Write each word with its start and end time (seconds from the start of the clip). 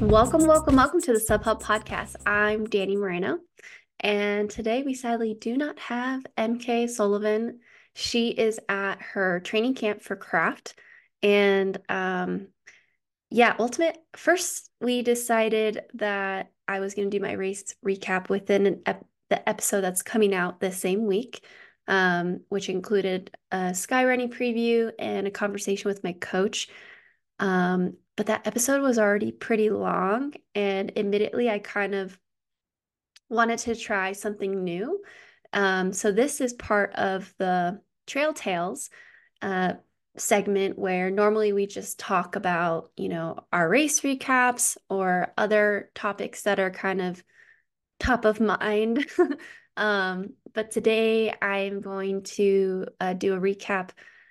Welcome, 0.00 0.46
welcome, 0.46 0.76
welcome 0.76 1.00
to 1.00 1.12
the 1.12 1.18
SubHub 1.18 1.60
podcast. 1.60 2.16
I'm 2.24 2.66
Dani 2.66 2.96
Moreno, 2.96 3.38
and 3.98 4.48
today 4.48 4.82
we 4.82 4.94
sadly 4.94 5.36
do 5.40 5.56
not 5.56 5.78
have 5.78 6.24
MK 6.38 6.88
Sullivan. 6.88 7.60
She 7.94 8.28
is 8.28 8.60
at 8.68 9.02
her 9.02 9.40
training 9.40 9.74
camp 9.74 10.02
for 10.02 10.14
craft, 10.14 10.78
and 11.22 11.76
um, 11.88 12.48
yeah, 13.30 13.56
ultimate. 13.58 13.98
First, 14.14 14.70
we 14.80 15.02
decided 15.02 15.82
that 15.94 16.52
I 16.68 16.80
was 16.80 16.94
going 16.94 17.10
to 17.10 17.18
do 17.18 17.22
my 17.22 17.32
race 17.32 17.74
recap 17.84 18.28
within 18.28 18.82
ep- 18.86 19.06
the 19.28 19.48
episode 19.48 19.80
that's 19.80 20.02
coming 20.02 20.34
out 20.34 20.60
the 20.60 20.72
same 20.72 21.06
week, 21.06 21.44
um, 21.88 22.40
which 22.48 22.68
included 22.68 23.36
a 23.52 23.70
skyrunning 23.70 24.32
preview 24.32 24.90
and 24.98 25.26
a 25.26 25.30
conversation 25.30 25.88
with 25.88 26.04
my 26.04 26.12
coach. 26.12 26.68
Um, 27.38 27.96
but 28.16 28.26
that 28.26 28.46
episode 28.46 28.82
was 28.82 28.98
already 28.98 29.30
pretty 29.30 29.70
long, 29.70 30.32
and 30.54 30.96
admittedly, 30.96 31.50
I 31.50 31.58
kind 31.58 31.94
of 31.94 32.18
wanted 33.28 33.58
to 33.60 33.74
try 33.76 34.12
something 34.12 34.64
new. 34.64 35.02
Um, 35.52 35.92
so 35.92 36.12
this 36.12 36.40
is 36.40 36.52
part 36.52 36.92
of 36.94 37.34
the 37.38 37.80
Trail 38.06 38.32
Tales 38.32 38.90
uh, 39.42 39.74
segment 40.16 40.78
where 40.78 41.10
normally 41.10 41.52
we 41.52 41.66
just 41.66 41.98
talk 41.98 42.36
about, 42.36 42.90
you 42.96 43.08
know, 43.08 43.44
our 43.52 43.68
race 43.68 44.00
recaps 44.00 44.76
or 44.88 45.32
other 45.36 45.90
topics 45.94 46.42
that 46.42 46.58
are 46.58 46.70
kind 46.70 47.00
of 47.00 47.22
top 48.00 48.24
of 48.24 48.40
mind. 48.40 49.06
um, 49.76 50.34
but 50.54 50.70
today 50.70 51.34
I'm 51.40 51.80
going 51.80 52.22
to 52.22 52.86
uh, 53.00 53.12
do 53.12 53.34
a 53.34 53.40
recap 53.40 53.90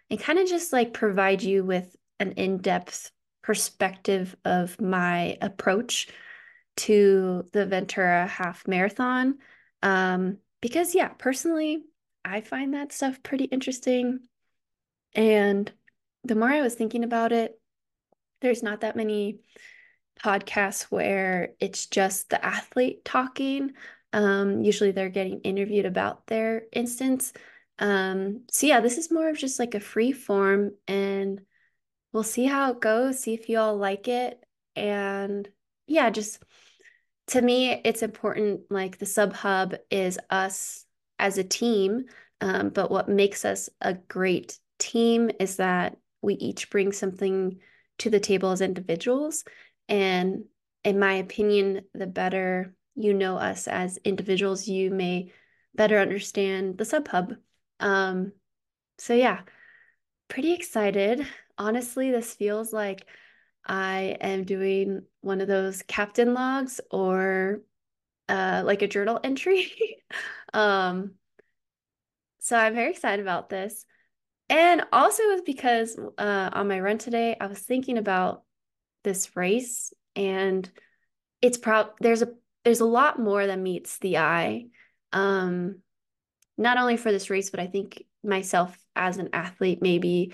and 0.09 0.19
kind 0.19 0.39
of 0.39 0.47
just 0.47 0.73
like 0.73 0.93
provide 0.93 1.43
you 1.43 1.63
with 1.63 1.95
an 2.19 2.33
in 2.33 2.57
depth 2.57 3.11
perspective 3.41 4.35
of 4.43 4.79
my 4.81 5.37
approach 5.41 6.09
to 6.77 7.45
the 7.53 7.65
Ventura 7.65 8.27
half 8.27 8.67
marathon. 8.67 9.35
Um, 9.81 10.37
because, 10.61 10.95
yeah, 10.95 11.09
personally, 11.09 11.83
I 12.23 12.41
find 12.41 12.73
that 12.73 12.91
stuff 12.91 13.21
pretty 13.21 13.45
interesting. 13.45 14.19
And 15.13 15.71
the 16.23 16.35
more 16.35 16.49
I 16.49 16.61
was 16.61 16.73
thinking 16.73 17.03
about 17.03 17.31
it, 17.31 17.59
there's 18.41 18.63
not 18.63 18.81
that 18.81 18.95
many 18.95 19.39
podcasts 20.19 20.83
where 20.83 21.49
it's 21.59 21.87
just 21.87 22.29
the 22.29 22.43
athlete 22.43 23.05
talking. 23.05 23.73
Um, 24.15 24.63
usually 24.63 24.91
they're 24.91 25.09
getting 25.09 25.41
interviewed 25.41 25.85
about 25.85 26.25
their 26.27 26.63
instance. 26.71 27.33
Um, 27.79 28.45
so 28.49 28.65
yeah, 28.65 28.79
this 28.79 28.97
is 28.97 29.11
more 29.11 29.27
of 29.27 29.37
just 29.37 29.59
like 29.59 29.75
a 29.75 29.81
free 29.81 30.13
form 30.13 30.71
and 30.87 31.41
we'll 32.13 32.23
see 32.23 32.45
how 32.45 32.71
it 32.71 32.79
goes, 32.79 33.19
see 33.19 33.33
if 33.33 33.49
you 33.49 33.59
all 33.59 33.75
like 33.75 34.07
it. 34.07 34.41
And 34.73 35.49
yeah, 35.85 36.09
just 36.11 36.41
to 37.27 37.41
me, 37.41 37.81
it's 37.83 38.03
important. 38.03 38.61
Like 38.69 38.99
the 38.99 39.05
sub 39.05 39.33
hub 39.33 39.75
is 39.91 40.17
us 40.29 40.85
as 41.19 41.37
a 41.37 41.43
team. 41.43 42.05
Um, 42.39 42.69
but 42.69 42.89
what 42.89 43.09
makes 43.09 43.43
us 43.43 43.69
a 43.81 43.95
great 43.95 44.57
team 44.79 45.29
is 45.41 45.57
that 45.57 45.97
we 46.21 46.35
each 46.35 46.69
bring 46.69 46.93
something 46.93 47.59
to 47.97 48.09
the 48.09 48.21
table 48.21 48.51
as 48.51 48.61
individuals. 48.61 49.43
And 49.89 50.45
in 50.85 50.99
my 50.99 51.15
opinion, 51.15 51.81
the 51.93 52.07
better 52.07 52.73
you 52.95 53.13
know 53.13 53.37
us 53.37 53.67
as 53.67 53.97
individuals, 54.03 54.67
you 54.67 54.91
may 54.91 55.31
better 55.73 55.99
understand 55.99 56.77
the 56.77 56.85
sub 56.85 57.07
hub. 57.07 57.33
Um, 57.79 58.31
so 58.97 59.13
yeah, 59.13 59.41
pretty 60.29 60.53
excited 60.53 61.25
honestly, 61.57 62.11
this 62.11 62.33
feels 62.33 62.73
like 62.73 63.05
I 63.65 64.17
am 64.21 64.43
doing 64.43 65.03
one 65.21 65.41
of 65.41 65.47
those 65.47 65.81
captain 65.83 66.33
logs 66.33 66.81
or 66.91 67.61
uh, 68.29 68.63
like 68.65 68.81
a 68.81 68.87
journal 68.87 69.19
entry. 69.23 69.71
um, 70.53 71.11
so 72.39 72.57
I'm 72.57 72.75
very 72.75 72.91
excited 72.91 73.23
about 73.23 73.49
this. 73.49 73.85
And 74.47 74.83
also 74.93 75.23
is 75.31 75.41
because 75.41 75.97
uh, 76.19 76.49
on 76.53 76.67
my 76.67 76.79
run 76.79 76.99
today, 76.99 77.35
I 77.39 77.47
was 77.47 77.59
thinking 77.59 77.97
about 77.97 78.43
this 79.03 79.35
race 79.35 79.91
and 80.15 80.69
it's 81.41 81.57
prob 81.57 81.91
there's 81.99 82.21
a 82.21 82.33
there's 82.65 82.81
a 82.81 82.85
lot 82.85 83.19
more 83.19 83.45
that 83.45 83.59
meets 83.59 83.99
the 83.99 84.17
eye. 84.17 84.65
Um, 85.13 85.77
not 86.57 86.77
only 86.77 86.97
for 86.97 87.11
this 87.11 87.29
race, 87.29 87.49
but 87.51 87.59
I 87.59 87.67
think 87.67 88.03
myself 88.23 88.77
as 88.95 89.17
an 89.17 89.29
athlete 89.33 89.81
maybe 89.81 90.33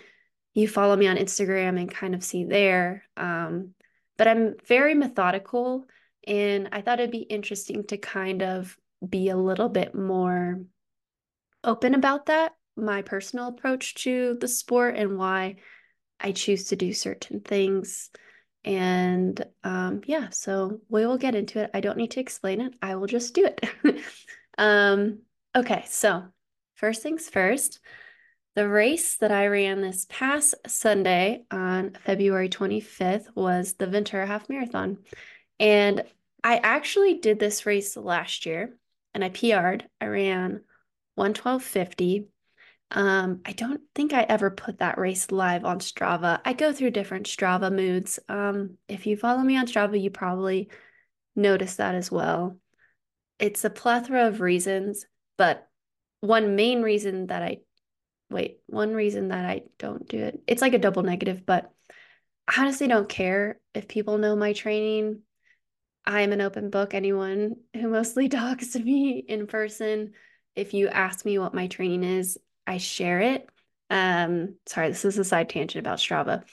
you 0.53 0.68
follow 0.68 0.96
me 0.96 1.08
on 1.08 1.18
Instagram 1.18 1.80
and 1.80 1.91
kind 1.91 2.16
of 2.16 2.24
see 2.24 2.46
there. 2.46 3.03
Um, 3.18 3.74
but 4.18 4.28
I'm 4.28 4.56
very 4.68 4.94
methodical, 4.94 5.86
and 6.28 6.70
I 6.72 6.81
thought 6.81 7.00
it'd 7.00 7.12
be 7.12 7.20
interesting 7.20 7.86
to 7.88 7.97
kind 7.97 8.44
of 8.44 8.78
be 9.08 9.30
a 9.30 9.38
little 9.38 9.70
bit 9.70 9.96
more 9.96 10.62
open 11.64 11.96
about 11.96 12.28
that, 12.28 12.53
my 12.75 13.02
personal 13.02 13.47
approach 13.47 13.96
to 13.96 14.38
the 14.40 14.47
sport 14.47 14.96
and 14.96 15.18
why 15.18 15.56
I 16.20 16.34
choose 16.34 16.66
to 16.66 16.75
do 16.75 16.94
certain 16.94 17.40
things. 17.41 18.09
And 18.63 19.44
um, 19.63 20.01
yeah, 20.05 20.29
so 20.29 20.79
we 20.89 21.05
will 21.05 21.17
get 21.17 21.35
into 21.35 21.59
it. 21.59 21.72
I 21.73 21.81
don't 21.81 21.97
need 21.97 22.11
to 22.11 22.19
explain 22.19 22.61
it, 22.61 22.73
I 22.81 22.95
will 22.95 23.07
just 23.07 23.33
do 23.33 23.45
it. 23.45 23.66
um, 24.57 25.19
okay, 25.55 25.83
so 25.88 26.23
first 26.75 27.01
things 27.01 27.29
first. 27.29 27.79
The 28.53 28.67
race 28.67 29.16
that 29.17 29.31
I 29.31 29.47
ran 29.47 29.81
this 29.81 30.05
past 30.09 30.55
Sunday 30.67 31.45
on 31.49 31.91
February 32.03 32.49
25th 32.49 33.27
was 33.33 33.75
the 33.75 33.88
Ventura 33.88 34.27
Half 34.27 34.49
Marathon. 34.49 34.97
And 35.57 36.03
I 36.43 36.57
actually 36.57 37.19
did 37.19 37.39
this 37.39 37.66
race 37.66 37.95
last 37.95 38.45
year 38.45 38.75
and 39.13 39.23
I 39.23 39.29
PR'd. 39.29 39.88
I 40.01 40.07
ran 40.07 40.61
112.50. 41.17 42.25
Um, 42.91 43.41
I 43.46 43.53
don't 43.53 43.81
think 43.96 44.12
I 44.12 44.24
ever 44.24 44.52
put 44.52 44.79
that 44.79 44.97
race 44.97 45.31
live 45.31 45.63
on 45.63 45.79
Strava. 45.79 46.41
I 46.44 46.53
go 46.53 46.74
through 46.74 46.91
different 46.91 47.25
Strava 47.25 47.74
moods. 47.74 48.19
Um, 48.28 48.78
if 48.90 49.07
you 49.07 49.16
follow 49.16 49.41
me 49.41 49.57
on 49.57 49.66
Strava, 49.66 50.02
you 50.02 50.12
probably 50.12 50.69
notice 51.35 51.78
that 51.78 51.96
as 51.96 52.12
well. 52.12 52.57
It's 53.40 53.63
a 53.63 53.69
plethora 53.69 54.28
of 54.28 54.41
reasons, 54.41 55.06
but 55.38 55.68
one 56.19 56.56
main 56.56 56.81
reason 56.81 57.28
that 57.28 57.41
I 57.41 57.59
wait, 58.29 58.59
one 58.68 58.94
reason 58.94 59.29
that 59.29 59.46
I 59.46 59.63
don't 59.79 60.08
do 60.08 60.18
it, 60.18 60.41
it's 60.47 60.62
like 60.62 60.73
a 60.73 60.79
double 60.79 61.03
negative, 61.03 61.46
but 61.46 61.72
I 62.47 62.62
honestly 62.62 62.88
don't 62.88 63.09
care 63.09 63.59
if 63.73 63.88
people 63.88 64.18
know 64.18 64.35
my 64.35 64.53
training. 64.53 65.22
I'm 66.06 66.34
an 66.34 66.41
open 66.41 66.69
book. 66.69 66.94
Anyone 66.94 67.56
who 67.73 67.90
mostly 67.90 68.28
talks 68.29 68.69
to 68.72 68.79
me 68.79 69.23
in 69.25 69.47
person, 69.47 70.12
if 70.56 70.73
you 70.73 70.90
ask 70.90 71.25
me 71.25 71.40
what 71.40 71.53
my 71.53 71.68
training 71.68 72.03
is, 72.03 72.38
I 72.67 72.77
share 72.77 73.19
it. 73.19 73.49
Um, 73.89 74.55
sorry, 74.67 74.89
this 74.89 75.05
is 75.05 75.17
a 75.17 75.23
side 75.23 75.49
tangent 75.49 75.85
about 75.85 75.99
Strava. 75.99 76.44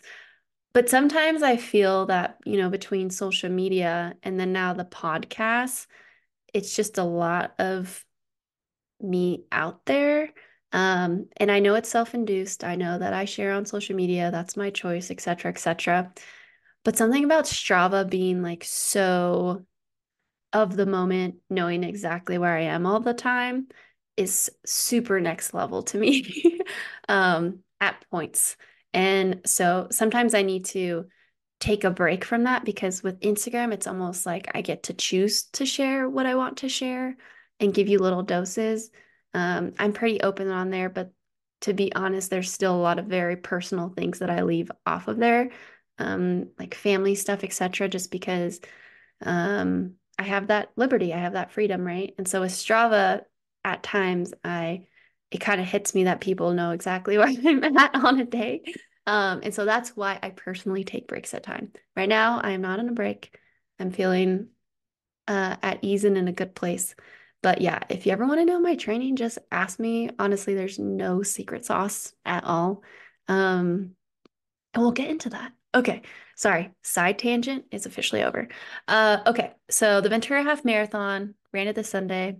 But 0.72 0.88
sometimes 0.88 1.42
I 1.42 1.56
feel 1.56 2.06
that, 2.06 2.38
you 2.44 2.58
know, 2.58 2.70
between 2.70 3.10
social 3.10 3.50
media 3.50 4.14
and 4.22 4.38
then 4.38 4.52
now 4.52 4.74
the 4.74 4.84
podcast, 4.84 5.86
it's 6.52 6.74
just 6.74 6.98
a 6.98 7.04
lot 7.04 7.54
of 7.58 8.04
me 9.00 9.44
out 9.52 9.86
there 9.86 10.32
um, 10.72 11.26
and 11.38 11.50
I 11.50 11.60
know 11.60 11.74
it's 11.74 11.88
self-induced. 11.88 12.62
I 12.62 12.76
know 12.76 12.98
that 12.98 13.12
I 13.12 13.24
share 13.24 13.52
on 13.52 13.64
social 13.64 13.96
media, 13.96 14.30
that's 14.30 14.56
my 14.56 14.70
choice, 14.70 15.10
etc., 15.10 15.50
etc. 15.50 16.12
But 16.84 16.96
something 16.96 17.24
about 17.24 17.44
Strava 17.44 18.08
being 18.08 18.42
like 18.42 18.64
so 18.64 19.64
of 20.52 20.76
the 20.76 20.86
moment, 20.86 21.36
knowing 21.50 21.84
exactly 21.84 22.38
where 22.38 22.56
I 22.56 22.62
am 22.62 22.86
all 22.86 23.00
the 23.00 23.14
time 23.14 23.68
is 24.18 24.50
super 24.66 25.20
next 25.20 25.54
level 25.54 25.82
to 25.84 25.98
me 25.98 26.60
um, 27.08 27.60
at 27.80 28.04
points. 28.10 28.56
And 28.92 29.40
so 29.46 29.88
sometimes 29.90 30.34
I 30.34 30.42
need 30.42 30.64
to 30.66 31.06
take 31.60 31.84
a 31.84 31.90
break 31.90 32.24
from 32.24 32.44
that 32.44 32.64
because 32.64 33.02
with 33.02 33.20
Instagram, 33.20 33.72
it's 33.72 33.86
almost 33.86 34.26
like 34.26 34.50
I 34.54 34.60
get 34.60 34.84
to 34.84 34.94
choose 34.94 35.44
to 35.52 35.66
share 35.66 36.08
what 36.08 36.26
I 36.26 36.34
want 36.34 36.58
to 36.58 36.68
share 36.68 37.16
and 37.60 37.74
give 37.74 37.88
you 37.88 37.98
little 37.98 38.22
doses. 38.22 38.90
Um, 39.34 39.72
I'm 39.78 39.92
pretty 39.92 40.20
open 40.20 40.50
on 40.50 40.70
there, 40.70 40.88
but 40.88 41.12
to 41.62 41.74
be 41.74 41.92
honest, 41.94 42.30
there's 42.30 42.52
still 42.52 42.74
a 42.74 42.78
lot 42.78 42.98
of 42.98 43.06
very 43.06 43.36
personal 43.36 43.88
things 43.88 44.20
that 44.20 44.30
I 44.30 44.42
leave 44.42 44.70
off 44.86 45.08
of 45.08 45.18
there, 45.18 45.50
um, 45.98 46.50
like 46.58 46.74
family 46.74 47.16
stuff, 47.16 47.42
etc. 47.42 47.88
Just 47.88 48.12
because 48.12 48.60
um, 49.20 49.94
I 50.18 50.22
have 50.22 50.48
that 50.48 50.70
liberty, 50.76 51.12
I 51.12 51.18
have 51.18 51.32
that 51.32 51.52
freedom, 51.52 51.84
right? 51.84 52.14
And 52.18 52.28
so 52.28 52.40
with 52.42 52.52
Strava, 52.52 53.22
at 53.64 53.82
times 53.82 54.34
I 54.44 54.86
it 55.30 55.38
kind 55.38 55.60
of 55.60 55.66
hits 55.66 55.94
me 55.94 56.04
that 56.04 56.20
people 56.20 56.54
know 56.54 56.70
exactly 56.70 57.18
where 57.18 57.28
I'm 57.28 57.76
at 57.76 57.94
on 57.94 58.20
a 58.20 58.24
day. 58.24 58.62
Um, 59.06 59.40
and 59.42 59.54
so 59.54 59.64
that's 59.64 59.96
why 59.96 60.18
I 60.22 60.30
personally 60.30 60.84
take 60.84 61.08
breaks 61.08 61.34
at 61.34 61.42
time. 61.42 61.72
Right 61.96 62.08
now, 62.08 62.40
I 62.40 62.50
am 62.50 62.60
not 62.60 62.78
on 62.78 62.88
a 62.88 62.92
break. 62.92 63.38
I'm 63.78 63.90
feeling 63.90 64.48
uh, 65.26 65.56
at 65.62 65.78
ease 65.82 66.04
and 66.04 66.18
in 66.18 66.28
a 66.28 66.32
good 66.32 66.54
place. 66.54 66.94
But 67.42 67.60
yeah, 67.60 67.80
if 67.88 68.04
you 68.04 68.12
ever 68.12 68.26
want 68.26 68.40
to 68.40 68.44
know 68.44 68.58
my 68.58 68.74
training, 68.74 69.16
just 69.16 69.38
ask 69.52 69.78
me. 69.78 70.10
Honestly, 70.18 70.54
there's 70.54 70.78
no 70.78 71.22
secret 71.22 71.64
sauce 71.64 72.12
at 72.24 72.44
all. 72.44 72.82
Um, 73.28 73.92
and 74.74 74.82
we'll 74.82 74.92
get 74.92 75.10
into 75.10 75.30
that. 75.30 75.52
Okay, 75.74 76.02
sorry, 76.34 76.72
side 76.82 77.18
tangent 77.18 77.66
is 77.70 77.86
officially 77.86 78.22
over. 78.22 78.48
Uh, 78.88 79.18
okay, 79.26 79.52
so 79.70 80.00
the 80.00 80.08
Ventura 80.08 80.42
Half 80.42 80.64
Marathon 80.64 81.34
ran 81.52 81.68
it 81.68 81.76
this 81.76 81.90
Sunday. 81.90 82.38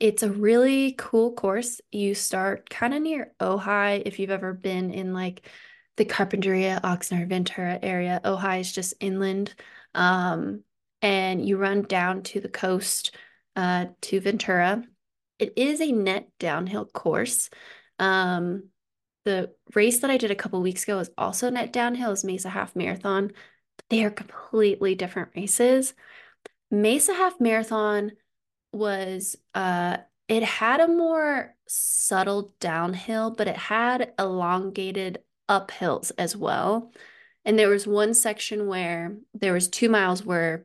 It's 0.00 0.22
a 0.22 0.30
really 0.30 0.92
cool 0.92 1.32
course. 1.32 1.80
You 1.92 2.14
start 2.14 2.68
kind 2.68 2.94
of 2.94 3.02
near 3.02 3.32
Ojai 3.40 4.02
if 4.04 4.18
you've 4.18 4.30
ever 4.30 4.52
been 4.52 4.90
in 4.92 5.12
like 5.12 5.48
the 5.96 6.04
Carpinteria, 6.04 6.80
Oxnard, 6.82 7.28
Ventura 7.28 7.78
area. 7.82 8.20
Ojai 8.24 8.60
is 8.60 8.72
just 8.72 8.94
inland. 9.00 9.54
Um, 9.94 10.62
and 11.00 11.46
you 11.46 11.56
run 11.56 11.82
down 11.82 12.22
to 12.22 12.40
the 12.40 12.48
coast 12.48 13.14
uh, 13.56 13.86
to 14.02 14.20
Ventura. 14.20 14.82
It 15.38 15.52
is 15.56 15.80
a 15.80 15.92
net 15.92 16.28
downhill 16.38 16.86
course. 16.86 17.50
Um, 17.98 18.70
the 19.24 19.52
race 19.74 20.00
that 20.00 20.10
I 20.10 20.16
did 20.16 20.30
a 20.30 20.36
couple 20.36 20.60
weeks 20.60 20.82
ago 20.82 20.98
is 20.98 21.10
also 21.16 21.50
net 21.50 21.72
downhill, 21.72 22.10
is 22.10 22.24
Mesa 22.24 22.48
Half 22.48 22.74
Marathon. 22.76 23.32
They 23.90 24.04
are 24.04 24.10
completely 24.10 24.94
different 24.94 25.30
races. 25.36 25.94
Mesa 26.70 27.14
Half 27.14 27.40
Marathon 27.40 28.12
was 28.74 29.36
uh 29.54 29.98
it 30.28 30.42
had 30.42 30.80
a 30.80 30.88
more 30.88 31.54
subtle 31.66 32.54
downhill, 32.60 33.30
but 33.30 33.48
it 33.48 33.56
had 33.56 34.12
elongated 34.18 35.18
uphills 35.48 36.12
as 36.16 36.36
well. 36.36 36.92
And 37.44 37.58
there 37.58 37.68
was 37.68 37.86
one 37.86 38.14
section 38.14 38.66
where 38.66 39.16
there 39.34 39.52
was 39.52 39.68
two 39.68 39.88
miles 39.88 40.24
where 40.24 40.64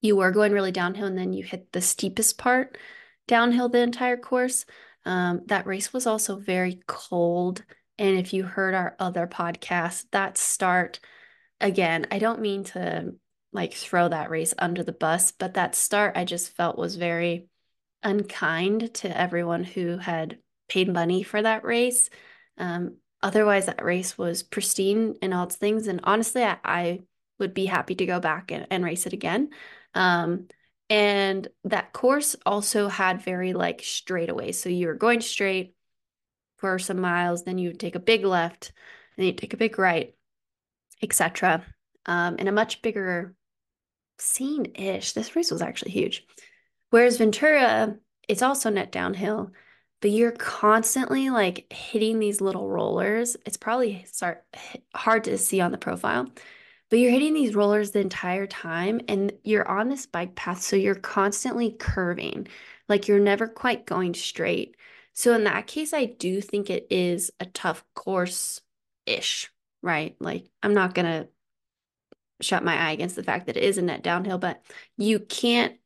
you 0.00 0.16
were 0.16 0.32
going 0.32 0.52
really 0.52 0.72
downhill 0.72 1.06
and 1.06 1.18
then 1.18 1.32
you 1.32 1.44
hit 1.44 1.72
the 1.72 1.80
steepest 1.80 2.38
part 2.38 2.76
downhill 3.28 3.68
the 3.68 3.80
entire 3.80 4.16
course. 4.16 4.66
Um, 5.04 5.42
that 5.46 5.66
race 5.66 5.92
was 5.92 6.06
also 6.06 6.36
very 6.36 6.80
cold. 6.86 7.64
And 7.98 8.18
if 8.18 8.32
you 8.32 8.44
heard 8.44 8.74
our 8.74 8.96
other 8.98 9.26
podcast, 9.26 10.06
that 10.10 10.36
start, 10.36 11.00
again, 11.60 12.06
I 12.10 12.18
don't 12.18 12.40
mean 12.40 12.64
to 12.64 13.14
like 13.56 13.74
throw 13.74 14.08
that 14.08 14.30
race 14.30 14.54
under 14.58 14.84
the 14.84 14.92
bus, 14.92 15.32
but 15.32 15.54
that 15.54 15.74
start 15.74 16.16
I 16.16 16.24
just 16.24 16.50
felt 16.54 16.78
was 16.78 16.96
very 16.96 17.48
unkind 18.02 18.94
to 18.94 19.20
everyone 19.20 19.64
who 19.64 19.98
had 19.98 20.38
paid 20.68 20.92
money 20.92 21.22
for 21.24 21.42
that 21.42 21.64
race. 21.64 22.08
Um, 22.58 22.98
otherwise, 23.22 23.66
that 23.66 23.84
race 23.84 24.16
was 24.16 24.42
pristine 24.44 25.16
in 25.20 25.32
all 25.32 25.44
its 25.44 25.56
things. 25.56 25.88
And 25.88 26.00
honestly, 26.04 26.44
I, 26.44 26.58
I 26.64 27.00
would 27.38 27.54
be 27.54 27.66
happy 27.66 27.94
to 27.96 28.06
go 28.06 28.20
back 28.20 28.50
and, 28.52 28.66
and 28.70 28.84
race 28.84 29.06
it 29.06 29.12
again. 29.12 29.50
Um, 29.94 30.46
and 30.88 31.48
that 31.64 31.92
course 31.92 32.36
also 32.46 32.88
had 32.88 33.22
very 33.22 33.52
like 33.52 33.82
straightaways. 33.82 34.54
So 34.54 34.68
you 34.68 34.86
were 34.86 34.94
going 34.94 35.20
straight 35.20 35.74
for 36.58 36.78
some 36.78 37.00
miles, 37.00 37.44
then 37.44 37.58
you 37.58 37.70
would 37.70 37.80
take 37.80 37.96
a 37.96 38.00
big 38.00 38.24
left, 38.24 38.72
then 39.16 39.26
you 39.26 39.32
take 39.32 39.52
a 39.52 39.58
big 39.58 39.78
right, 39.78 40.14
etc. 41.02 41.64
Um, 42.06 42.36
in 42.36 42.48
a 42.48 42.52
much 42.52 42.82
bigger 42.82 43.34
scene 44.18 44.72
ish. 44.74 45.12
This 45.12 45.36
race 45.36 45.50
was 45.50 45.62
actually 45.62 45.92
huge. 45.92 46.26
Whereas 46.90 47.18
Ventura, 47.18 47.96
it's 48.28 48.42
also 48.42 48.70
net 48.70 48.92
downhill, 48.92 49.50
but 50.00 50.10
you're 50.10 50.32
constantly 50.32 51.30
like 51.30 51.72
hitting 51.72 52.18
these 52.18 52.40
little 52.40 52.68
rollers. 52.68 53.36
It's 53.46 53.56
probably 53.56 54.04
start 54.06 54.44
hard 54.94 55.24
to 55.24 55.38
see 55.38 55.60
on 55.60 55.72
the 55.72 55.78
profile, 55.78 56.28
but 56.90 56.98
you're 56.98 57.10
hitting 57.10 57.34
these 57.34 57.54
rollers 57.54 57.90
the 57.90 58.00
entire 58.00 58.46
time 58.46 59.00
and 59.08 59.32
you're 59.42 59.68
on 59.68 59.88
this 59.88 60.06
bike 60.06 60.34
path. 60.34 60.62
So 60.62 60.76
you're 60.76 60.94
constantly 60.94 61.70
curving, 61.78 62.48
like 62.88 63.08
you're 63.08 63.18
never 63.18 63.48
quite 63.48 63.86
going 63.86 64.14
straight. 64.14 64.76
So 65.12 65.34
in 65.34 65.44
that 65.44 65.66
case, 65.66 65.92
I 65.92 66.04
do 66.04 66.40
think 66.40 66.70
it 66.70 66.86
is 66.90 67.30
a 67.40 67.46
tough 67.46 67.84
course 67.94 68.60
ish, 69.06 69.50
right? 69.82 70.14
Like 70.20 70.46
I'm 70.62 70.74
not 70.74 70.94
going 70.94 71.06
to 71.06 71.28
shut 72.40 72.64
my 72.64 72.76
eye 72.76 72.92
against 72.92 73.16
the 73.16 73.22
fact 73.22 73.46
that 73.46 73.56
it 73.56 73.62
is 73.62 73.78
a 73.78 73.82
net 73.82 74.02
downhill, 74.02 74.38
but 74.38 74.62
you 74.96 75.18
can't 75.18 75.76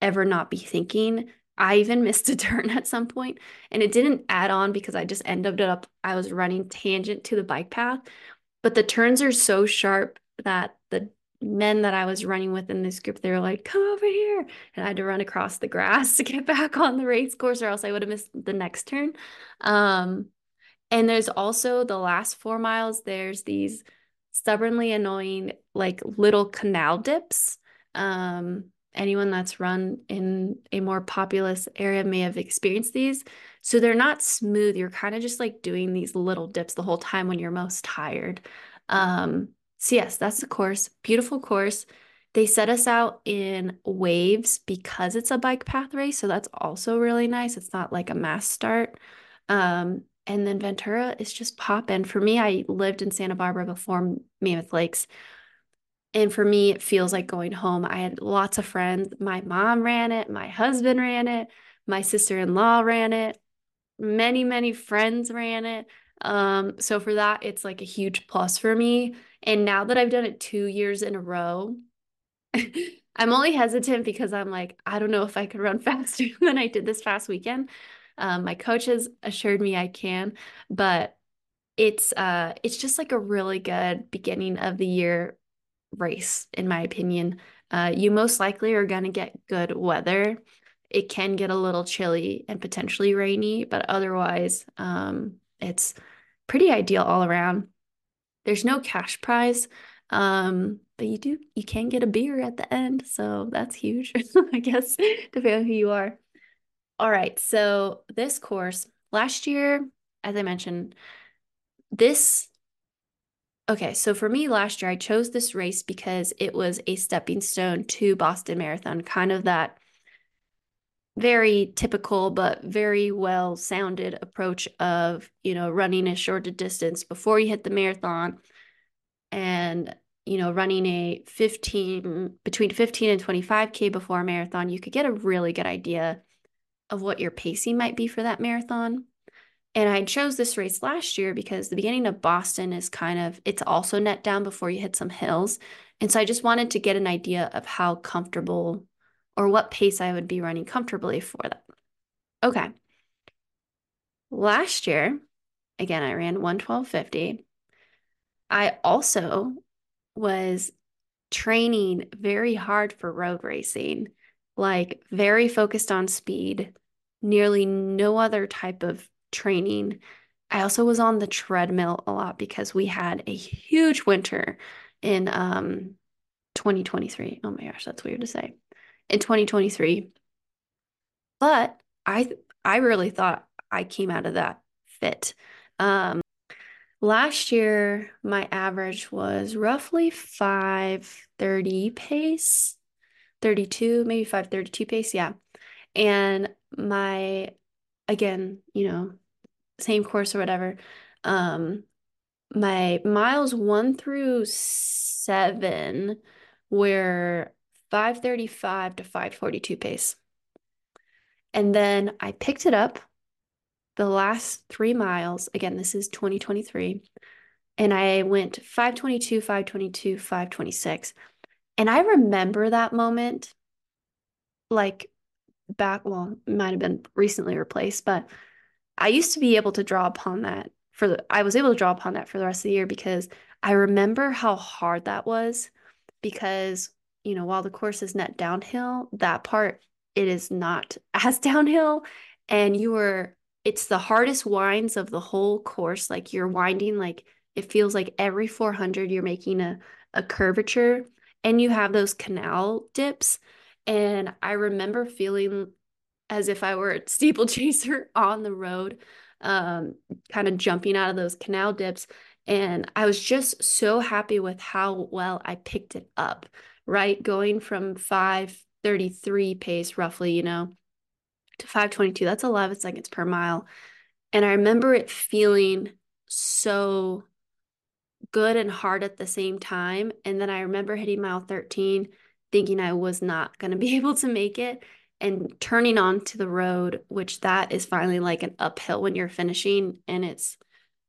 ever 0.00 0.24
not 0.24 0.50
be 0.50 0.56
thinking. 0.56 1.30
I 1.58 1.76
even 1.76 2.04
missed 2.04 2.28
a 2.28 2.36
turn 2.36 2.70
at 2.70 2.86
some 2.86 3.06
point 3.06 3.38
and 3.70 3.82
it 3.82 3.92
didn't 3.92 4.24
add 4.28 4.50
on 4.50 4.72
because 4.72 4.94
I 4.94 5.04
just 5.04 5.22
ended 5.24 5.60
up, 5.60 5.86
I 6.02 6.16
was 6.16 6.32
running 6.32 6.68
tangent 6.68 7.24
to 7.24 7.36
the 7.36 7.44
bike 7.44 7.70
path. 7.70 8.00
But 8.62 8.74
the 8.74 8.82
turns 8.82 9.22
are 9.22 9.32
so 9.32 9.64
sharp 9.66 10.18
that 10.44 10.76
the 10.90 11.10
men 11.42 11.82
that 11.82 11.94
I 11.94 12.04
was 12.04 12.24
running 12.24 12.52
with 12.52 12.68
in 12.68 12.82
this 12.82 13.00
group, 13.00 13.20
they 13.20 13.30
were 13.30 13.40
like, 13.40 13.64
come 13.64 13.82
over 13.82 14.06
here. 14.06 14.46
And 14.76 14.84
I 14.84 14.88
had 14.88 14.98
to 14.98 15.04
run 15.04 15.20
across 15.20 15.58
the 15.58 15.68
grass 15.68 16.16
to 16.18 16.24
get 16.24 16.46
back 16.46 16.76
on 16.76 16.98
the 16.98 17.06
race 17.06 17.34
course, 17.34 17.62
or 17.62 17.68
else 17.68 17.84
I 17.84 17.92
would 17.92 18.02
have 18.02 18.08
missed 18.08 18.30
the 18.34 18.52
next 18.52 18.86
turn. 18.86 19.12
Um, 19.60 20.26
and 20.90 21.08
there's 21.08 21.28
also 21.28 21.84
the 21.84 21.98
last 21.98 22.36
four 22.36 22.58
miles, 22.58 23.02
there's 23.02 23.42
these 23.42 23.84
stubbornly 24.40 24.92
annoying, 24.92 25.52
like 25.74 26.00
little 26.04 26.46
canal 26.46 26.96
dips. 26.96 27.58
Um, 27.94 28.70
anyone 28.94 29.30
that's 29.30 29.60
run 29.60 29.98
in 30.08 30.56
a 30.72 30.80
more 30.80 31.02
populous 31.02 31.68
area 31.76 32.04
may 32.04 32.20
have 32.20 32.38
experienced 32.38 32.94
these. 32.94 33.22
So 33.60 33.78
they're 33.78 33.94
not 33.94 34.22
smooth. 34.22 34.76
You're 34.76 34.88
kind 34.90 35.14
of 35.14 35.20
just 35.20 35.40
like 35.40 35.60
doing 35.60 35.92
these 35.92 36.14
little 36.14 36.46
dips 36.46 36.72
the 36.72 36.82
whole 36.82 36.96
time 36.96 37.28
when 37.28 37.38
you're 37.38 37.50
most 37.50 37.84
tired. 37.84 38.40
Um, 38.88 39.50
so, 39.78 39.96
yes, 39.96 40.16
that's 40.16 40.40
the 40.40 40.46
course. 40.46 40.88
Beautiful 41.02 41.38
course. 41.38 41.84
They 42.32 42.46
set 42.46 42.70
us 42.70 42.86
out 42.86 43.20
in 43.26 43.76
waves 43.84 44.58
because 44.58 45.16
it's 45.16 45.30
a 45.30 45.38
bike 45.38 45.66
path 45.66 45.92
race. 45.92 46.18
So, 46.18 46.26
that's 46.28 46.48
also 46.54 46.98
really 46.98 47.28
nice. 47.28 47.58
It's 47.58 47.72
not 47.74 47.92
like 47.92 48.08
a 48.08 48.14
mass 48.14 48.46
start. 48.46 48.98
Um, 49.50 50.04
and 50.26 50.46
then 50.46 50.58
Ventura 50.58 51.16
is 51.18 51.32
just 51.32 51.56
pop 51.56 51.90
in. 51.90 52.04
For 52.04 52.20
me, 52.20 52.38
I 52.38 52.64
lived 52.68 53.02
in 53.02 53.10
Santa 53.10 53.34
Barbara 53.34 53.66
before 53.66 54.16
Mammoth 54.40 54.72
Lakes. 54.72 55.06
And 56.12 56.32
for 56.32 56.44
me, 56.44 56.70
it 56.70 56.82
feels 56.82 57.12
like 57.12 57.26
going 57.26 57.52
home. 57.52 57.84
I 57.84 57.98
had 57.98 58.20
lots 58.20 58.58
of 58.58 58.66
friends. 58.66 59.14
My 59.20 59.40
mom 59.42 59.82
ran 59.82 60.12
it, 60.12 60.28
my 60.28 60.48
husband 60.48 61.00
ran 61.00 61.28
it, 61.28 61.48
my 61.86 62.02
sister 62.02 62.38
in 62.38 62.54
law 62.54 62.80
ran 62.80 63.12
it, 63.12 63.38
many, 63.98 64.44
many 64.44 64.72
friends 64.72 65.30
ran 65.30 65.64
it. 65.64 65.86
Um, 66.22 66.80
so 66.80 67.00
for 67.00 67.14
that, 67.14 67.44
it's 67.44 67.64
like 67.64 67.80
a 67.80 67.86
huge 67.86 68.26
plus 68.26 68.58
for 68.58 68.74
me. 68.74 69.14
And 69.42 69.64
now 69.64 69.84
that 69.84 69.96
I've 69.96 70.10
done 70.10 70.24
it 70.24 70.40
two 70.40 70.66
years 70.66 71.02
in 71.02 71.14
a 71.14 71.20
row, 71.20 71.76
I'm 72.54 73.32
only 73.32 73.52
hesitant 73.52 74.04
because 74.04 74.32
I'm 74.32 74.50
like, 74.50 74.78
I 74.84 74.98
don't 74.98 75.10
know 75.10 75.22
if 75.24 75.36
I 75.36 75.46
could 75.46 75.60
run 75.60 75.78
faster 75.80 76.24
than 76.40 76.58
I 76.58 76.66
did 76.66 76.86
this 76.86 77.02
past 77.02 77.28
weekend. 77.28 77.70
Um, 78.20 78.44
my 78.44 78.54
coaches 78.54 79.08
assured 79.22 79.60
me 79.60 79.76
I 79.76 79.88
can, 79.88 80.34
but 80.70 81.16
it's 81.76 82.12
uh 82.12 82.54
it's 82.62 82.76
just 82.76 82.98
like 82.98 83.12
a 83.12 83.18
really 83.18 83.58
good 83.58 84.10
beginning 84.10 84.58
of 84.58 84.76
the 84.78 84.86
year 84.86 85.38
race, 85.96 86.46
in 86.54 86.68
my 86.68 86.82
opinion. 86.82 87.40
Uh, 87.70 87.92
you 87.96 88.10
most 88.10 88.40
likely 88.40 88.74
are 88.74 88.86
going 88.86 89.04
to 89.04 89.10
get 89.10 89.46
good 89.48 89.76
weather. 89.76 90.38
It 90.90 91.08
can 91.08 91.36
get 91.36 91.50
a 91.50 91.56
little 91.56 91.84
chilly 91.84 92.44
and 92.48 92.60
potentially 92.60 93.14
rainy, 93.14 93.64
but 93.64 93.86
otherwise, 93.88 94.66
um, 94.76 95.36
it's 95.60 95.94
pretty 96.48 96.70
ideal 96.70 97.02
all 97.04 97.24
around. 97.24 97.68
There's 98.44 98.64
no 98.64 98.80
cash 98.80 99.20
prize, 99.20 99.68
um, 100.10 100.80
but 100.96 101.06
you 101.06 101.18
do 101.18 101.38
you 101.54 101.64
can 101.64 101.88
get 101.88 102.02
a 102.02 102.06
beer 102.06 102.40
at 102.40 102.56
the 102.56 102.72
end, 102.72 103.06
so 103.06 103.48
that's 103.50 103.74
huge, 103.76 104.12
I 104.52 104.58
guess, 104.60 104.96
depending 104.96 105.54
on 105.54 105.64
who 105.64 105.72
you 105.72 105.90
are. 105.90 106.18
All 107.00 107.10
right, 107.10 107.38
so 107.38 108.02
this 108.14 108.38
course 108.38 108.86
last 109.10 109.46
year, 109.46 109.88
as 110.22 110.36
I 110.36 110.42
mentioned, 110.42 110.94
this 111.90 112.46
okay, 113.70 113.94
so 113.94 114.12
for 114.12 114.28
me 114.28 114.48
last 114.48 114.82
year, 114.82 114.90
I 114.90 114.96
chose 114.96 115.30
this 115.30 115.54
race 115.54 115.82
because 115.82 116.34
it 116.38 116.52
was 116.52 116.78
a 116.86 116.96
stepping 116.96 117.40
stone 117.40 117.84
to 117.84 118.16
Boston 118.16 118.58
Marathon, 118.58 119.00
kind 119.00 119.32
of 119.32 119.44
that 119.44 119.78
very 121.16 121.72
typical 121.74 122.30
but 122.30 122.62
very 122.64 123.10
well 123.10 123.56
sounded 123.56 124.18
approach 124.20 124.68
of 124.78 125.30
you 125.42 125.54
know 125.54 125.70
running 125.70 126.06
a 126.06 126.14
shorter 126.14 126.50
distance 126.50 127.02
before 127.02 127.40
you 127.40 127.48
hit 127.48 127.64
the 127.64 127.70
marathon 127.70 128.38
and 129.32 129.96
you 130.26 130.36
know 130.36 130.52
running 130.52 130.84
a 130.84 131.22
15 131.26 132.34
between 132.44 132.70
15 132.70 133.10
and 133.10 133.24
25k 133.24 133.90
before 133.90 134.20
a 134.20 134.24
marathon 134.24 134.68
you 134.68 134.78
could 134.78 134.92
get 134.92 135.04
a 135.04 135.12
really 135.12 135.52
good 135.52 135.66
idea 135.66 136.22
of 136.90 137.02
what 137.02 137.20
your 137.20 137.30
pacing 137.30 137.76
might 137.76 137.96
be 137.96 138.06
for 138.06 138.22
that 138.22 138.40
marathon 138.40 139.04
and 139.74 139.88
i 139.88 140.02
chose 140.02 140.36
this 140.36 140.56
race 140.56 140.82
last 140.82 141.18
year 141.18 141.34
because 141.34 141.68
the 141.68 141.76
beginning 141.76 142.06
of 142.06 142.20
boston 142.20 142.72
is 142.72 142.88
kind 142.88 143.18
of 143.18 143.40
it's 143.44 143.62
also 143.66 143.98
net 143.98 144.22
down 144.24 144.42
before 144.42 144.70
you 144.70 144.80
hit 144.80 144.96
some 144.96 145.10
hills 145.10 145.58
and 146.00 146.10
so 146.10 146.20
i 146.20 146.24
just 146.24 146.42
wanted 146.44 146.70
to 146.70 146.78
get 146.78 146.96
an 146.96 147.06
idea 147.06 147.50
of 147.52 147.64
how 147.66 147.94
comfortable 147.94 148.84
or 149.36 149.48
what 149.48 149.70
pace 149.70 150.02
I 150.02 150.12
would 150.12 150.28
be 150.28 150.42
running 150.42 150.66
comfortably 150.66 151.20
for 151.20 151.38
that. 151.42 151.64
Okay. 152.42 152.70
Last 154.30 154.86
year, 154.86 155.18
again, 155.78 156.02
I 156.02 156.12
ran 156.12 156.36
112.50. 156.36 157.44
I 158.50 158.76
also 158.84 159.54
was 160.14 160.70
training 161.30 162.10
very 162.14 162.54
hard 162.54 162.92
for 162.92 163.10
road 163.10 163.42
racing. 163.42 164.08
like 164.56 165.02
very 165.10 165.48
focused 165.48 165.90
on 165.90 166.06
speed, 166.06 166.74
nearly 167.22 167.66
no 167.66 168.16
other 168.16 168.46
type 168.46 168.82
of 168.82 169.06
training. 169.32 170.00
I 170.50 170.62
also 170.62 170.84
was 170.84 171.00
on 171.00 171.18
the 171.18 171.26
treadmill 171.26 172.02
a 172.06 172.12
lot 172.12 172.38
because 172.38 172.74
we 172.74 172.86
had 172.86 173.22
a 173.26 173.34
huge 173.34 174.04
winter 174.04 174.58
in 175.02 175.28
um 175.28 175.94
2023. 176.54 177.40
Oh 177.44 177.50
my 177.50 177.64
gosh, 177.64 177.84
that's 177.84 178.04
weird 178.04 178.20
to 178.22 178.26
say. 178.26 178.54
In 179.08 179.18
2023. 179.20 180.10
But 181.38 181.78
I 182.06 182.30
I 182.64 182.76
really 182.78 183.10
thought 183.10 183.46
I 183.70 183.84
came 183.84 184.10
out 184.10 184.26
of 184.26 184.34
that 184.34 184.60
fit. 185.00 185.34
Um 185.78 186.20
last 187.00 187.52
year 187.52 188.10
my 188.22 188.48
average 188.52 189.10
was 189.10 189.56
roughly 189.56 190.10
530 190.10 191.90
pace. 191.90 192.76
32, 193.42 194.04
maybe 194.04 194.24
532 194.24 194.86
pace, 194.86 195.14
yeah. 195.14 195.32
And 195.94 196.50
my 196.76 197.50
again, 198.08 198.58
you 198.74 198.88
know, 198.88 199.12
same 199.78 200.04
course 200.04 200.34
or 200.34 200.38
whatever. 200.38 200.76
Um 201.24 201.84
my 202.54 203.00
miles 203.04 203.54
1 203.54 203.96
through 203.96 204.44
7 204.44 206.16
were 206.68 207.52
535 207.90 208.96
to 208.96 209.04
542 209.04 209.76
pace. 209.76 210.16
And 211.52 211.74
then 211.74 212.12
I 212.20 212.32
picked 212.32 212.66
it 212.66 212.74
up 212.74 213.00
the 213.96 214.06
last 214.06 214.64
three 214.68 214.94
miles. 214.94 215.48
Again, 215.54 215.76
this 215.76 215.94
is 215.94 216.08
2023. 216.08 217.02
And 217.78 217.94
I 217.94 218.22
went 218.22 218.56
522, 218.64 219.40
522, 219.40 220.18
526. 220.18 221.14
And 221.78 221.90
I 221.90 222.00
remember 222.00 222.70
that 222.70 222.92
moment 222.92 223.54
like 224.70 225.10
back, 225.76 226.04
well, 226.04 226.36
might 226.46 226.70
have 226.70 226.78
been 226.78 227.04
recently 227.14 227.56
replaced, 227.56 228.04
but 228.04 228.26
I 228.98 229.08
used 229.08 229.34
to 229.34 229.40
be 229.40 229.56
able 229.56 229.72
to 229.72 229.84
draw 229.84 230.06
upon 230.06 230.42
that 230.42 230.70
for 230.92 231.08
the, 231.08 231.24
I 231.30 231.42
was 231.42 231.56
able 231.56 231.70
to 231.70 231.78
draw 231.78 231.90
upon 231.90 232.14
that 232.14 232.28
for 232.28 232.38
the 232.38 232.44
rest 232.44 232.60
of 232.60 232.64
the 232.64 232.72
year 232.72 232.86
because 232.86 233.28
I 233.62 233.72
remember 233.72 234.30
how 234.30 234.56
hard 234.56 235.06
that 235.06 235.26
was 235.26 235.70
because, 236.22 236.90
you 237.24 237.34
know, 237.34 237.44
while 237.46 237.62
the 237.62 237.70
course 237.70 238.02
is 238.02 238.14
net 238.14 238.36
downhill, 238.36 239.08
that 239.12 239.44
part 239.44 239.80
it 240.14 240.28
is 240.28 240.50
not 240.50 240.96
as 241.14 241.38
downhill 241.38 242.04
and 242.48 242.76
you 242.76 242.92
were 242.92 243.34
it's 243.64 243.86
the 243.86 243.98
hardest 243.98 244.46
winds 244.46 244.96
of 244.96 245.10
the 245.10 245.20
whole 245.20 245.60
course. 245.60 246.08
Like 246.10 246.32
you're 246.32 246.48
winding 246.48 246.98
like 246.98 247.24
it 247.54 247.70
feels 247.70 247.94
like 247.94 248.14
every 248.18 248.46
400 248.46 249.10
you're 249.10 249.22
making 249.22 249.60
a 249.60 249.78
a 250.12 250.22
curvature 250.22 251.04
and 251.44 251.60
you 251.60 251.70
have 251.70 251.92
those 251.92 252.14
canal 252.14 252.86
dips 252.94 253.38
and 253.90 254.32
I 254.40 254.52
remember 254.52 255.04
feeling 255.04 255.72
as 256.30 256.46
if 256.46 256.62
I 256.62 256.76
were 256.76 256.92
a 256.92 257.08
steeplechaser 257.08 258.08
on 258.14 258.42
the 258.44 258.52
road 258.52 258.98
um, 259.40 259.94
kind 260.30 260.46
of 260.46 260.56
jumping 260.56 260.96
out 260.96 261.10
of 261.10 261.16
those 261.16 261.34
canal 261.34 261.72
dips 261.72 262.06
and 262.46 262.90
I 262.96 263.06
was 263.06 263.20
just 263.20 263.62
so 263.62 264.00
happy 264.00 264.40
with 264.40 264.60
how 264.60 265.08
well 265.10 265.40
I 265.44 265.56
picked 265.56 265.96
it 265.96 266.08
up 266.16 266.46
right 266.86 267.22
going 267.22 267.60
from 267.60 267.96
533 267.96 269.54
pace 269.56 269.98
roughly, 269.98 270.32
you 270.32 270.42
know, 270.42 270.74
to 271.58 271.66
522. 271.66 272.24
That's 272.24 272.44
11 272.44 272.80
seconds 272.80 273.08
per 273.08 273.24
mile. 273.24 273.66
And 274.32 274.44
I 274.44 274.52
remember 274.52 274.94
it 274.94 275.10
feeling 275.10 275.90
so 276.26 277.24
good 278.32 278.56
and 278.56 278.70
hard 278.70 279.02
at 279.02 279.16
the 279.16 279.26
same 279.26 279.58
time. 279.58 280.12
And 280.24 280.40
then 280.40 280.50
I 280.50 280.60
remember 280.60 280.96
hitting 280.96 281.20
mile 281.20 281.40
13, 281.40 282.08
thinking 282.52 282.80
I 282.80 282.92
was 282.92 283.22
not 283.22 283.58
going 283.58 283.70
to 283.72 283.76
be 283.76 283.96
able 283.96 284.14
to 284.16 284.28
make 284.28 284.58
it 284.58 284.82
and 285.20 285.54
turning 285.60 285.98
onto 285.98 286.38
the 286.38 286.48
road, 286.48 287.02
which 287.08 287.40
that 287.40 287.72
is 287.72 287.84
finally 287.84 288.20
like 288.20 288.42
an 288.42 288.54
uphill 288.58 289.02
when 289.02 289.14
you're 289.14 289.28
finishing. 289.28 289.98
And 290.08 290.24
it's 290.24 290.56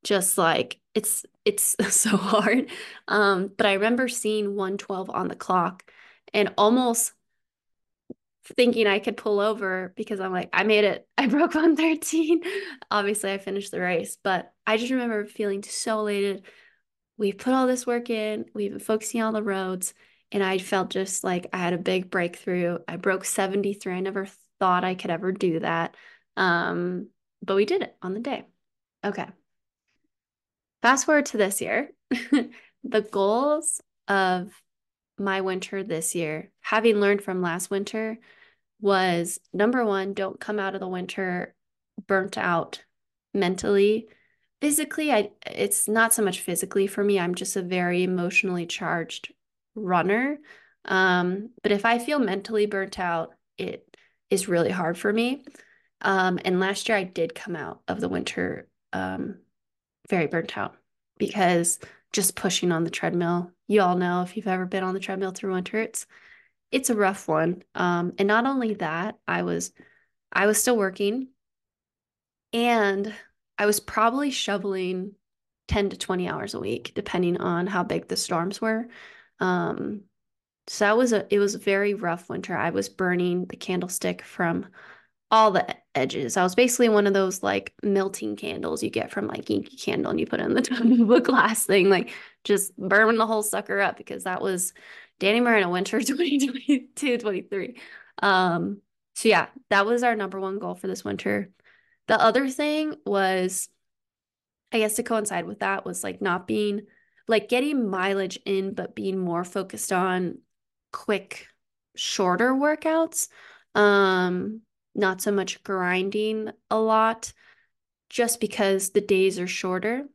just 0.03 0.37
like, 0.37 0.79
it's, 0.93 1.25
it's 1.45 1.75
so 1.89 2.17
hard. 2.17 2.69
Um, 3.07 3.51
but 3.55 3.65
I 3.65 3.73
remember 3.73 4.07
seeing 4.07 4.55
112 4.55 5.09
on 5.09 5.27
the 5.27 5.35
clock 5.35 5.89
and 6.33 6.53
almost 6.57 7.13
thinking 8.55 8.87
I 8.87 8.99
could 8.99 9.17
pull 9.17 9.39
over 9.39 9.93
because 9.95 10.19
I'm 10.19 10.31
like, 10.31 10.49
I 10.53 10.63
made 10.63 10.83
it. 10.83 11.07
I 11.17 11.27
broke 11.27 11.53
113. 11.55 12.43
Obviously, 12.89 13.31
I 13.31 13.37
finished 13.37 13.71
the 13.71 13.79
race, 13.79 14.17
but 14.21 14.51
I 14.65 14.77
just 14.77 14.91
remember 14.91 15.25
feeling 15.25 15.63
so 15.63 15.99
elated. 15.99 16.43
We've 17.17 17.37
put 17.37 17.53
all 17.53 17.67
this 17.67 17.85
work 17.85 18.09
in, 18.09 18.45
we've 18.55 18.71
been 18.71 18.79
focusing 18.79 19.21
on 19.21 19.33
the 19.33 19.43
roads, 19.43 19.93
and 20.31 20.43
I 20.43 20.57
felt 20.57 20.89
just 20.89 21.23
like 21.23 21.47
I 21.51 21.57
had 21.57 21.73
a 21.73 21.77
big 21.77 22.09
breakthrough. 22.09 22.79
I 22.87 22.95
broke 22.95 23.25
73. 23.25 23.93
I 23.93 23.99
never 23.99 24.27
thought 24.59 24.83
I 24.83 24.95
could 24.95 25.11
ever 25.11 25.31
do 25.31 25.59
that. 25.59 25.95
Um, 26.37 27.07
but 27.41 27.55
we 27.55 27.65
did 27.65 27.81
it 27.81 27.95
on 28.01 28.13
the 28.13 28.19
day. 28.19 28.45
Okay. 29.03 29.27
Fast 30.81 31.05
forward 31.05 31.25
to 31.27 31.37
this 31.37 31.61
year. 31.61 31.91
the 32.83 33.01
goals 33.01 33.81
of 34.07 34.51
my 35.17 35.41
winter 35.41 35.83
this 35.83 36.15
year, 36.15 36.49
having 36.61 36.99
learned 36.99 37.21
from 37.21 37.41
last 37.41 37.69
winter, 37.69 38.17
was 38.79 39.39
number 39.53 39.85
one, 39.85 40.13
don't 40.13 40.39
come 40.39 40.59
out 40.59 40.73
of 40.73 40.79
the 40.79 40.87
winter 40.87 41.53
burnt 42.07 42.37
out 42.37 42.83
mentally. 43.33 44.07
Physically, 44.59 45.11
I 45.11 45.31
it's 45.45 45.87
not 45.87 46.13
so 46.13 46.23
much 46.23 46.39
physically 46.39 46.87
for 46.87 47.03
me. 47.03 47.19
I'm 47.19 47.35
just 47.35 47.55
a 47.55 47.61
very 47.61 48.03
emotionally 48.03 48.65
charged 48.65 49.33
runner. 49.75 50.37
Um, 50.85 51.49
but 51.63 51.71
if 51.71 51.85
I 51.85 51.99
feel 51.99 52.19
mentally 52.19 52.65
burnt 52.65 52.99
out, 52.99 53.33
it 53.57 53.85
is 54.29 54.47
really 54.47 54.71
hard 54.71 54.97
for 54.97 55.11
me. 55.11 55.45
Um, 56.01 56.39
and 56.43 56.59
last 56.59 56.89
year 56.89 56.97
I 56.97 57.03
did 57.03 57.35
come 57.35 57.55
out 57.55 57.81
of 57.87 57.99
the 57.99 58.09
winter 58.09 58.67
um, 58.93 59.39
very 60.09 60.27
burnt 60.27 60.57
out 60.57 60.75
because 61.17 61.79
just 62.11 62.35
pushing 62.35 62.71
on 62.71 62.83
the 62.83 62.89
treadmill. 62.89 63.51
You 63.67 63.81
all 63.81 63.95
know 63.95 64.21
if 64.23 64.35
you've 64.35 64.47
ever 64.47 64.65
been 64.65 64.83
on 64.83 64.93
the 64.93 64.99
treadmill 64.99 65.31
through 65.31 65.53
winter, 65.53 65.77
it's 65.77 66.05
it's 66.71 66.89
a 66.89 66.95
rough 66.95 67.27
one. 67.27 67.63
Um, 67.75 68.13
and 68.17 68.27
not 68.27 68.45
only 68.45 68.73
that, 68.75 69.17
I 69.27 69.43
was 69.43 69.71
I 70.31 70.45
was 70.47 70.59
still 70.59 70.77
working 70.77 71.27
and 72.53 73.13
I 73.57 73.65
was 73.65 73.79
probably 73.79 74.31
shoveling 74.31 75.13
10 75.67 75.91
to 75.91 75.97
20 75.97 76.27
hours 76.27 76.53
a 76.53 76.59
week, 76.59 76.91
depending 76.95 77.37
on 77.37 77.67
how 77.67 77.83
big 77.83 78.07
the 78.07 78.17
storms 78.17 78.59
were. 78.59 78.87
Um, 79.41 80.03
so 80.67 80.85
that 80.85 80.97
was 80.97 81.11
a 81.13 81.27
it 81.33 81.39
was 81.39 81.55
a 81.55 81.59
very 81.59 81.93
rough 81.93 82.29
winter. 82.29 82.55
I 82.55 82.69
was 82.69 82.89
burning 82.89 83.45
the 83.45 83.57
candlestick 83.57 84.23
from 84.23 84.67
all 85.31 85.51
the 85.51 85.75
edges. 85.95 86.37
I 86.37 86.43
was 86.43 86.55
basically 86.55 86.89
one 86.89 87.07
of 87.07 87.13
those 87.13 87.41
like 87.41 87.73
melting 87.83 88.35
candles 88.35 88.83
you 88.83 88.89
get 88.89 89.11
from 89.11 89.27
like 89.27 89.49
Yankee 89.49 89.77
Candle 89.77 90.11
and 90.11 90.19
you 90.19 90.25
put 90.25 90.39
in 90.41 90.53
the 90.53 90.61
top 90.63 90.81
of 90.81 91.09
a 91.11 91.21
glass 91.21 91.65
thing, 91.65 91.89
like 91.89 92.11
just 92.43 92.75
burning 92.77 93.17
the 93.17 93.27
whole 93.27 93.43
sucker 93.43 93.79
up 93.79 93.97
because 93.97 94.25
that 94.25 94.41
was 94.41 94.73
Dani 95.19 95.41
Moreno 95.43 95.69
winter 95.69 96.01
2022 96.03 97.17
23. 97.17 97.77
Um, 98.21 98.81
so 99.15 99.29
yeah, 99.29 99.47
that 99.69 99.85
was 99.85 100.03
our 100.03 100.15
number 100.15 100.39
one 100.39 100.59
goal 100.59 100.75
for 100.75 100.87
this 100.87 101.03
winter. 101.03 101.51
The 102.07 102.21
other 102.21 102.49
thing 102.49 102.95
was, 103.05 103.69
I 104.71 104.79
guess 104.79 104.95
to 104.95 105.03
coincide 105.03 105.45
with 105.45 105.59
that 105.59 105.85
was 105.85 106.03
like 106.03 106.21
not 106.21 106.47
being 106.47 106.81
like 107.27 107.49
getting 107.49 107.89
mileage 107.89 108.39
in, 108.45 108.73
but 108.73 108.95
being 108.95 109.17
more 109.17 109.43
focused 109.43 109.93
on 109.93 110.39
quick, 110.91 111.47
shorter 111.95 112.53
workouts. 112.53 113.27
Um, 113.75 114.61
not 114.93 115.21
so 115.21 115.31
much 115.31 115.63
grinding 115.63 116.49
a 116.69 116.77
lot 116.77 117.31
just 118.09 118.41
because 118.41 118.89
the 118.89 119.01
days 119.01 119.39
are 119.39 119.47
shorter. 119.47 120.05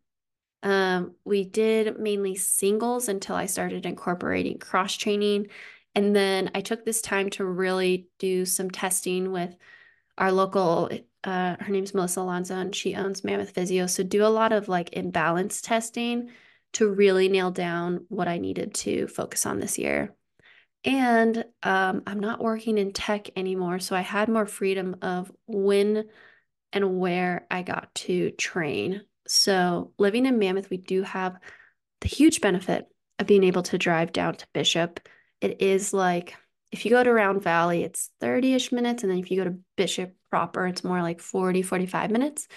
Um, 0.63 1.15
we 1.25 1.45
did 1.45 1.99
mainly 1.99 2.35
singles 2.35 3.09
until 3.09 3.37
I 3.37 3.47
started 3.47 3.87
incorporating 3.87 4.59
cross 4.59 4.95
training. 4.97 5.49
And 5.95 6.15
then 6.15 6.51
I 6.55 6.61
took 6.61 6.85
this 6.85 7.01
time 7.01 7.31
to 7.31 7.45
really 7.45 8.09
do 8.19 8.45
some 8.45 8.71
testing 8.71 9.33
with 9.33 9.57
our 10.19 10.31
local, 10.31 10.91
uh, 11.25 11.57
her 11.59 11.73
name's 11.73 11.95
Melissa 11.95 12.21
Alonso, 12.21 12.57
and 12.57 12.75
she 12.75 12.95
owns 12.95 13.25
Mammoth 13.25 13.51
Physio. 13.51 13.87
So 13.87 14.03
do 14.03 14.25
a 14.25 14.29
lot 14.29 14.53
of 14.53 14.69
like 14.69 14.93
imbalance 14.93 15.63
testing 15.63 16.31
to 16.77 16.89
really 16.89 17.29
nail 17.29 17.51
down 17.51 18.05
what 18.09 18.29
I 18.29 18.39
needed 18.39 18.75
to 18.75 19.07
focus 19.09 19.47
on 19.47 19.59
this 19.59 19.79
year. 19.79 20.15
And 20.85 21.45
um, 21.63 22.03
I'm 22.07 22.21
not 22.21 22.43
working 22.43 22.77
in 22.79 22.93
tech 22.93 23.31
anymore. 23.35 23.79
So 23.79 23.97
I 23.97 24.03
had 24.03 24.29
more 24.29 24.47
freedom 24.47 24.97
of 25.01 25.33
when 25.47 26.05
and 26.73 26.99
where 26.99 27.47
I 27.51 27.63
got 27.63 27.95
to 27.95 28.31
train. 28.33 29.03
So, 29.27 29.93
living 29.99 30.27
in 30.27 30.39
Mammoth, 30.39 30.71
we 30.71 30.77
do 30.77 31.03
have 31.03 31.39
the 32.03 32.09
huge 32.09 32.41
benefit 32.41 32.87
of 33.19 33.27
being 33.27 33.43
able 33.43 33.63
to 33.65 33.79
drive 33.79 34.13
down 34.13 34.35
to 34.37 34.47
Bishop. 34.53 35.01
It 35.41 35.63
is 35.63 35.93
like 35.93 36.37
if 36.71 36.85
you 36.85 36.91
go 36.91 37.03
to 37.03 37.13
Round 37.13 37.43
Valley, 37.43 37.83
it's 37.85 38.11
30 38.21 38.55
ish 38.55 38.71
minutes. 38.71 39.03
And 39.03 39.11
then 39.11 39.19
if 39.19 39.31
you 39.31 39.39
go 39.43 39.49
to 39.49 39.59
Bishop 39.77 40.15
proper, 40.31 40.67
it's 40.67 40.85
more 40.85 41.01
like 41.01 41.21
40, 41.21 41.63
45 41.63 42.11
minutes. 42.11 42.49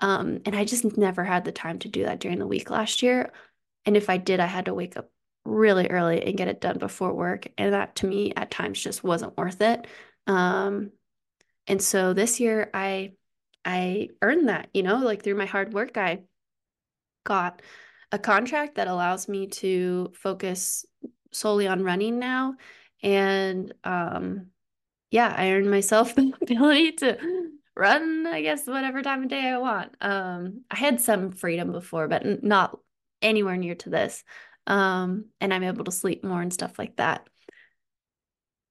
Um, 0.00 0.38
and 0.46 0.56
I 0.56 0.64
just 0.64 0.96
never 0.96 1.24
had 1.24 1.44
the 1.44 1.52
time 1.52 1.78
to 1.80 1.88
do 1.88 2.04
that 2.04 2.20
during 2.20 2.38
the 2.38 2.46
week 2.46 2.70
last 2.70 3.02
year. 3.02 3.32
And 3.86 3.96
if 3.96 4.10
I 4.10 4.16
did, 4.16 4.40
I 4.40 4.46
had 4.46 4.66
to 4.66 4.74
wake 4.74 4.96
up 4.96 5.10
really 5.44 5.88
early 5.88 6.22
and 6.22 6.36
get 6.36 6.48
it 6.48 6.60
done 6.60 6.78
before 6.78 7.14
work. 7.14 7.48
And 7.56 7.72
that 7.72 7.96
to 7.96 8.06
me 8.06 8.32
at 8.36 8.50
times 8.50 8.82
just 8.82 9.02
wasn't 9.02 9.36
worth 9.36 9.60
it. 9.60 9.86
Um, 10.26 10.92
and 11.66 11.82
so 11.82 12.12
this 12.12 12.40
year 12.40 12.70
I 12.74 13.12
I 13.64 14.08
earned 14.22 14.48
that, 14.48 14.68
you 14.72 14.82
know, 14.82 14.98
like 14.98 15.22
through 15.22 15.34
my 15.36 15.46
hard 15.46 15.74
work, 15.74 15.96
I 15.98 16.22
got 17.24 17.62
a 18.12 18.18
contract 18.18 18.76
that 18.76 18.88
allows 18.88 19.28
me 19.28 19.48
to 19.48 20.12
focus 20.14 20.86
solely 21.32 21.66
on 21.66 21.82
running 21.84 22.18
now. 22.18 22.54
And 23.02 23.72
um 23.84 24.46
yeah, 25.10 25.34
I 25.36 25.52
earned 25.52 25.70
myself 25.70 26.14
the 26.16 26.34
ability 26.42 26.92
to 26.92 27.18
run, 27.76 28.26
I 28.26 28.42
guess, 28.42 28.66
whatever 28.66 29.02
time 29.02 29.22
of 29.24 29.28
day 29.28 29.48
I 29.48 29.58
want. 29.58 29.94
Um, 30.00 30.62
I 30.70 30.76
had 30.76 31.00
some 31.00 31.32
freedom 31.32 31.72
before, 31.72 32.08
but 32.08 32.42
not 32.42 32.78
anywhere 33.22 33.56
near 33.56 33.74
to 33.76 33.90
this. 33.90 34.24
Um, 34.66 35.26
and 35.40 35.52
I'm 35.52 35.62
able 35.62 35.84
to 35.84 35.92
sleep 35.92 36.24
more 36.24 36.42
and 36.42 36.52
stuff 36.52 36.78
like 36.78 36.96
that. 36.96 37.28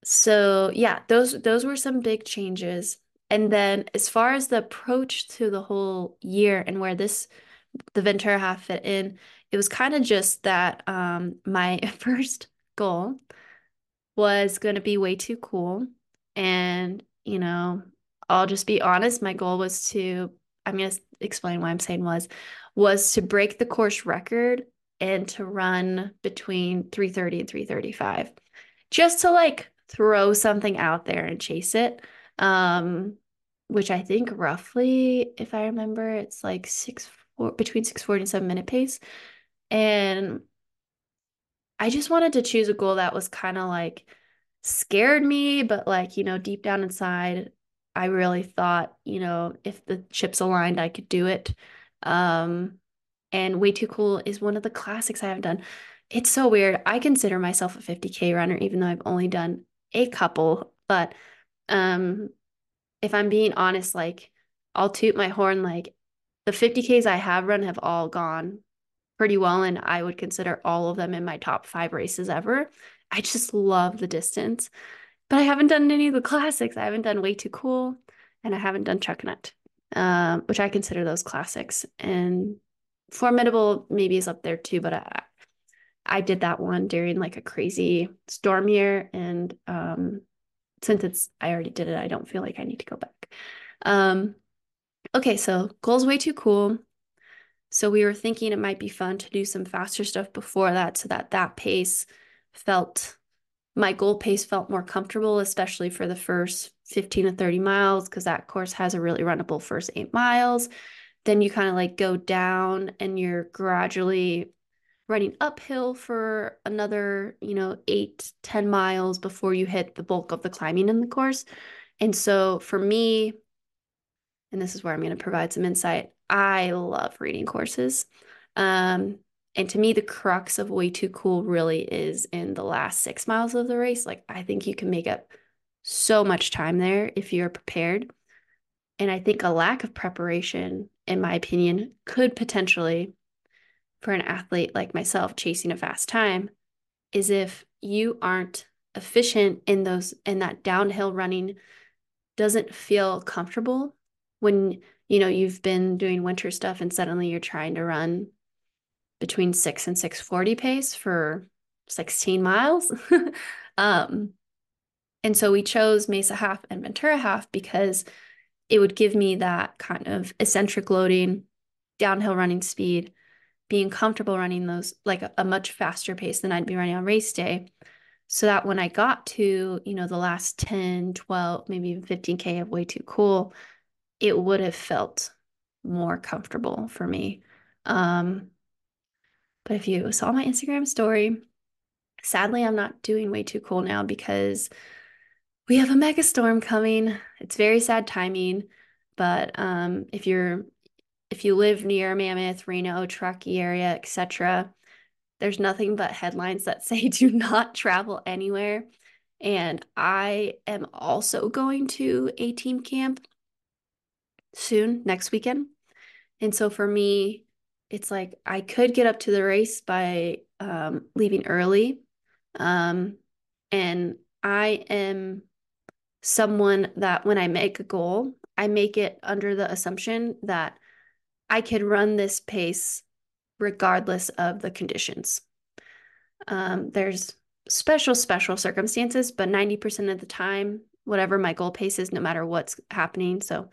So 0.03 0.71
yeah, 0.73 0.99
those 1.07 1.41
those 1.41 1.65
were 1.65 1.75
some 1.75 1.99
big 2.01 2.23
changes. 2.23 2.97
And 3.29 3.51
then 3.51 3.85
as 3.93 4.07
far 4.07 4.33
as 4.33 4.47
the 4.47 4.59
approach 4.59 5.27
to 5.29 5.49
the 5.49 5.61
whole 5.61 6.17
year 6.21 6.63
and 6.65 6.79
where 6.79 6.95
this 6.95 7.27
the 7.93 8.01
Ventura 8.01 8.39
half 8.39 8.65
fit 8.65 8.85
in, 8.85 9.19
it 9.51 9.57
was 9.57 9.69
kind 9.69 9.93
of 9.93 10.03
just 10.03 10.43
that 10.43 10.83
um 10.87 11.37
my 11.45 11.79
first 11.99 12.47
goal 12.75 13.19
was 14.15 14.57
going 14.59 14.75
to 14.75 14.81
be 14.81 14.97
way 14.97 15.15
too 15.15 15.37
cool. 15.37 15.87
And, 16.35 17.03
you 17.25 17.39
know, 17.39 17.83
I'll 18.29 18.47
just 18.47 18.67
be 18.67 18.81
honest, 18.81 19.21
my 19.21 19.33
goal 19.33 19.57
was 19.57 19.89
to 19.91 20.31
I'm 20.65 20.77
going 20.77 20.91
to 20.91 20.99
explain 21.21 21.61
why 21.61 21.69
I'm 21.69 21.79
saying 21.79 22.03
was 22.03 22.27
was 22.77 23.13
to 23.13 23.23
break 23.23 23.57
the 23.57 23.65
course 23.65 24.05
record 24.05 24.65
and 24.99 25.27
to 25.27 25.43
run 25.43 26.11
between 26.21 26.91
330 26.91 27.39
and 27.39 27.49
335 27.49 28.31
just 28.91 29.21
to 29.21 29.31
like 29.31 29.67
throw 29.89 30.31
something 30.31 30.77
out 30.77 31.03
there 31.05 31.25
and 31.25 31.41
chase 31.41 31.73
it. 31.73 32.01
Um, 32.37 33.15
which 33.67 33.89
I 33.89 34.01
think 34.01 34.29
roughly, 34.31 35.31
if 35.39 35.55
I 35.55 35.65
remember, 35.65 36.07
it's 36.07 36.43
like 36.43 36.67
six 36.67 37.09
four, 37.35 37.51
between 37.51 37.83
640 37.83 38.21
and 38.21 38.29
seven 38.29 38.47
minute 38.47 38.67
pace. 38.67 38.99
And 39.71 40.41
I 41.79 41.89
just 41.89 42.11
wanted 42.11 42.33
to 42.33 42.43
choose 42.43 42.69
a 42.69 42.75
goal 42.75 42.95
that 42.95 43.13
was 43.13 43.27
kind 43.27 43.57
of 43.57 43.67
like 43.67 44.05
scared 44.61 45.23
me, 45.23 45.63
but 45.63 45.87
like, 45.87 46.15
you 46.15 46.23
know, 46.23 46.37
deep 46.37 46.61
down 46.61 46.83
inside, 46.83 47.51
I 47.95 48.05
really 48.05 48.43
thought, 48.43 48.93
you 49.03 49.19
know, 49.19 49.55
if 49.63 49.83
the 49.87 50.05
chips 50.11 50.41
aligned, 50.41 50.79
I 50.79 50.89
could 50.89 51.09
do 51.09 51.25
it. 51.25 51.55
Um, 52.03 52.79
and 53.31 53.59
Way 53.59 53.71
Too 53.71 53.87
Cool 53.87 54.21
is 54.25 54.41
one 54.41 54.57
of 54.57 54.63
the 54.63 54.69
classics 54.69 55.23
I 55.23 55.27
have 55.27 55.41
done. 55.41 55.63
It's 56.09 56.29
so 56.29 56.47
weird. 56.47 56.81
I 56.85 56.99
consider 56.99 57.37
myself 57.39 57.75
a 57.75 57.79
50K 57.79 58.33
runner, 58.33 58.57
even 58.57 58.79
though 58.79 58.87
I've 58.87 59.01
only 59.05 59.27
done 59.27 59.65
a 59.93 60.07
couple. 60.07 60.73
But 60.87 61.13
um, 61.67 62.29
if 63.01 63.13
I'm 63.13 63.29
being 63.29 63.53
honest, 63.53 63.93
like 63.93 64.31
I'll 64.73 64.89
toot 64.89 65.15
my 65.15 65.27
horn, 65.27 65.63
like 65.63 65.93
the 66.45 66.53
50Ks 66.53 67.05
I 67.05 67.17
have 67.17 67.45
run 67.45 67.63
have 67.63 67.79
all 67.81 68.07
gone 68.07 68.59
pretty 69.17 69.37
well. 69.37 69.63
And 69.63 69.79
I 69.79 70.01
would 70.01 70.17
consider 70.17 70.61
all 70.63 70.89
of 70.89 70.97
them 70.97 71.13
in 71.13 71.25
my 71.25 71.37
top 71.37 71.65
five 71.65 71.91
races 71.91 72.29
ever. 72.29 72.71
I 73.11 73.21
just 73.21 73.53
love 73.53 73.97
the 73.97 74.07
distance. 74.07 74.69
But 75.29 75.39
I 75.39 75.43
haven't 75.43 75.67
done 75.67 75.91
any 75.91 76.07
of 76.07 76.13
the 76.13 76.21
classics. 76.21 76.77
I 76.77 76.85
haven't 76.85 77.01
done 77.01 77.21
Way 77.21 77.33
Too 77.33 77.49
Cool 77.49 77.97
and 78.43 78.55
I 78.55 78.59
haven't 78.59 78.85
done 78.85 78.99
Chuckanut, 78.99 79.51
um, 79.95 80.43
which 80.47 80.59
I 80.59 80.69
consider 80.69 81.03
those 81.03 81.23
classics. 81.23 81.85
And 81.99 82.57
Formidable 83.11 83.85
maybe 83.89 84.17
is 84.17 84.27
up 84.27 84.43
there 84.43 84.57
too, 84.57 84.81
but 84.81 84.93
I, 84.93 85.21
I 86.05 86.21
did 86.21 86.41
that 86.41 86.59
one 86.59 86.87
during 86.87 87.19
like 87.19 87.37
a 87.37 87.41
crazy 87.41 88.09
storm 88.27 88.67
year. 88.67 89.09
And 89.13 89.55
um, 89.65 90.21
since 90.81 91.03
it's, 91.03 91.29
I 91.39 91.51
already 91.51 91.69
did 91.69 91.87
it, 91.87 91.97
I 91.97 92.07
don't 92.07 92.27
feel 92.27 92.41
like 92.41 92.59
I 92.59 92.63
need 92.63 92.79
to 92.79 92.85
go 92.85 92.97
back. 92.97 93.33
Um, 93.85 94.35
okay, 95.15 95.37
so 95.37 95.69
goals 95.81 96.05
way 96.05 96.17
too 96.17 96.33
cool. 96.33 96.77
So 97.69 97.89
we 97.89 98.03
were 98.03 98.13
thinking 98.13 98.51
it 98.51 98.59
might 98.59 98.79
be 98.79 98.89
fun 98.89 99.17
to 99.19 99.29
do 99.29 99.45
some 99.45 99.65
faster 99.65 100.03
stuff 100.03 100.33
before 100.33 100.71
that 100.71 100.97
so 100.97 101.07
that 101.09 101.31
that 101.31 101.55
pace 101.55 102.05
felt, 102.53 103.17
my 103.75 103.93
goal 103.93 104.17
pace 104.17 104.45
felt 104.45 104.69
more 104.69 104.83
comfortable, 104.83 105.39
especially 105.39 105.89
for 105.89 106.07
the 106.07 106.15
first 106.15 106.71
15 106.87 107.25
to 107.25 107.31
30 107.31 107.59
miles, 107.59 108.09
because 108.09 108.23
that 108.25 108.47
course 108.47 108.73
has 108.73 108.93
a 108.93 109.01
really 109.01 109.23
runnable 109.23 109.61
first 109.61 109.91
eight 109.95 110.13
miles. 110.13 110.69
Then 111.25 111.41
you 111.41 111.49
kind 111.49 111.69
of 111.69 111.75
like 111.75 111.97
go 111.97 112.15
down 112.17 112.91
and 112.99 113.19
you're 113.19 113.45
gradually 113.45 114.53
running 115.09 115.35
uphill 115.39 115.93
for 115.93 116.57
another, 116.65 117.37
you 117.41 117.53
know, 117.53 117.77
eight, 117.87 118.31
10 118.43 118.69
miles 118.69 119.19
before 119.19 119.53
you 119.53 119.65
hit 119.65 119.95
the 119.95 120.03
bulk 120.03 120.31
of 120.31 120.41
the 120.41 120.49
climbing 120.49 120.89
in 120.89 121.01
the 121.01 121.07
course. 121.07 121.45
And 121.99 122.15
so 122.15 122.59
for 122.59 122.77
me, 122.77 123.33
and 124.51 124.61
this 124.61 124.75
is 124.75 124.83
where 124.83 124.93
I'm 124.93 125.01
going 125.01 125.15
to 125.15 125.23
provide 125.23 125.53
some 125.53 125.65
insight, 125.65 126.11
I 126.29 126.71
love 126.71 127.15
reading 127.19 127.45
courses. 127.45 128.05
Um, 128.55 129.19
and 129.55 129.69
to 129.71 129.79
me, 129.79 129.93
the 129.93 130.01
crux 130.01 130.59
of 130.59 130.69
Way 130.69 130.89
Too 130.89 131.09
Cool 131.09 131.43
really 131.43 131.81
is 131.81 132.25
in 132.25 132.53
the 132.53 132.63
last 132.63 132.99
six 132.99 133.27
miles 133.27 133.55
of 133.55 133.67
the 133.67 133.77
race. 133.77 134.05
Like, 134.05 134.23
I 134.29 134.43
think 134.43 134.67
you 134.67 134.75
can 134.75 134.89
make 134.89 135.07
up 135.07 135.31
so 135.89 136.25
much 136.25 136.51
time 136.51 136.79
there 136.79 137.09
if 137.15 137.31
you're 137.31 137.49
prepared. 137.49 138.11
And 138.99 139.09
I 139.09 139.19
think 139.19 139.43
a 139.43 139.49
lack 139.49 139.85
of 139.85 139.93
preparation, 139.93 140.89
in 141.05 141.21
my 141.21 141.35
opinion, 141.35 141.93
could 142.05 142.35
potentially 142.35 143.13
for 144.01 144.11
an 144.11 144.21
athlete 144.21 144.75
like 144.75 144.93
myself 144.93 145.37
chasing 145.37 145.71
a 145.71 145.77
fast 145.77 146.09
time 146.09 146.49
is 147.13 147.29
if 147.29 147.63
you 147.81 148.17
aren't 148.21 148.67
efficient 148.95 149.63
in 149.65 149.83
those 149.83 150.13
in 150.25 150.39
that 150.39 150.61
downhill 150.61 151.13
running 151.13 151.55
doesn't 152.35 152.75
feel 152.75 153.21
comfortable 153.21 153.95
when 154.39 154.81
you 155.07 155.19
know 155.19 155.27
you've 155.27 155.61
been 155.61 155.97
doing 155.97 156.21
winter 156.21 156.51
stuff 156.51 156.81
and 156.81 156.91
suddenly 156.91 157.29
you're 157.29 157.39
trying 157.39 157.75
to 157.75 157.83
run 157.83 158.27
between 159.19 159.53
6 159.53 159.87
and 159.87 159.97
640 159.97 160.55
pace 160.55 160.93
for 160.93 161.47
16 161.87 162.43
miles 162.43 162.91
um 163.77 164.33
and 165.23 165.35
so 165.35 165.51
we 165.51 165.63
chose 165.63 166.07
mesa 166.09 166.35
half 166.35 166.59
and 166.69 166.81
ventura 166.81 167.17
half 167.17 167.51
because 167.51 168.05
it 168.69 168.79
would 168.79 168.95
give 168.95 169.15
me 169.15 169.35
that 169.35 169.77
kind 169.77 170.07
of 170.07 170.33
eccentric 170.39 170.89
loading 170.89 171.43
downhill 171.99 172.35
running 172.35 172.61
speed 172.61 173.13
being 173.69 173.89
comfortable 173.89 174.37
running 174.37 174.65
those 174.65 174.93
like 175.05 175.21
a, 175.21 175.31
a 175.37 175.43
much 175.43 175.71
faster 175.71 176.15
pace 176.15 176.39
than 176.39 176.51
I'd 176.51 176.65
be 176.65 176.75
running 176.75 176.95
on 176.95 177.05
race 177.05 177.33
day. 177.33 177.67
So 178.27 178.45
that 178.47 178.65
when 178.65 178.79
I 178.79 178.89
got 178.89 179.25
to, 179.27 179.79
you 179.85 179.95
know, 179.95 180.07
the 180.07 180.17
last 180.17 180.59
10, 180.59 181.13
12, 181.13 181.69
maybe 181.69 181.89
even 181.89 182.03
15K 182.03 182.61
of 182.61 182.69
way 182.69 182.83
too 182.83 183.03
cool, 183.05 183.53
it 184.19 184.37
would 184.37 184.59
have 184.59 184.75
felt 184.75 185.31
more 185.83 186.17
comfortable 186.17 186.89
for 186.89 187.07
me. 187.07 187.41
Um, 187.85 188.47
but 189.63 189.77
if 189.77 189.87
you 189.87 190.11
saw 190.11 190.31
my 190.33 190.43
Instagram 190.43 190.85
story, 190.85 191.37
sadly, 192.21 192.65
I'm 192.65 192.75
not 192.75 193.01
doing 193.01 193.31
way 193.31 193.43
too 193.43 193.61
cool 193.61 193.81
now 193.81 194.03
because 194.03 194.69
we 195.67 195.77
have 195.77 195.89
a 195.89 195.95
mega 195.95 196.23
storm 196.23 196.61
coming. 196.61 197.17
It's 197.39 197.57
very 197.57 197.79
sad 197.79 198.07
timing. 198.07 198.63
But 199.17 199.51
um, 199.59 200.05
if 200.13 200.27
you're 200.27 200.65
if 201.29 201.43
you 201.43 201.55
live 201.55 201.83
near 201.83 202.15
Mammoth, 202.15 202.67
Reno, 202.67 203.05
Truckee 203.05 203.59
area, 203.59 203.93
etc., 203.93 204.73
there's 205.39 205.59
nothing 205.59 205.95
but 205.95 206.11
headlines 206.11 206.65
that 206.65 206.83
say 206.85 207.09
do 207.09 207.29
not 207.31 207.75
travel 207.75 208.21
anywhere. 208.25 208.85
And 209.39 209.85
I 209.95 210.55
am 210.65 210.87
also 210.93 211.49
going 211.49 211.87
to 211.87 212.31
a 212.37 212.53
team 212.53 212.81
camp 212.81 213.25
soon, 214.55 215.03
next 215.05 215.31
weekend. 215.31 215.67
And 216.39 216.55
so 216.55 216.69
for 216.69 216.87
me, 216.87 217.43
it's 217.89 218.09
like 218.09 218.35
I 218.45 218.61
could 218.61 218.93
get 218.93 219.05
up 219.05 219.19
to 219.21 219.31
the 219.31 219.43
race 219.43 219.81
by 219.81 220.39
um, 220.59 221.05
leaving 221.15 221.45
early. 221.45 221.99
Um, 222.59 223.17
and 223.71 224.15
I 224.41 224.85
am 224.89 225.43
someone 226.27 226.91
that 226.97 227.25
when 227.25 227.37
I 227.37 227.47
make 227.47 227.79
a 227.79 227.83
goal, 227.83 228.33
I 228.57 228.67
make 228.67 228.97
it 228.97 229.17
under 229.23 229.55
the 229.55 229.71
assumption 229.71 230.35
that 230.43 230.77
I 231.49 231.61
could 231.61 231.81
run 231.81 232.17
this 232.17 232.41
pace 232.41 233.01
regardless 233.59 234.27
of 234.29 234.61
the 234.61 234.69
conditions. 234.69 235.39
Um, 236.49 236.91
there's 236.91 237.33
special, 237.69 238.13
special 238.13 238.57
circumstances, 238.57 239.31
but 239.31 239.47
90% 239.47 240.11
of 240.11 240.19
the 240.19 240.25
time, 240.25 240.81
whatever 241.05 241.37
my 241.37 241.53
goal 241.53 241.71
pace 241.71 241.97
is, 241.97 242.11
no 242.11 242.19
matter 242.19 242.45
what's 242.45 242.77
happening. 242.91 243.41
So, 243.41 243.69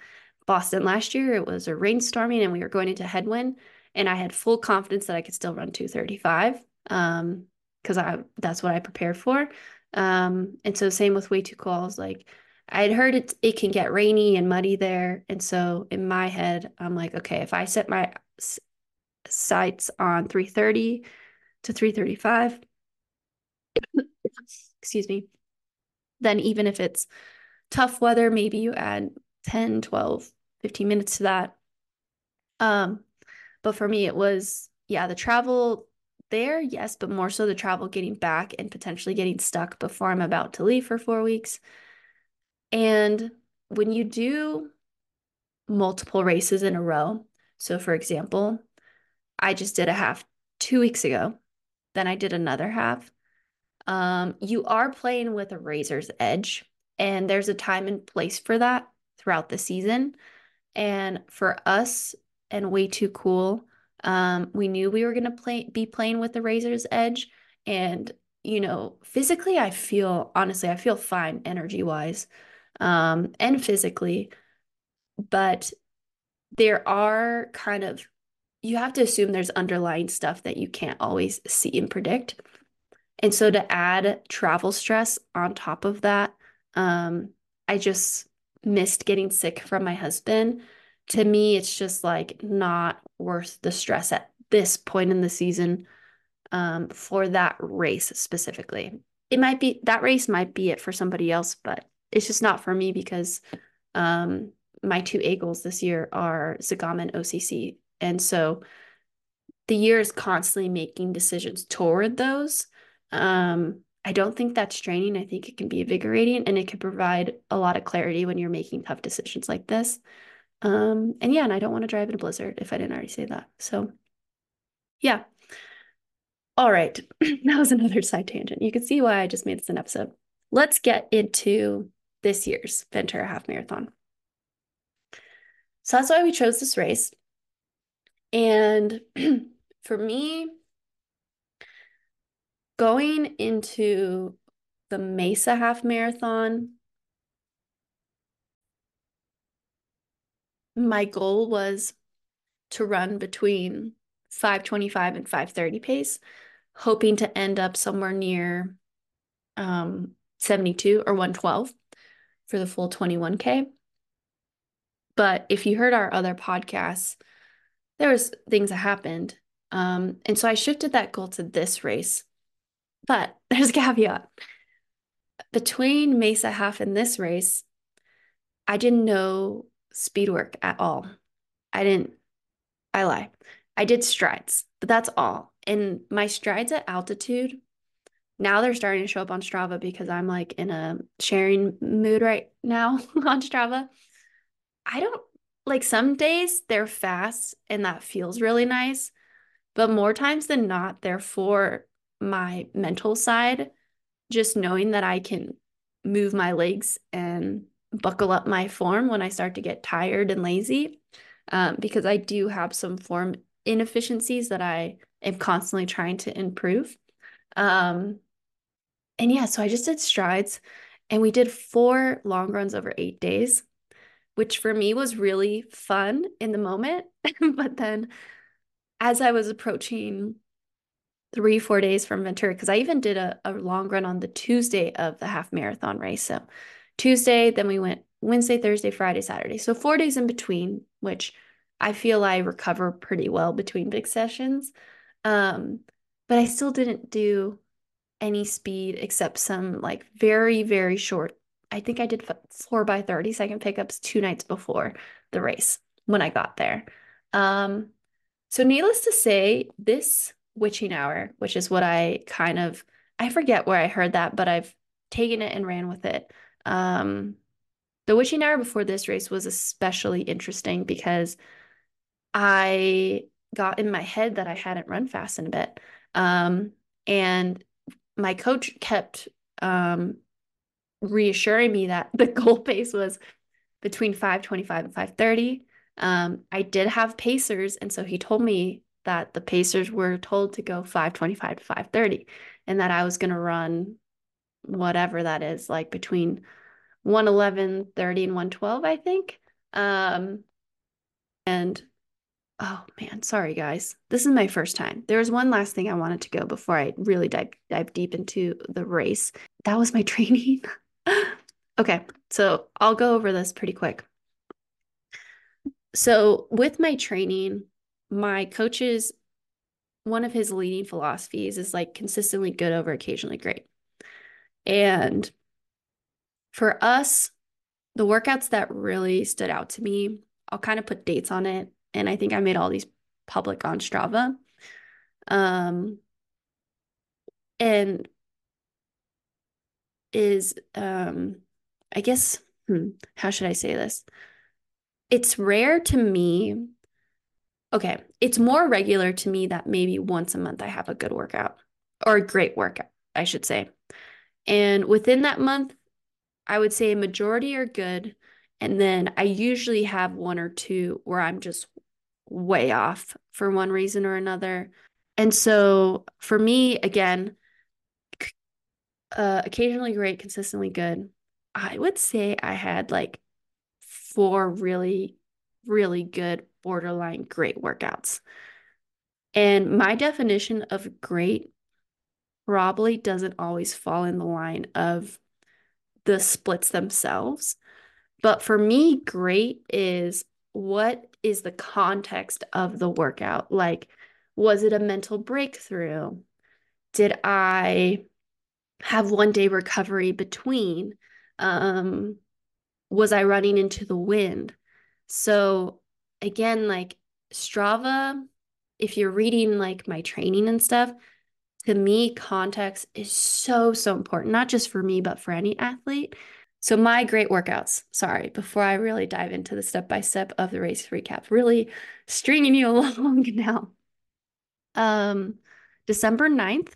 Boston 0.47 0.85
last 0.85 1.13
year, 1.13 1.35
it 1.35 1.47
was 1.47 1.67
a 1.67 1.73
rainstorming 1.73 2.45
and 2.45 2.53
we 2.53 2.61
were 2.61 2.69
going 2.69 2.89
into 2.89 3.05
headwind, 3.05 3.59
and 3.97 4.09
I 4.09 4.15
had 4.15 4.33
full 4.33 4.59
confidence 4.59 5.07
that 5.07 5.17
I 5.17 5.23
could 5.23 5.35
still 5.35 5.55
run 5.55 5.73
235 5.73 6.61
um, 6.91 7.47
because 7.83 7.99
I 7.99 8.19
that's 8.39 8.63
what 8.63 8.75
I 8.75 8.79
prepared 8.79 9.17
for. 9.17 9.49
Um, 9.93 10.59
and 10.65 10.79
so, 10.79 10.89
same 10.89 11.15
with 11.15 11.31
way 11.31 11.43
too 11.43 11.57
was 11.65 11.99
like, 11.99 12.29
I'd 12.69 12.93
heard 12.93 13.15
it 13.15 13.35
it 13.43 13.57
can 13.59 13.71
get 13.71 13.93
rainy 13.93 14.37
and 14.37 14.49
muddy 14.49 14.77
there, 14.77 15.25
and 15.29 15.43
so 15.43 15.87
in 15.91 16.09
my 16.09 16.29
head, 16.29 16.73
I'm 16.79 16.95
like, 16.95 17.15
okay, 17.15 17.43
if 17.43 17.53
I 17.55 17.67
set 17.67 17.89
my 17.89 18.13
sights 19.29 19.91
on 19.99 20.29
330 20.29 21.05
to 21.65 21.73
335, 21.73 22.59
excuse 24.83 25.09
me, 25.09 25.27
then 26.21 26.41
even 26.41 26.67
if 26.67 26.81
it's 26.81 27.07
tough 27.71 28.01
weather, 28.01 28.31
maybe 28.31 28.59
you 28.59 28.75
add 28.75 29.11
10, 29.45 29.83
12, 29.83 30.31
15 30.63 30.89
minutes 30.89 31.19
to 31.19 31.25
that. 31.25 31.57
Um, 32.61 33.01
but 33.63 33.75
for 33.77 33.89
me, 33.89 34.07
it 34.07 34.17
was, 34.17 34.69
yeah, 34.89 35.07
the 35.07 35.15
travel 35.15 35.87
there, 36.31 36.61
yes, 36.61 36.97
but 36.97 37.11
more 37.11 37.31
so 37.31 37.47
the 37.47 37.55
travel 37.55 37.89
getting 37.89 38.15
back 38.15 38.55
and 38.59 38.71
potentially 38.71 39.15
getting 39.15 39.39
stuck 39.39 39.79
before 39.79 40.11
I'm 40.11 40.23
about 40.23 40.55
to 40.55 40.65
leave 40.65 40.87
for 40.87 40.99
four 40.99 41.23
weeks. 41.23 41.61
And 42.75 43.31
when 43.69 43.93
you 43.93 44.03
do 44.03 44.71
multiple 45.69 46.25
races 46.25 46.65
in 46.65 46.75
a 46.75 46.83
row, 46.83 47.25
so 47.57 47.79
for 47.79 47.95
example, 47.95 48.59
I 49.39 49.55
just 49.55 49.77
did 49.77 49.89
a 49.89 49.93
half 49.93 50.25
two 50.59 50.81
weeks 50.81 51.05
ago, 51.05 51.39
then 51.95 52.09
I 52.09 52.17
did 52.17 52.33
another 52.33 52.69
half. 52.69 53.13
Um, 53.87 54.35
you 54.41 54.65
are 54.65 54.91
playing 54.91 55.35
with 55.35 55.53
a 55.53 55.59
razor's 55.59 56.11
edge, 56.19 56.65
and 56.99 57.31
there's 57.31 57.49
a 57.49 57.55
time 57.55 57.87
and 57.87 58.05
place 58.05 58.41
for 58.41 58.59
that 58.59 58.89
throughout 59.19 59.49
the 59.49 59.59
season. 59.59 60.17
And 60.75 61.21
for 61.31 61.57
us, 61.67 62.17
and 62.51 62.73
way 62.73 62.89
too 62.89 63.09
cool, 63.09 63.65
um, 64.03 64.51
we 64.53 64.67
knew 64.67 64.91
we 64.91 65.05
were 65.05 65.15
gonna 65.15 65.31
play 65.31 65.69
be 65.73 65.87
playing 65.87 66.19
with 66.19 66.33
the 66.33 66.43
razor's 66.43 66.87
edge, 66.91 67.29
and 67.67 68.11
you 68.43 68.61
know, 68.61 68.97
physically, 69.05 69.59
I 69.59 69.71
feel 69.71 70.33
honestly, 70.35 70.69
I 70.69 70.77
feel 70.77 70.97
fine 70.97 71.43
energy 71.45 71.85
wise, 71.85 72.27
um, 72.81 73.33
and 73.39 73.65
physically, 73.65 74.31
but 75.31 75.73
there 76.57 76.87
are 76.89 77.49
kind 77.53 77.85
of 77.85 78.07
you 78.63 78.79
have 78.79 78.95
to 78.95 79.03
assume 79.03 79.31
there's 79.31 79.51
underlying 79.51 80.09
stuff 80.09 80.43
that 80.45 80.57
you 80.57 80.69
can't 80.69 80.97
always 80.99 81.39
see 81.47 81.77
and 81.77 81.91
predict. 81.91 82.41
And 83.19 83.33
so 83.35 83.51
to 83.51 83.71
add 83.71 84.23
travel 84.29 84.73
stress 84.73 85.19
on 85.35 85.55
top 85.55 85.85
of 85.85 86.01
that, 86.01 86.35
um, 86.75 87.31
I 87.69 87.77
just 87.77 88.27
missed 88.65 89.05
getting 89.05 89.31
sick 89.31 89.61
from 89.61 89.85
my 89.85 89.93
husband. 89.93 90.63
To 91.11 91.23
me, 91.23 91.57
it's 91.57 91.77
just 91.77 92.05
like 92.05 92.43
not 92.43 93.03
worth 93.19 93.59
the 93.61 93.71
stress 93.71 94.13
at 94.13 94.31
this 94.51 94.79
point 94.79 95.11
in 95.11 95.21
the 95.21 95.29
season 95.29 95.87
um, 96.51 96.89
for 96.89 97.29
that 97.29 97.57
race 97.59 98.13
specifically. 98.15 98.99
It 99.29 99.41
might 99.41 99.61
be 99.61 99.81
that 99.83 100.03
race 100.03 100.27
might 100.27 100.55
be 100.55 100.71
it 100.71 100.81
for 100.81 100.93
somebody 100.93 101.31
else, 101.31 101.55
but 101.63 101.85
it's 102.15 102.27
just 102.27 102.43
not 102.43 102.63
for 102.63 102.75
me 102.75 102.93
because 102.93 103.41
um, 103.95 104.53
my 104.83 105.01
two 105.01 105.21
A 105.23 105.37
goals 105.37 105.63
this 105.63 105.83
year 105.83 106.09
are 106.13 106.57
Zegama 106.61 107.03
and 107.03 107.13
OCC. 107.13 107.77
And 108.01 108.21
so 108.21 108.63
the 109.69 109.77
year 109.77 110.01
is 110.01 110.13
constantly 110.13 110.69
making 110.69 111.13
decisions 111.13 111.65
toward 111.65 112.17
those. 112.17 112.67
Um, 113.11 113.81
I 114.05 114.13
don't 114.13 114.37
think 114.37 114.55
that's 114.55 114.81
draining. 114.81 115.17
I 115.17 115.25
think 115.25 115.49
it 115.49 115.57
can 115.57 115.69
be 115.69 115.81
invigorating 115.81 116.45
and 116.47 116.59
it 116.59 116.69
can 116.69 116.79
provide 116.79 117.35
a 117.51 117.57
lot 117.57 117.77
of 117.77 117.85
clarity 117.85 118.27
when 118.27 118.37
you're 118.37 118.51
making 118.51 118.83
tough 118.83 119.01
decisions 119.01 119.49
like 119.49 119.67
this. 119.67 119.99
Um, 120.61 121.15
and 121.21 121.33
yeah, 121.33 121.45
and 121.45 121.53
I 121.53 121.59
don't 121.59 121.73
want 121.73 121.83
to 121.83 121.89
drive 121.89 122.09
in 122.09 122.15
a 122.15 122.19
blizzard 122.19 122.59
if 122.59 122.73
I 122.73 122.79
didn't 122.79 122.93
already 122.93 123.09
say 123.09 123.25
that. 123.27 123.49
So 123.59 123.93
yeah. 125.01 125.25
All 126.57 126.71
right. 126.71 126.99
that 127.21 127.59
was 127.59 127.73
another 127.73 128.03
side 128.03 128.29
tangent. 128.29 128.63
You 128.63 128.71
can 128.71 128.85
see 128.85 129.01
why 129.01 129.21
I 129.21 129.27
just 129.27 129.47
made 129.47 129.59
this 129.59 129.69
an 129.71 129.79
episode. 129.79 130.13
Let's 130.51 130.79
get 130.79 131.09
into 131.11 131.91
this 132.25 132.49
year's 132.49 132.85
Ventura 132.93 133.29
Half 133.29 133.47
Marathon. 133.47 133.91
So 135.85 135.99
that's 135.99 136.11
why 136.11 136.25
we 136.25 136.33
chose 136.33 136.59
this 136.59 136.77
race. 136.77 137.13
And 138.33 139.01
for 139.85 139.97
me, 139.97 140.49
going 142.79 143.27
into 143.39 144.35
the 144.91 144.99
Mesa 144.99 145.55
Half 145.55 145.85
Marathon, 145.85 146.71
my 150.75 151.05
goal 151.05 151.49
was 151.49 151.93
to 152.71 152.85
run 152.85 153.19
between 153.19 153.93
525 154.31 155.17
and 155.17 155.29
530 155.29 155.79
pace, 155.79 156.19
hoping 156.75 157.17
to 157.17 157.39
end 157.39 157.61
up 157.61 157.77
somewhere 157.77 158.13
near 158.13 158.75
um, 159.57 160.13
72 160.41 161.05
or 161.07 161.13
112 161.13 161.73
for 162.47 162.59
the 162.59 162.67
full 162.67 162.91
21K. 162.91 163.67
But 165.17 165.47
if 165.49 165.67
you 165.67 165.77
heard 165.77 165.93
our 165.93 166.13
other 166.13 166.35
podcasts, 166.35 167.17
there 167.99 168.11
was 168.11 168.33
things 168.51 168.71
that 168.71 168.77
happened. 168.77 169.37
Um, 169.71 170.17
and 170.25 170.39
so 170.39 170.49
I 170.49 170.55
shifted 170.55 170.93
that 170.93 171.13
goal 171.13 171.29
to 171.29 171.43
this 171.43 171.85
race. 171.85 172.25
But 173.07 173.37
there's 173.51 173.71
a 173.71 173.73
caveat. 173.73 174.29
Between 175.53 176.19
Mesa 176.19 176.51
Half 176.51 176.81
and 176.81 176.97
this 176.97 177.19
race, 177.19 177.65
I 178.67 178.77
didn't 178.77 179.05
know 179.05 179.67
speed 179.93 180.29
work 180.29 180.57
at 180.63 180.81
all. 180.81 181.07
I 181.73 181.85
didn't, 181.85 182.13
I 182.93 183.05
lie. 183.05 183.31
I 183.77 183.85
did 183.85 184.05
strides, 184.05 184.65
but 184.81 184.89
that's 184.89 185.11
all. 185.17 185.53
And 185.67 186.01
my 186.11 186.27
strides 186.27 186.73
at 186.73 186.85
altitude, 186.89 187.59
now 188.39 188.61
they're 188.61 188.75
starting 188.75 189.03
to 189.03 189.09
show 189.09 189.23
up 189.23 189.31
on 189.31 189.41
Strava 189.41 189.81
because 189.81 190.09
I'm 190.09 190.27
like 190.27 190.55
in 190.55 190.71
a 190.71 190.99
sharing 191.21 191.77
mood 191.81 192.23
right 192.23 192.49
now 192.63 192.99
on 193.27 193.41
Strava. 193.41 193.89
I 194.87 195.01
don't 195.01 195.21
like 195.67 195.83
some 195.83 196.17
days 196.17 196.63
they're 196.69 196.87
fast 196.87 197.55
and 197.71 197.85
that 197.85 198.03
feels 198.03 198.41
really 198.41 198.65
nice, 198.65 199.11
but 199.75 199.91
more 199.91 200.13
times 200.13 200.47
than 200.47 200.67
not, 200.67 201.01
they're 201.01 201.19
for 201.19 201.87
my 202.21 202.67
mental 202.75 203.17
side, 203.17 203.71
just 204.31 204.57
knowing 204.57 204.93
that 204.93 205.05
I 205.05 205.21
can 205.21 205.55
move 206.05 206.35
my 206.35 206.53
legs 206.53 206.99
and 207.13 207.65
buckle 207.93 208.33
up 208.33 208.47
my 208.47 208.69
form 208.69 209.09
when 209.09 209.23
I 209.23 209.29
start 209.29 209.55
to 209.55 209.63
get 209.63 209.83
tired 209.83 210.31
and 210.31 210.43
lazy. 210.43 211.01
Um, 211.53 211.77
because 211.79 212.07
I 212.07 212.17
do 212.17 212.49
have 212.49 212.73
some 212.73 212.97
form 212.97 213.35
inefficiencies 213.67 214.49
that 214.49 214.63
I 214.63 214.97
am 215.23 215.37
constantly 215.37 215.87
trying 215.87 216.17
to 216.19 216.39
improve. 216.39 216.97
Um, 217.57 218.21
and 219.19 219.31
yeah, 219.31 219.45
so 219.45 219.63
I 219.63 219.69
just 219.69 219.85
did 219.85 220.01
strides 220.01 220.61
and 221.11 221.23
we 221.23 221.31
did 221.31 221.51
four 221.51 222.21
long 222.25 222.51
runs 222.51 222.75
over 222.75 222.93
eight 222.97 223.21
days 223.21 223.63
which 224.35 224.59
for 224.59 224.73
me 224.73 224.95
was 224.95 225.17
really 225.17 225.65
fun 225.71 226.25
in 226.41 226.53
the 226.53 226.59
moment. 226.59 227.07
but 227.55 227.77
then 227.77 228.09
as 229.01 229.21
I 229.21 229.33
was 229.33 229.49
approaching 229.49 230.37
three, 231.35 231.59
four 231.59 231.81
days 231.81 232.05
from 232.05 232.25
Ventura, 232.25 232.55
because 232.55 232.69
I 232.69 232.77
even 232.77 233.01
did 233.01 233.17
a, 233.17 233.39
a 233.45 233.53
long 233.53 233.89
run 233.89 234.05
on 234.05 234.21
the 234.21 234.29
Tuesday 234.29 234.93
of 234.93 235.19
the 235.19 235.27
half 235.27 235.53
marathon 235.53 235.99
race. 235.99 236.23
So 236.23 236.43
Tuesday, 236.97 237.51
then 237.51 237.67
we 237.67 237.79
went 237.79 238.03
Wednesday, 238.21 238.59
Thursday, 238.59 238.91
Friday, 238.91 239.21
Saturday. 239.21 239.59
So 239.59 239.75
four 239.75 239.97
days 239.97 240.17
in 240.17 240.27
between, 240.27 240.83
which 241.01 241.33
I 241.81 241.93
feel 241.93 242.25
I 242.25 242.39
recover 242.39 242.93
pretty 242.93 243.29
well 243.29 243.53
between 243.53 243.91
big 243.91 244.07
sessions. 244.07 244.73
Um, 245.25 245.81
but 246.29 246.39
I 246.39 246.47
still 246.47 246.71
didn't 246.71 247.11
do 247.11 247.59
any 248.25 248.45
speed 248.45 248.97
except 248.99 249.39
some 249.39 249.81
like 249.81 250.07
very, 250.17 250.63
very 250.63 250.97
short 250.97 251.37
I 251.75 251.81
think 251.81 251.99
I 251.99 252.07
did 252.07 252.25
four 252.51 252.85
by 252.85 253.03
30 253.03 253.33
second 253.33 253.61
pickups 253.61 253.99
two 253.99 254.21
nights 254.21 254.45
before 254.45 254.95
the 255.33 255.43
race 255.43 255.81
when 256.07 256.23
I 256.23 256.29
got 256.29 256.57
there. 256.57 256.85
Um, 257.33 257.89
so 258.49 258.63
needless 258.63 259.01
to 259.01 259.13
say, 259.13 259.71
this 259.77 260.33
witching 260.55 260.93
hour, 260.93 261.33
which 261.39 261.57
is 261.57 261.69
what 261.69 261.83
I 261.83 262.21
kind 262.29 262.61
of, 262.61 262.85
I 263.19 263.29
forget 263.29 263.67
where 263.67 263.81
I 263.81 263.89
heard 263.89 264.13
that, 264.13 264.37
but 264.37 264.47
I've 264.47 264.73
taken 265.11 265.43
it 265.43 265.53
and 265.53 265.67
ran 265.67 265.89
with 265.89 266.05
it. 266.05 266.31
Um, 266.65 267.35
the 268.07 268.15
witching 268.15 268.45
hour 268.45 268.57
before 268.57 268.85
this 268.85 269.09
race 269.09 269.29
was 269.29 269.45
especially 269.45 270.23
interesting 270.23 270.85
because 270.85 271.37
I 272.33 273.23
got 273.53 273.81
in 273.81 273.91
my 273.91 274.03
head 274.03 274.37
that 274.37 274.47
I 274.47 274.55
hadn't 274.55 274.87
run 274.87 275.09
fast 275.09 275.41
in 275.41 275.47
a 275.47 275.51
bit. 275.51 275.81
Um, 276.15 276.71
and 277.09 277.65
my 278.17 278.35
coach 278.35 278.79
kept 278.81 279.29
um, 279.61 280.17
reassuring 281.01 281.73
me 281.73 281.89
that 281.89 282.11
the 282.15 282.27
goal 282.43 282.59
pace 282.59 282.93
was 282.93 283.19
between 283.83 284.15
525 284.15 284.85
and 284.87 284.95
530. 284.95 285.63
Um, 285.99 286.41
I 286.51 286.63
did 286.63 286.89
have 286.89 287.17
pacers, 287.17 287.77
and 287.77 287.93
so 287.93 288.05
he 288.05 288.19
told 288.19 288.43
me 288.43 288.83
that 289.05 289.35
the 289.35 289.41
pacers 289.41 289.91
were 289.91 290.17
told 290.19 290.55
to 290.55 290.63
go 290.63 290.83
525 290.83 291.59
to 291.59 291.65
530 291.65 292.27
and 292.67 292.81
that 292.81 292.91
I 292.91 293.05
was 293.05 293.19
going 293.19 293.31
to 293.31 293.39
run 293.39 293.97
whatever 294.63 295.23
that 295.23 295.43
is, 295.43 295.69
like 295.69 295.91
between 295.91 296.43
111, 297.03 297.89
30, 297.95 298.25
and 298.25 298.35
112, 298.35 298.85
I 298.85 298.97
think. 298.97 299.39
Um, 299.75 300.45
and 301.45 301.83
oh 302.61 302.85
man, 303.01 303.23
sorry 303.23 303.55
guys. 303.55 303.97
This 304.11 304.27
is 304.27 304.33
my 304.33 304.47
first 304.47 304.77
time. 304.77 305.05
There 305.09 305.19
was 305.19 305.31
one 305.31 305.51
last 305.51 305.75
thing 305.75 305.89
I 305.89 305.95
wanted 305.95 306.23
to 306.23 306.31
go 306.31 306.47
before 306.47 306.79
I 306.79 306.95
really 306.97 307.29
dive, 307.29 307.51
dive 307.71 307.93
deep 307.93 308.15
into 308.15 308.57
the 308.69 308.85
race. 308.85 309.33
That 309.65 309.79
was 309.79 309.95
my 309.95 310.03
training. 310.05 310.63
okay, 311.79 312.07
so 312.31 312.67
I'll 312.81 312.95
go 312.95 313.15
over 313.15 313.33
this 313.33 313.53
pretty 313.53 313.73
quick. 313.73 314.05
So, 315.95 316.49
with 316.51 316.81
my 316.81 316.97
training, 316.97 317.65
my 318.11 318.47
coaches, 318.47 319.13
one 320.03 320.25
of 320.25 320.33
his 320.33 320.53
leading 320.53 320.85
philosophies 320.85 321.57
is 321.57 321.73
like 321.73 321.95
consistently 321.95 322.51
good 322.51 322.73
over 322.73 322.93
occasionally 322.93 323.37
great. 323.37 323.67
And 324.67 325.31
for 326.53 326.83
us, 326.83 327.31
the 327.95 328.07
workouts 328.07 328.51
that 328.51 328.75
really 328.75 329.25
stood 329.25 329.51
out 329.51 329.71
to 329.71 329.83
me, 329.83 330.19
I'll 330.49 330.59
kind 330.59 330.79
of 330.79 330.87
put 330.87 331.07
dates 331.07 331.31
on 331.31 331.47
it. 331.47 331.69
And 331.95 332.09
I 332.09 332.17
think 332.17 332.33
I 332.33 332.41
made 332.41 332.57
all 332.57 332.69
these 332.69 332.87
public 333.27 333.65
on 333.65 333.79
Strava. 333.79 334.35
Um, 335.29 335.99
and 337.59 338.09
is, 340.13 340.55
um, 340.75 341.37
I 341.95 342.01
guess, 342.01 342.39
hmm, 342.69 342.89
how 343.17 343.31
should 343.31 343.47
I 343.47 343.53
say 343.53 343.75
this? 343.75 344.05
It's 345.11 345.39
rare 345.39 345.81
to 345.81 345.97
me. 345.97 346.67
Okay, 347.73 347.99
it's 348.21 348.39
more 348.39 348.69
regular 348.69 349.13
to 349.13 349.29
me 349.29 349.49
that 349.49 349.67
maybe 349.67 349.99
once 349.99 350.35
a 350.35 350.39
month 350.39 350.63
I 350.63 350.67
have 350.67 350.89
a 350.89 350.95
good 350.95 351.13
workout 351.13 351.57
or 352.07 352.17
a 352.17 352.27
great 352.27 352.57
workout, 352.57 352.91
I 353.15 353.25
should 353.25 353.45
say. 353.45 353.71
And 354.47 354.85
within 354.85 355.23
that 355.23 355.41
month, 355.41 355.75
I 356.47 356.59
would 356.59 356.73
say 356.73 356.93
a 356.93 356.97
majority 356.97 357.57
are 357.57 357.67
good. 357.67 358.15
And 358.61 358.81
then 358.81 359.13
I 359.17 359.25
usually 359.25 359.85
have 359.85 360.15
one 360.15 360.39
or 360.39 360.49
two 360.49 361.01
where 361.05 361.21
I'm 361.21 361.41
just 361.41 361.67
way 362.29 362.73
off 362.73 363.17
for 363.33 363.51
one 363.51 363.71
reason 363.71 364.07
or 364.07 364.17
another. 364.17 364.71
And 365.17 365.33
so 365.33 366.05
for 366.19 366.39
me, 366.39 366.79
again, 366.79 367.37
uh, 369.17 369.43
occasionally 369.45 369.93
great, 369.93 370.19
consistently 370.19 370.71
good. 370.71 371.09
I 371.55 371.79
would 371.79 371.99
say 371.99 372.37
I 372.43 372.55
had 372.55 372.91
like 372.91 373.21
four 373.81 374.49
really, 374.49 375.17
really 375.67 376.03
good, 376.03 376.47
borderline 376.63 377.25
great 377.25 377.61
workouts. 377.61 378.21
And 379.35 379.79
my 379.79 379.95
definition 379.95 380.63
of 380.71 381.01
great 381.01 381.51
probably 382.47 382.97
doesn't 382.97 383.35
always 383.39 383.75
fall 383.75 384.05
in 384.05 384.19
the 384.19 384.25
line 384.25 384.67
of 384.75 385.19
the 386.05 386.21
splits 386.21 386.69
themselves. 386.69 387.57
But 388.23 388.43
for 388.43 388.57
me, 388.57 389.01
great 389.01 389.63
is 389.69 390.25
what 390.55 391.05
is 391.23 391.43
the 391.43 391.53
context 391.53 392.45
of 392.53 392.79
the 392.79 392.89
workout? 392.89 393.51
Like, 393.51 393.89
was 394.37 394.63
it 394.63 394.73
a 394.73 394.79
mental 394.79 395.19
breakthrough? 395.19 396.17
Did 396.93 397.19
I 397.25 398.05
have 398.81 399.11
one 399.11 399.33
day 399.33 399.49
recovery 399.49 400.13
between? 400.13 400.95
Um, 401.41 402.19
was 402.89 403.13
I 403.13 403.25
running 403.25 403.59
into 403.59 403.85
the 403.85 403.97
wind? 403.97 404.55
So, 405.09 405.81
again, 406.23 406.69
like 406.69 406.97
Strava, 407.33 408.23
if 408.79 408.97
you're 408.97 409.11
reading 409.11 409.59
like 409.59 409.89
my 409.89 410.03
training 410.03 410.49
and 410.49 410.63
stuff, 410.63 410.93
to 411.67 411.75
me, 411.75 412.15
context 412.15 412.87
is 412.95 413.11
so, 413.11 413.73
so 413.73 413.97
important, 413.97 414.31
not 414.31 414.49
just 414.49 414.69
for 414.69 414.83
me, 414.83 415.01
but 415.01 415.19
for 415.19 415.33
any 415.33 415.59
athlete. 415.59 416.15
So, 416.65 416.79
my 416.79 417.05
great 417.05 417.29
workouts, 417.29 417.83
sorry, 417.91 418.31
before 418.31 418.63
I 418.63 418.75
really 418.75 419.05
dive 419.05 419.33
into 419.33 419.55
the 419.55 419.63
step 419.63 419.87
by 419.87 420.01
step 420.01 420.33
of 420.39 420.51
the 420.51 420.63
race 420.63 420.87
recap, 420.89 421.31
really 421.31 421.69
stringing 422.07 422.55
you 422.55 422.71
along 422.79 423.27
now. 423.35 423.69
Um, 424.75 425.35
December 425.87 426.31
9th, 426.31 426.73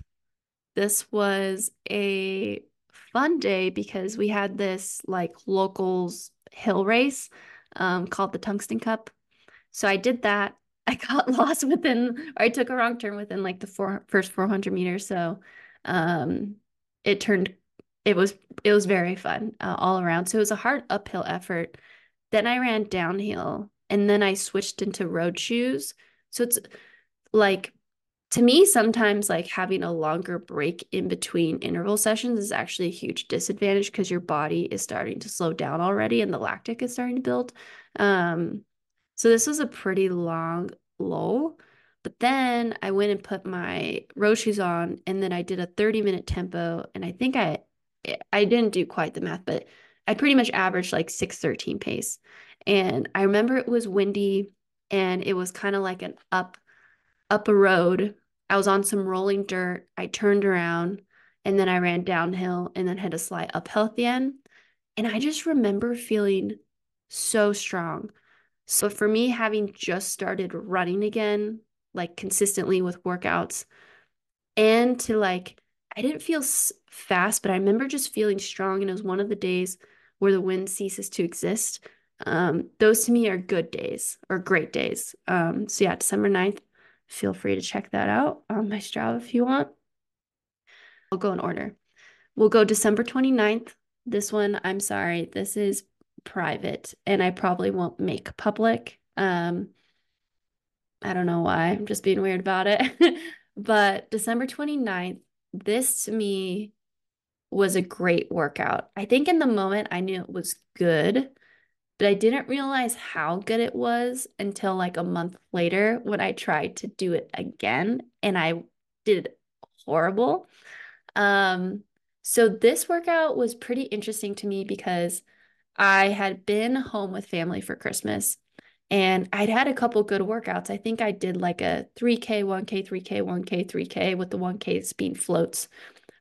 this 0.77 1.11
was 1.11 1.70
a 1.90 2.61
fun 3.14 3.38
day 3.38 3.70
because 3.70 4.18
we 4.18 4.29
had 4.29 4.59
this 4.59 5.01
like 5.07 5.35
locals 5.46 6.33
hill 6.53 6.85
race 6.85 7.31
um, 7.74 8.07
called 8.09 8.33
the 8.33 8.38
Tungsten 8.38 8.81
Cup. 8.81 9.09
So 9.70 9.88
I 9.88 9.96
did 9.96 10.20
that. 10.20 10.55
I 10.87 10.96
got 10.96 11.31
lost 11.31 11.64
within, 11.66 12.11
or 12.38 12.42
I 12.42 12.51
took 12.51 12.68
a 12.68 12.77
wrong 12.77 12.98
turn 12.98 13.16
within 13.16 13.42
like 13.42 13.61
the 13.61 13.66
four, 13.66 14.05
first 14.09 14.33
400 14.33 14.70
meters. 14.70 15.07
So 15.07 15.40
um, 15.87 16.57
it 17.05 17.22
turned, 17.22 17.55
it 18.09 18.16
was, 18.16 18.35
it 18.64 18.73
was 18.73 18.87
very 18.87 19.16
fun 19.16 19.53
uh, 19.61 19.75
all 19.77 20.01
around. 20.01 20.27
So 20.27 20.38
it 20.38 20.40
was 20.40 20.51
a 20.51 20.57
hard 20.57 20.83
uphill 20.88 21.25
effort. 21.27 21.77
Then 22.33 22.47
I 22.47 22.57
ran 22.57 22.85
downhill 22.85 23.71
and 23.90 24.09
then 24.09 24.23
I 24.23 24.33
switched 24.33 24.81
into 24.81 25.07
road 25.07 25.38
shoes. 25.38 25.92
So 26.31 26.42
it's 26.42 26.59
like 27.35 27.75
to 28.31 28.42
me, 28.42 28.64
sometimes 28.64 29.29
like 29.29 29.47
having 29.49 29.83
a 29.83 29.92
longer 29.92 30.38
break 30.38 30.88
in 30.90 31.09
between 31.09 31.59
interval 31.59 31.99
sessions 31.99 32.38
is 32.38 32.51
actually 32.51 32.88
a 32.88 32.92
huge 32.92 33.29
disadvantage 33.29 33.92
because 33.92 34.11
your 34.11 34.21
body 34.21 34.62
is 34.62 34.81
starting 34.81 35.18
to 35.21 35.29
slow 35.29 35.53
down 35.53 35.83
already 35.83 36.23
and 36.23 36.33
the 36.33 36.38
lactic 36.38 36.81
is 36.81 36.94
starting 36.94 37.16
to 37.16 37.23
build. 37.23 37.53
Um, 37.99 38.62
so 39.16 39.29
this 39.29 39.47
was 39.47 39.61
a 39.61 39.66
pretty 39.66 40.09
long 40.09 40.71
lull. 40.99 41.59
But 42.03 42.21
then 42.21 42.75
I 42.83 42.92
went 42.92 43.11
and 43.11 43.23
put 43.23 43.44
my 43.44 44.07
road 44.16 44.37
shoes 44.37 44.61
on 44.61 44.99
and 45.07 45.23
then 45.23 45.33
I 45.35 45.42
did 45.42 45.61
a 45.61 45.66
30 45.66 46.01
minute 46.01 46.27
tempo. 46.27 46.87
And 46.94 47.05
I 47.05 47.12
think 47.12 47.37
I 47.37 47.59
I 48.33 48.44
didn't 48.44 48.73
do 48.73 48.87
quite 48.87 49.14
the 49.14 49.21
math, 49.21 49.44
but 49.44 49.66
I 50.07 50.14
pretty 50.14 50.35
much 50.35 50.51
averaged 50.51 50.92
like 50.92 51.11
613 51.11 51.79
pace. 51.79 52.18
And 52.66 53.09
I 53.14 53.23
remember 53.23 53.57
it 53.57 53.68
was 53.68 53.87
windy 53.87 54.53
and 54.90 55.23
it 55.23 55.35
was 55.35 55.51
kind 55.51 55.77
of 55.77 55.83
like 55.83 56.03
an 56.03 56.14
up 56.33 56.57
up 57.31 57.49
a 57.49 57.55
road. 57.55 58.14
I 58.49 58.57
was 58.57 58.68
on 58.68 58.85
some 58.85 59.07
rolling 59.07 59.44
dirt. 59.44 59.87
I 59.97 60.07
turned 60.07 60.44
around 60.44 61.03
and 61.44 61.59
then 61.59 61.68
I 61.68 61.79
ran 61.79 62.05
downhill 62.05 62.73
and 62.75 62.88
then 62.88 62.99
had 62.99 63.14
a 63.14 63.18
slight 63.18 63.51
uphill 63.55 63.87
at 63.87 63.97
the 63.97 64.07
end. 64.07 64.35
And 64.97 65.07
I 65.07 65.18
just 65.18 65.47
remember 65.47 65.94
feeling 65.94 66.57
so 67.09 67.53
strong. 67.53 68.11
So 68.66 68.90
for 68.90 69.07
me, 69.07 69.29
having 69.29 69.73
just 69.73 70.11
started 70.11 70.53
running 70.55 71.05
again, 71.05 71.61
like 71.94 72.16
consistently 72.16 72.83
with 72.83 73.03
workouts, 73.03 73.64
and 74.57 74.99
to 75.01 75.16
like, 75.16 75.61
I 75.98 76.02
didn't 76.02 76.22
feel 76.22 76.42
fast, 76.88 77.42
but 77.42 77.50
I 77.50 77.54
remember 77.54 77.88
just 77.88 78.12
feeling 78.12 78.38
strong. 78.38 78.82
And 78.82 78.88
it 78.88 78.92
was 78.92 79.02
one 79.02 79.18
of 79.18 79.28
the 79.28 79.34
days 79.34 79.78
where 80.20 80.30
the 80.30 80.40
wind 80.40 80.70
ceases 80.70 81.08
to 81.11 81.24
exist. 81.24 81.84
Um, 82.24 82.70
those 82.78 83.04
to 83.06 83.12
me 83.12 83.28
are 83.28 83.37
good 83.37 83.72
days 83.72 84.16
or 84.30 84.38
great 84.38 84.72
days. 84.72 85.16
Um, 85.26 85.68
so 85.68 85.82
yeah, 85.82 85.96
December 85.96 86.30
9th, 86.30 86.61
feel 87.08 87.34
free 87.34 87.56
to 87.56 87.61
check 87.61 87.90
that 87.90 88.08
out 88.08 88.42
on 88.48 88.68
my 88.68 88.78
Strava 88.78 89.16
if 89.16 89.34
you 89.34 89.44
want. 89.44 89.70
I'll 91.11 91.18
go 91.18 91.32
in 91.32 91.40
order. 91.40 91.74
We'll 92.37 92.48
go 92.48 92.62
December 92.62 93.02
29th. 93.02 93.74
This 94.06 94.32
one, 94.32 94.61
I'm 94.62 94.78
sorry, 94.78 95.28
this 95.32 95.56
is 95.56 95.82
private 96.22 96.94
and 97.06 97.20
I 97.24 97.30
probably 97.32 97.72
won't 97.72 97.98
make 97.98 98.37
public. 98.37 99.00
Um, 99.16 99.70
I 101.02 101.12
don't 101.12 101.26
know 101.26 101.40
why. 101.40 101.70
I'm 101.70 101.87
just 101.87 102.04
being 102.04 102.22
weird 102.22 102.38
about 102.38 102.68
it. 102.68 103.18
but 103.56 104.12
December 104.12 104.46
29th, 104.46 105.18
this 105.52 106.04
to 106.04 106.12
me 106.12 106.72
was 107.50 107.76
a 107.76 107.82
great 107.82 108.30
workout. 108.30 108.90
I 108.96 109.04
think 109.04 109.28
in 109.28 109.38
the 109.38 109.46
moment 109.46 109.88
I 109.90 110.00
knew 110.00 110.20
it 110.20 110.30
was 110.30 110.56
good, 110.76 111.30
but 111.98 112.08
I 112.08 112.14
didn't 112.14 112.48
realize 112.48 112.94
how 112.94 113.37
good 113.37 113.61
it 113.61 113.74
was 113.74 114.26
until 114.38 114.76
like 114.76 114.96
a 114.96 115.04
month 115.04 115.37
later 115.52 116.00
when 116.02 116.20
I 116.20 116.32
tried 116.32 116.76
to 116.76 116.87
do 116.87 117.14
it 117.14 117.30
again 117.34 118.02
and 118.22 118.38
I 118.38 118.62
did 119.04 119.30
horrible. 119.87 120.46
Um, 121.16 121.82
so 122.22 122.48
this 122.48 122.88
workout 122.88 123.37
was 123.37 123.54
pretty 123.54 123.82
interesting 123.82 124.34
to 124.37 124.46
me 124.46 124.64
because 124.64 125.22
I 125.76 126.08
had 126.08 126.44
been 126.44 126.76
home 126.76 127.12
with 127.12 127.26
family 127.26 127.61
for 127.61 127.74
Christmas 127.74 128.37
and 128.90 129.29
I'd 129.33 129.48
had 129.48 129.68
a 129.68 129.74
couple 129.74 130.03
good 130.03 130.22
workouts. 130.22 130.70
I 130.70 130.79
think 130.79 131.01
I 131.01 131.12
did 131.12 131.37
like 131.37 131.61
a 131.61 131.87
3K, 131.98 132.42
1K, 132.44 132.87
3K, 132.88 133.22
1K, 133.22 133.70
3K 133.70 134.16
with 134.16 134.31
the 134.31 134.38
1K 134.38 134.85
speed 134.85 135.20
floats 135.20 135.68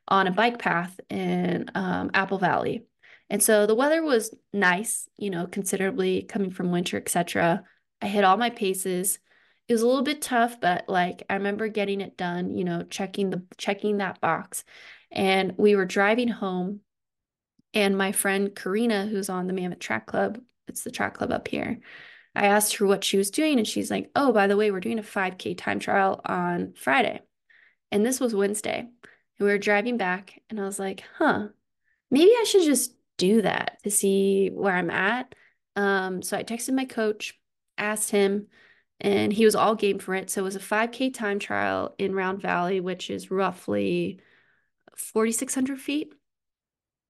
on 0.06 0.26
a 0.26 0.32
bike 0.32 0.58
path 0.58 0.98
in 1.08 1.66
um, 1.74 2.10
Apple 2.14 2.38
Valley. 2.38 2.84
And 3.30 3.42
so 3.42 3.66
the 3.66 3.74
weather 3.74 4.02
was 4.02 4.34
nice, 4.52 5.08
you 5.18 5.30
know, 5.30 5.46
considerably 5.46 6.22
coming 6.22 6.50
from 6.50 6.70
winter, 6.70 6.96
etc. 6.96 7.62
I 8.00 8.06
hit 8.06 8.24
all 8.24 8.36
my 8.36 8.50
paces. 8.50 9.18
It 9.66 9.72
was 9.74 9.82
a 9.82 9.86
little 9.86 10.02
bit 10.02 10.22
tough, 10.22 10.60
but 10.60 10.88
like 10.88 11.22
I 11.28 11.34
remember 11.34 11.68
getting 11.68 12.00
it 12.00 12.16
done, 12.16 12.54
you 12.54 12.64
know, 12.64 12.84
checking 12.84 13.30
the 13.30 13.42
checking 13.58 13.98
that 13.98 14.20
box. 14.20 14.64
And 15.10 15.54
we 15.58 15.74
were 15.74 15.84
driving 15.84 16.28
home 16.28 16.80
and 17.74 17.96
my 17.96 18.12
friend 18.12 18.54
Karina, 18.54 19.06
who's 19.06 19.28
on 19.28 19.46
the 19.46 19.52
Mammoth 19.52 19.78
Track 19.78 20.06
Club, 20.06 20.40
it's 20.68 20.82
the 20.82 20.90
track 20.90 21.14
club 21.14 21.30
up 21.30 21.48
here. 21.48 21.78
I 22.38 22.46
asked 22.46 22.76
her 22.76 22.86
what 22.86 23.02
she 23.02 23.16
was 23.16 23.32
doing, 23.32 23.58
and 23.58 23.66
she's 23.66 23.90
like, 23.90 24.10
Oh, 24.14 24.32
by 24.32 24.46
the 24.46 24.56
way, 24.56 24.70
we're 24.70 24.78
doing 24.78 25.00
a 25.00 25.02
5K 25.02 25.58
time 25.58 25.80
trial 25.80 26.20
on 26.24 26.72
Friday. 26.76 27.20
And 27.90 28.06
this 28.06 28.20
was 28.20 28.34
Wednesday. 28.34 28.78
And 28.78 28.90
we 29.40 29.46
were 29.46 29.58
driving 29.58 29.96
back, 29.96 30.40
and 30.48 30.60
I 30.60 30.64
was 30.64 30.78
like, 30.78 31.02
Huh, 31.16 31.48
maybe 32.12 32.30
I 32.30 32.44
should 32.44 32.62
just 32.62 32.94
do 33.16 33.42
that 33.42 33.78
to 33.82 33.90
see 33.90 34.50
where 34.50 34.76
I'm 34.76 34.90
at. 34.90 35.34
Um, 35.74 36.22
so 36.22 36.36
I 36.36 36.44
texted 36.44 36.74
my 36.74 36.84
coach, 36.84 37.36
asked 37.76 38.12
him, 38.12 38.46
and 39.00 39.32
he 39.32 39.44
was 39.44 39.56
all 39.56 39.74
game 39.74 39.98
for 39.98 40.14
it. 40.14 40.30
So 40.30 40.42
it 40.42 40.44
was 40.44 40.56
a 40.56 40.60
5K 40.60 41.12
time 41.12 41.40
trial 41.40 41.96
in 41.98 42.14
Round 42.14 42.40
Valley, 42.40 42.78
which 42.78 43.10
is 43.10 43.32
roughly 43.32 44.20
4,600 44.96 45.80
feet. 45.80 46.14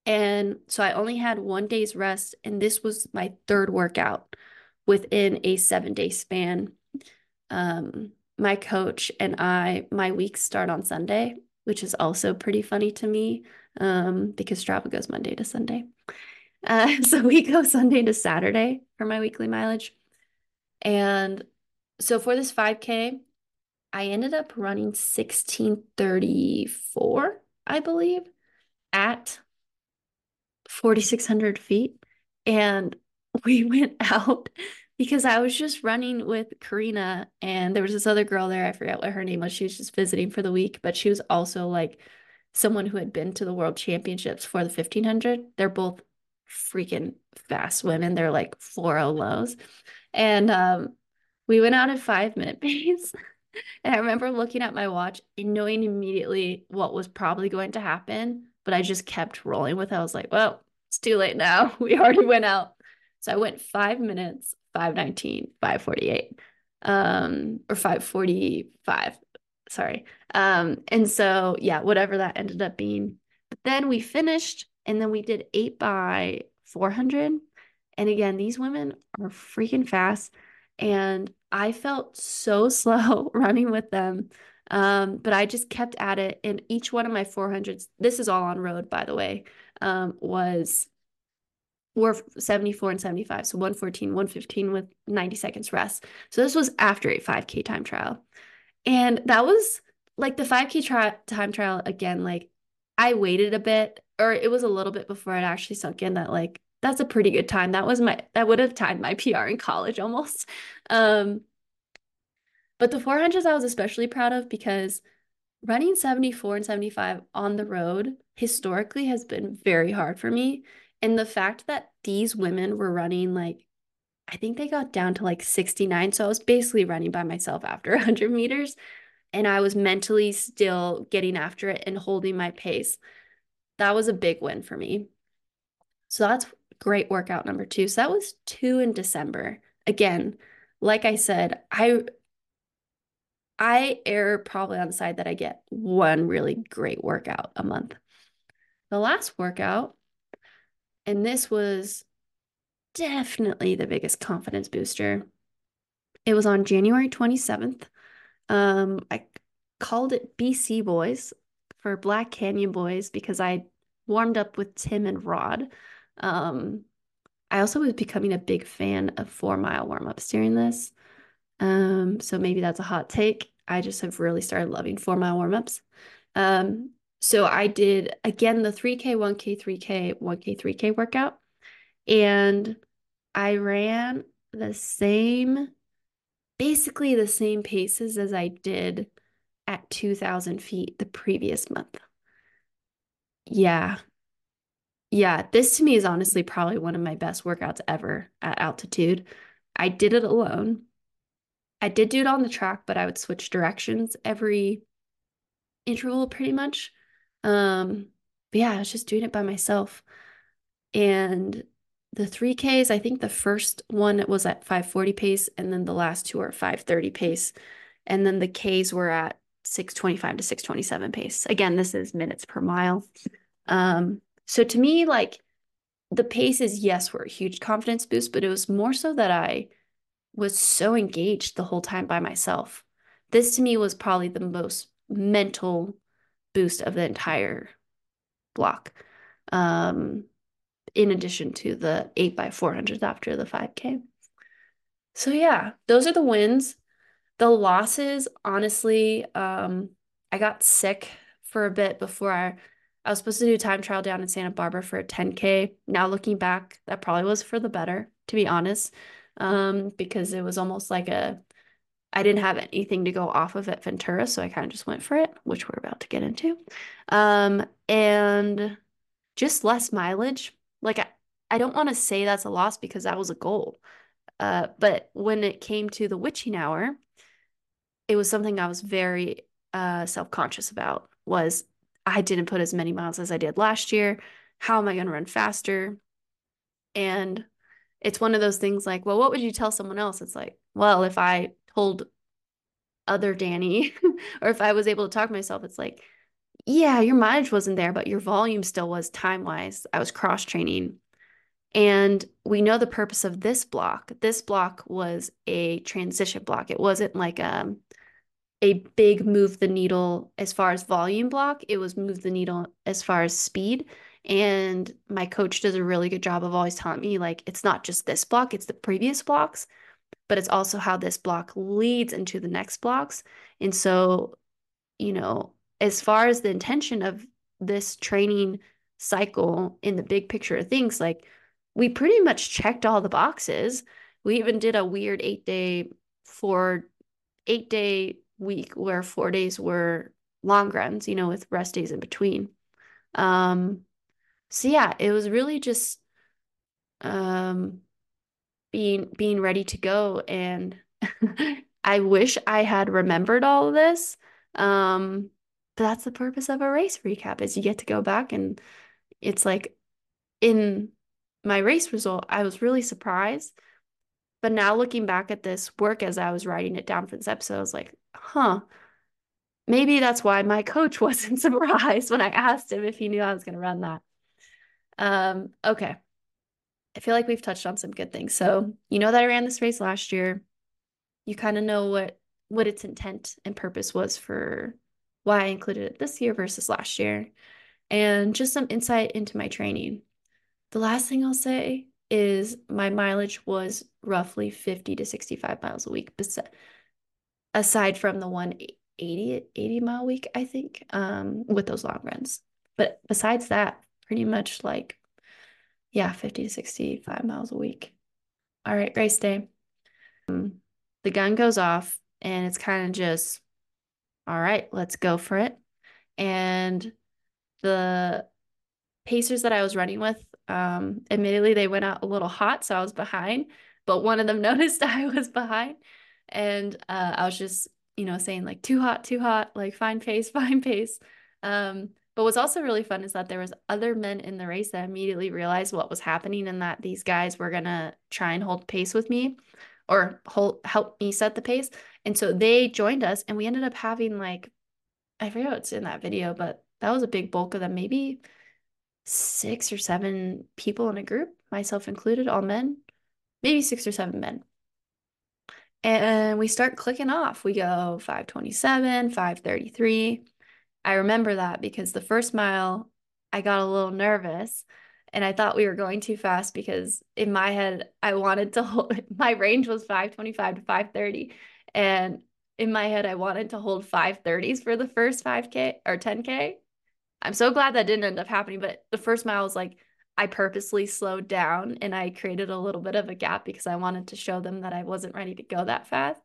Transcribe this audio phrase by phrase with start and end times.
[0.06, 4.34] And so I only had one day's rest, and this was my third workout
[4.88, 6.72] within a seven day span.
[7.50, 12.90] Um, my coach and I, my weeks start on Sunday, which is also pretty funny
[12.92, 13.44] to me
[13.78, 15.84] um, because Strava goes Monday to Sunday.
[16.66, 19.94] Uh, so we go Sunday to Saturday for my weekly mileage.
[20.80, 21.44] And
[22.00, 23.18] so for this 5K,
[23.92, 28.22] I ended up running 1634, I believe,
[28.92, 29.38] at
[30.68, 31.96] 4,600 feet.
[32.46, 32.96] And
[33.44, 34.48] we went out
[34.98, 38.66] because I was just running with Karina and there was this other girl there.
[38.66, 39.52] I forget what her name was.
[39.52, 42.00] She was just visiting for the week, but she was also like
[42.54, 45.40] someone who had been to the world championships for the 1500.
[45.56, 46.02] They're both
[46.48, 47.14] freaking
[47.48, 48.14] fast women.
[48.14, 49.56] They're like 4.0 lows.
[50.12, 50.96] And um,
[51.46, 53.12] we went out at five minute pace.
[53.84, 57.80] and I remember looking at my watch and knowing immediately what was probably going to
[57.80, 59.96] happen, but I just kept rolling with it.
[59.96, 61.74] I was like, well, it's too late now.
[61.80, 62.74] We already went out.
[63.28, 66.40] So I went five minutes, 519, 548,
[66.80, 69.18] um, or 545.
[69.68, 70.06] Sorry.
[70.34, 73.16] Um, and so yeah, whatever that ended up being.
[73.50, 77.32] But then we finished and then we did eight by 400.
[77.98, 80.32] And again, these women are freaking fast.
[80.78, 84.30] And I felt so slow running with them.
[84.70, 86.40] Um, but I just kept at it.
[86.44, 89.44] And each one of my 400s, this is all on road, by the way,
[89.82, 90.86] um, was
[91.98, 93.46] were 74 and 75.
[93.46, 96.04] So 114, 115 with 90 seconds rest.
[96.30, 98.22] So this was after a 5K time trial.
[98.86, 99.80] And that was
[100.16, 102.48] like the 5K tri- time trial again, like
[102.96, 106.14] I waited a bit, or it was a little bit before it actually sunk in
[106.14, 107.72] that like that's a pretty good time.
[107.72, 110.48] That was my that would have timed my PR in college almost.
[110.90, 111.42] Um
[112.78, 115.00] but the 400s I was especially proud of because
[115.66, 120.62] running 74 and 75 on the road historically has been very hard for me.
[121.02, 123.64] And the fact that these women were running like,
[124.26, 126.12] I think they got down to like 69.
[126.12, 128.76] So I was basically running by myself after 100 meters.
[129.32, 132.98] And I was mentally still getting after it and holding my pace.
[133.78, 135.08] That was a big win for me.
[136.08, 136.46] So that's
[136.80, 137.88] great workout number two.
[137.88, 139.60] So that was two in December.
[139.86, 140.38] Again,
[140.80, 142.02] like I said, I
[143.58, 147.94] I err probably on the side that I get one really great workout a month.
[148.90, 149.96] The last workout,
[151.08, 152.04] and this was
[152.94, 155.26] definitely the biggest confidence booster.
[156.26, 157.84] It was on January 27th.
[158.50, 159.24] Um, I
[159.80, 161.32] called it BC Boys
[161.78, 163.64] for Black Canyon Boys because I
[164.06, 165.68] warmed up with Tim and Rod.
[166.18, 166.84] Um,
[167.50, 170.92] I also was becoming a big fan of four mile warm ups during this.
[171.58, 173.50] Um, so maybe that's a hot take.
[173.66, 175.80] I just have really started loving four mile warm ups.
[176.34, 181.38] Um, so I did again the 3K, 1K, 3K, 1K, 3K workout.
[182.06, 182.76] And
[183.34, 185.68] I ran the same,
[186.58, 189.08] basically the same paces as I did
[189.66, 191.98] at 2,000 feet the previous month.
[193.44, 193.98] Yeah.
[195.10, 195.46] Yeah.
[195.52, 199.26] This to me is honestly probably one of my best workouts ever at altitude.
[199.76, 200.82] I did it alone.
[201.80, 204.82] I did do it on the track, but I would switch directions every
[205.86, 206.92] interval pretty much.
[207.44, 208.08] Um,
[208.50, 210.02] but yeah, I was just doing it by myself.
[210.94, 211.64] And
[212.12, 216.26] the 3Ks, I think the first one was at 540 pace, and then the last
[216.26, 217.52] two are 530 pace.
[218.06, 221.46] And then the Ks were at 625 to 627 pace.
[221.46, 223.04] Again, this is minutes per mile.
[223.66, 225.40] Um, so to me, like
[226.10, 229.68] the paces, yes, were a huge confidence boost, but it was more so that I
[230.34, 232.84] was so engaged the whole time by myself.
[233.30, 235.94] This to me was probably the most mental
[236.58, 237.68] boost of the entire
[238.56, 238.92] block.
[239.52, 240.24] Um,
[240.92, 244.00] in addition to the 8 by 400s after the 5K.
[245.14, 246.74] So, yeah, those are the wins.
[247.38, 249.90] The losses, honestly, um,
[250.32, 251.08] I got sick
[251.44, 252.56] for a bit before I,
[253.04, 255.74] I was supposed to do time trial down in Santa Barbara for a 10K.
[255.86, 258.92] Now, looking back, that probably was for the better, to be honest
[259.38, 261.40] um, because it was almost like a
[262.12, 264.86] I didn't have anything to go off of at Ventura, so I kind of just
[264.86, 266.56] went for it, which we're about to get into.
[267.08, 268.76] Um, and
[269.36, 270.56] just less mileage.
[270.82, 271.06] Like I,
[271.50, 273.80] I don't want to say that's a loss because that was a goal.
[274.40, 276.96] Uh, but when it came to the witching hour,
[278.06, 279.42] it was something I was very
[279.74, 281.64] uh, self-conscious about was
[282.06, 284.18] I didn't put as many miles as I did last year.
[284.58, 285.98] How am I going to run faster?
[286.94, 287.44] And
[288.00, 290.22] it's one of those things like, well, what would you tell someone else?
[290.22, 292.06] It's like, well, if I told
[293.06, 293.92] other Dani
[294.42, 296.02] or if I was able to talk to myself, it's like,
[296.66, 299.86] yeah, your mileage wasn't there, but your volume still was time wise.
[299.92, 300.96] I was cross training.
[301.74, 304.10] And we know the purpose of this block.
[304.20, 306.72] This block was a transition block.
[306.72, 307.76] It wasn't like a, um,
[308.60, 311.62] a big move the needle as far as volume block.
[311.68, 313.84] It was move the needle as far as speed.
[314.24, 317.84] And my coach does a really good job of always telling me, like, it's not
[317.84, 319.68] just this block, it's the previous blocks,
[320.28, 323.22] but it's also how this block leads into the next blocks.
[323.60, 324.36] And so,
[324.98, 327.26] you know, as far as the intention of
[327.60, 328.60] this training
[328.98, 331.24] cycle in the big picture of things, like,
[331.74, 333.84] we pretty much checked all the boxes.
[334.24, 335.90] We even did a weird eight day,
[336.24, 336.88] four,
[337.46, 342.00] eight day week where four days were long runs, you know, with rest days in
[342.00, 342.48] between.
[343.14, 343.82] Um,
[344.50, 346.00] so yeah, it was really just
[347.00, 347.80] um
[348.78, 350.76] being being ready to go and
[351.82, 354.16] I wish I had remembered all of this.
[354.54, 355.30] Um,
[355.76, 358.60] but that's the purpose of a race recap is you get to go back and
[359.20, 359.76] it's like
[360.40, 360.90] in
[361.42, 363.52] my race result, I was really surprised.
[364.42, 367.26] But now looking back at this work as I was writing it down for this
[367.26, 368.60] episode, I was like, huh,
[369.66, 373.34] maybe that's why my coach wasn't surprised when I asked him if he knew I
[373.34, 374.02] was going to run that.
[374.98, 375.96] Um, okay.
[376.96, 378.34] I feel like we've touched on some good things.
[378.34, 380.42] So, you know that I ran this race last year.
[381.26, 382.18] You kind of know what
[382.48, 384.74] what its intent and purpose was for
[385.24, 387.28] why I included it this year versus last year,
[387.90, 390.02] and just some insight into my training.
[390.70, 395.90] The last thing I'll say is my mileage was roughly 50 to 65 miles a
[395.90, 396.10] week,
[397.54, 398.78] aside from the 180
[399.54, 402.40] 80 mile week, I think, um, with those long runs.
[402.76, 404.97] But besides that, pretty much like,
[405.92, 407.92] yeah, 50 to 65 miles a week.
[408.66, 409.48] All right, race day.
[410.28, 410.54] Um,
[411.04, 413.40] the gun goes off and it's kind of just,
[414.26, 415.56] all right, let's go for it.
[416.18, 416.92] And
[417.62, 418.26] the
[419.06, 422.76] pacers that I was running with, um, admittedly, they went out a little hot, so
[422.76, 423.46] I was behind,
[423.86, 425.76] but one of them noticed I was behind.
[426.28, 430.00] And uh, I was just, you know, saying like too hot, too hot, like fine
[430.00, 430.98] pace, fine pace.
[431.42, 434.72] Um, but what's also really fun is that there was other men in the race
[434.72, 438.66] that immediately realized what was happening and that these guys were gonna try and hold
[438.66, 439.36] pace with me
[439.88, 441.70] or hold help me set the pace.
[442.04, 444.50] And so they joined us and we ended up having like
[445.20, 448.20] I forget what's in that video, but that was a big bulk of them, maybe
[449.04, 452.78] six or seven people in a group, myself included, all men,
[453.44, 454.42] maybe six or seven men.
[455.84, 457.44] And we start clicking off.
[457.44, 460.24] We go 527, 533.
[460.84, 462.90] I remember that because the first mile,
[463.32, 464.64] I got a little nervous
[465.12, 468.62] and I thought we were going too fast because in my head, I wanted to
[468.62, 471.32] hold my range was 525 to 530.
[471.74, 472.22] And
[472.58, 476.54] in my head, I wanted to hold 530s for the first 5K or 10K.
[477.22, 478.60] I'm so glad that didn't end up happening.
[478.60, 479.76] But the first mile was like,
[480.16, 483.76] I purposely slowed down and I created a little bit of a gap because I
[483.76, 486.20] wanted to show them that I wasn't ready to go that fast.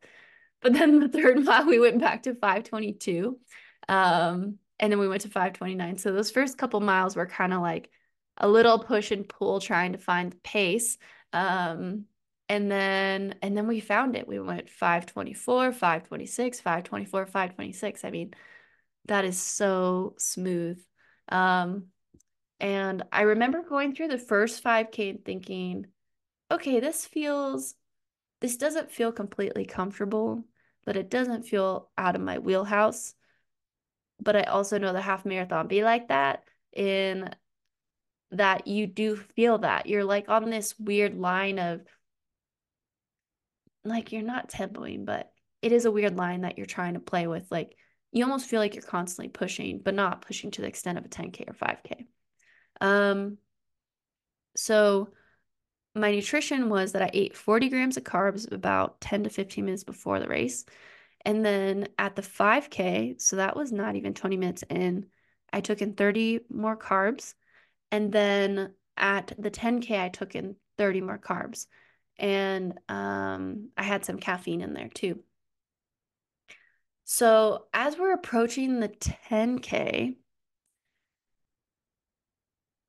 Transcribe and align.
But 0.61 0.73
then 0.73 0.99
the 0.99 1.09
third 1.09 1.39
mile, 1.43 1.67
we 1.67 1.79
went 1.79 1.99
back 1.99 2.23
to 2.23 2.33
522. 2.33 3.37
Um, 3.87 4.57
and 4.79 4.91
then 4.91 4.99
we 4.99 5.07
went 5.07 5.21
to 5.21 5.29
529. 5.29 5.97
So 5.97 6.11
those 6.11 6.31
first 6.31 6.57
couple 6.57 6.79
miles 6.79 7.15
were 7.15 7.25
kind 7.25 7.53
of 7.53 7.61
like 7.61 7.89
a 8.37 8.47
little 8.47 8.79
push 8.79 9.11
and 9.11 9.27
pull 9.27 9.59
trying 9.59 9.93
to 9.93 9.97
find 9.97 10.31
the 10.31 10.37
pace. 10.37 10.97
Um, 11.31 12.05
and 12.49 12.69
then 12.69 13.35
and 13.41 13.55
then 13.55 13.67
we 13.67 13.79
found 13.79 14.15
it. 14.15 14.27
We 14.27 14.39
went 14.39 14.69
524, 14.69 15.71
526, 15.71 16.59
524, 16.59 17.25
526. 17.25 18.03
I 18.03 18.11
mean, 18.11 18.33
that 19.05 19.25
is 19.25 19.39
so 19.39 20.15
smooth. 20.17 20.83
Um, 21.29 21.85
and 22.59 23.03
I 23.11 23.21
remember 23.23 23.61
going 23.61 23.95
through 23.95 24.09
the 24.09 24.17
first 24.17 24.63
5K 24.63 25.09
and 25.09 25.25
thinking, 25.25 25.87
okay, 26.51 26.79
this 26.79 27.05
feels 27.05 27.75
this 28.41 28.57
doesn't 28.57 28.91
feel 28.91 29.11
completely 29.11 29.65
comfortable, 29.65 30.43
but 30.85 30.97
it 30.97 31.09
doesn't 31.09 31.43
feel 31.43 31.89
out 31.97 32.15
of 32.15 32.21
my 32.21 32.39
wheelhouse 32.39 33.15
but 34.23 34.35
I 34.35 34.43
also 34.43 34.77
know 34.77 34.93
the 34.93 35.01
half 35.01 35.25
marathon 35.25 35.67
be 35.67 35.83
like 35.83 36.07
that 36.07 36.43
in 36.71 37.29
that 38.31 38.65
you 38.67 38.87
do 38.87 39.15
feel 39.15 39.59
that 39.59 39.85
you're 39.85 40.03
like 40.03 40.29
on 40.29 40.49
this 40.49 40.77
weird 40.79 41.15
line 41.15 41.59
of 41.59 41.81
like 43.83 44.11
you're 44.11 44.21
not 44.21 44.49
tempoing, 44.49 45.05
but 45.05 45.31
it 45.61 45.71
is 45.71 45.85
a 45.85 45.91
weird 45.91 46.17
line 46.17 46.41
that 46.41 46.57
you're 46.57 46.65
trying 46.65 46.95
to 46.95 46.99
play 46.99 47.27
with. 47.27 47.51
Like 47.51 47.75
you 48.11 48.23
almost 48.23 48.47
feel 48.47 48.59
like 48.59 48.75
you're 48.75 48.83
constantly 48.83 49.29
pushing, 49.29 49.79
but 49.79 49.93
not 49.93 50.21
pushing 50.21 50.51
to 50.51 50.61
the 50.61 50.67
extent 50.67 50.97
of 50.97 51.05
a 51.05 51.09
10K 51.09 51.45
or 51.47 51.53
5K. 51.53 52.05
Um, 52.81 53.37
so 54.55 55.09
my 55.95 56.11
nutrition 56.11 56.69
was 56.69 56.93
that 56.93 57.01
I 57.01 57.11
ate 57.13 57.35
40 57.35 57.69
grams 57.69 57.97
of 57.97 58.03
carbs 58.03 58.51
about 58.51 58.99
10 59.01 59.23
to 59.23 59.29
15 59.29 59.65
minutes 59.65 59.83
before 59.83 60.19
the 60.19 60.27
race. 60.27 60.65
And 61.25 61.45
then 61.45 61.87
at 61.97 62.15
the 62.15 62.21
5K, 62.21 63.21
so 63.21 63.37
that 63.37 63.55
was 63.55 63.71
not 63.71 63.95
even 63.95 64.13
20 64.13 64.37
minutes 64.37 64.63
in, 64.69 65.07
I 65.51 65.61
took 65.61 65.81
in 65.81 65.93
30 65.93 66.41
more 66.49 66.75
carbs. 66.75 67.33
And 67.91 68.11
then 68.11 68.73
at 68.97 69.33
the 69.37 69.51
10K, 69.51 70.01
I 70.03 70.09
took 70.09 70.35
in 70.35 70.55
30 70.77 71.01
more 71.01 71.17
carbs. 71.17 71.67
And 72.17 72.77
um, 72.89 73.69
I 73.77 73.83
had 73.83 74.05
some 74.05 74.19
caffeine 74.19 74.61
in 74.61 74.73
there 74.73 74.89
too. 74.89 75.23
So 77.05 77.65
as 77.73 77.97
we're 77.97 78.13
approaching 78.13 78.79
the 78.79 78.89
10K, 78.89 80.15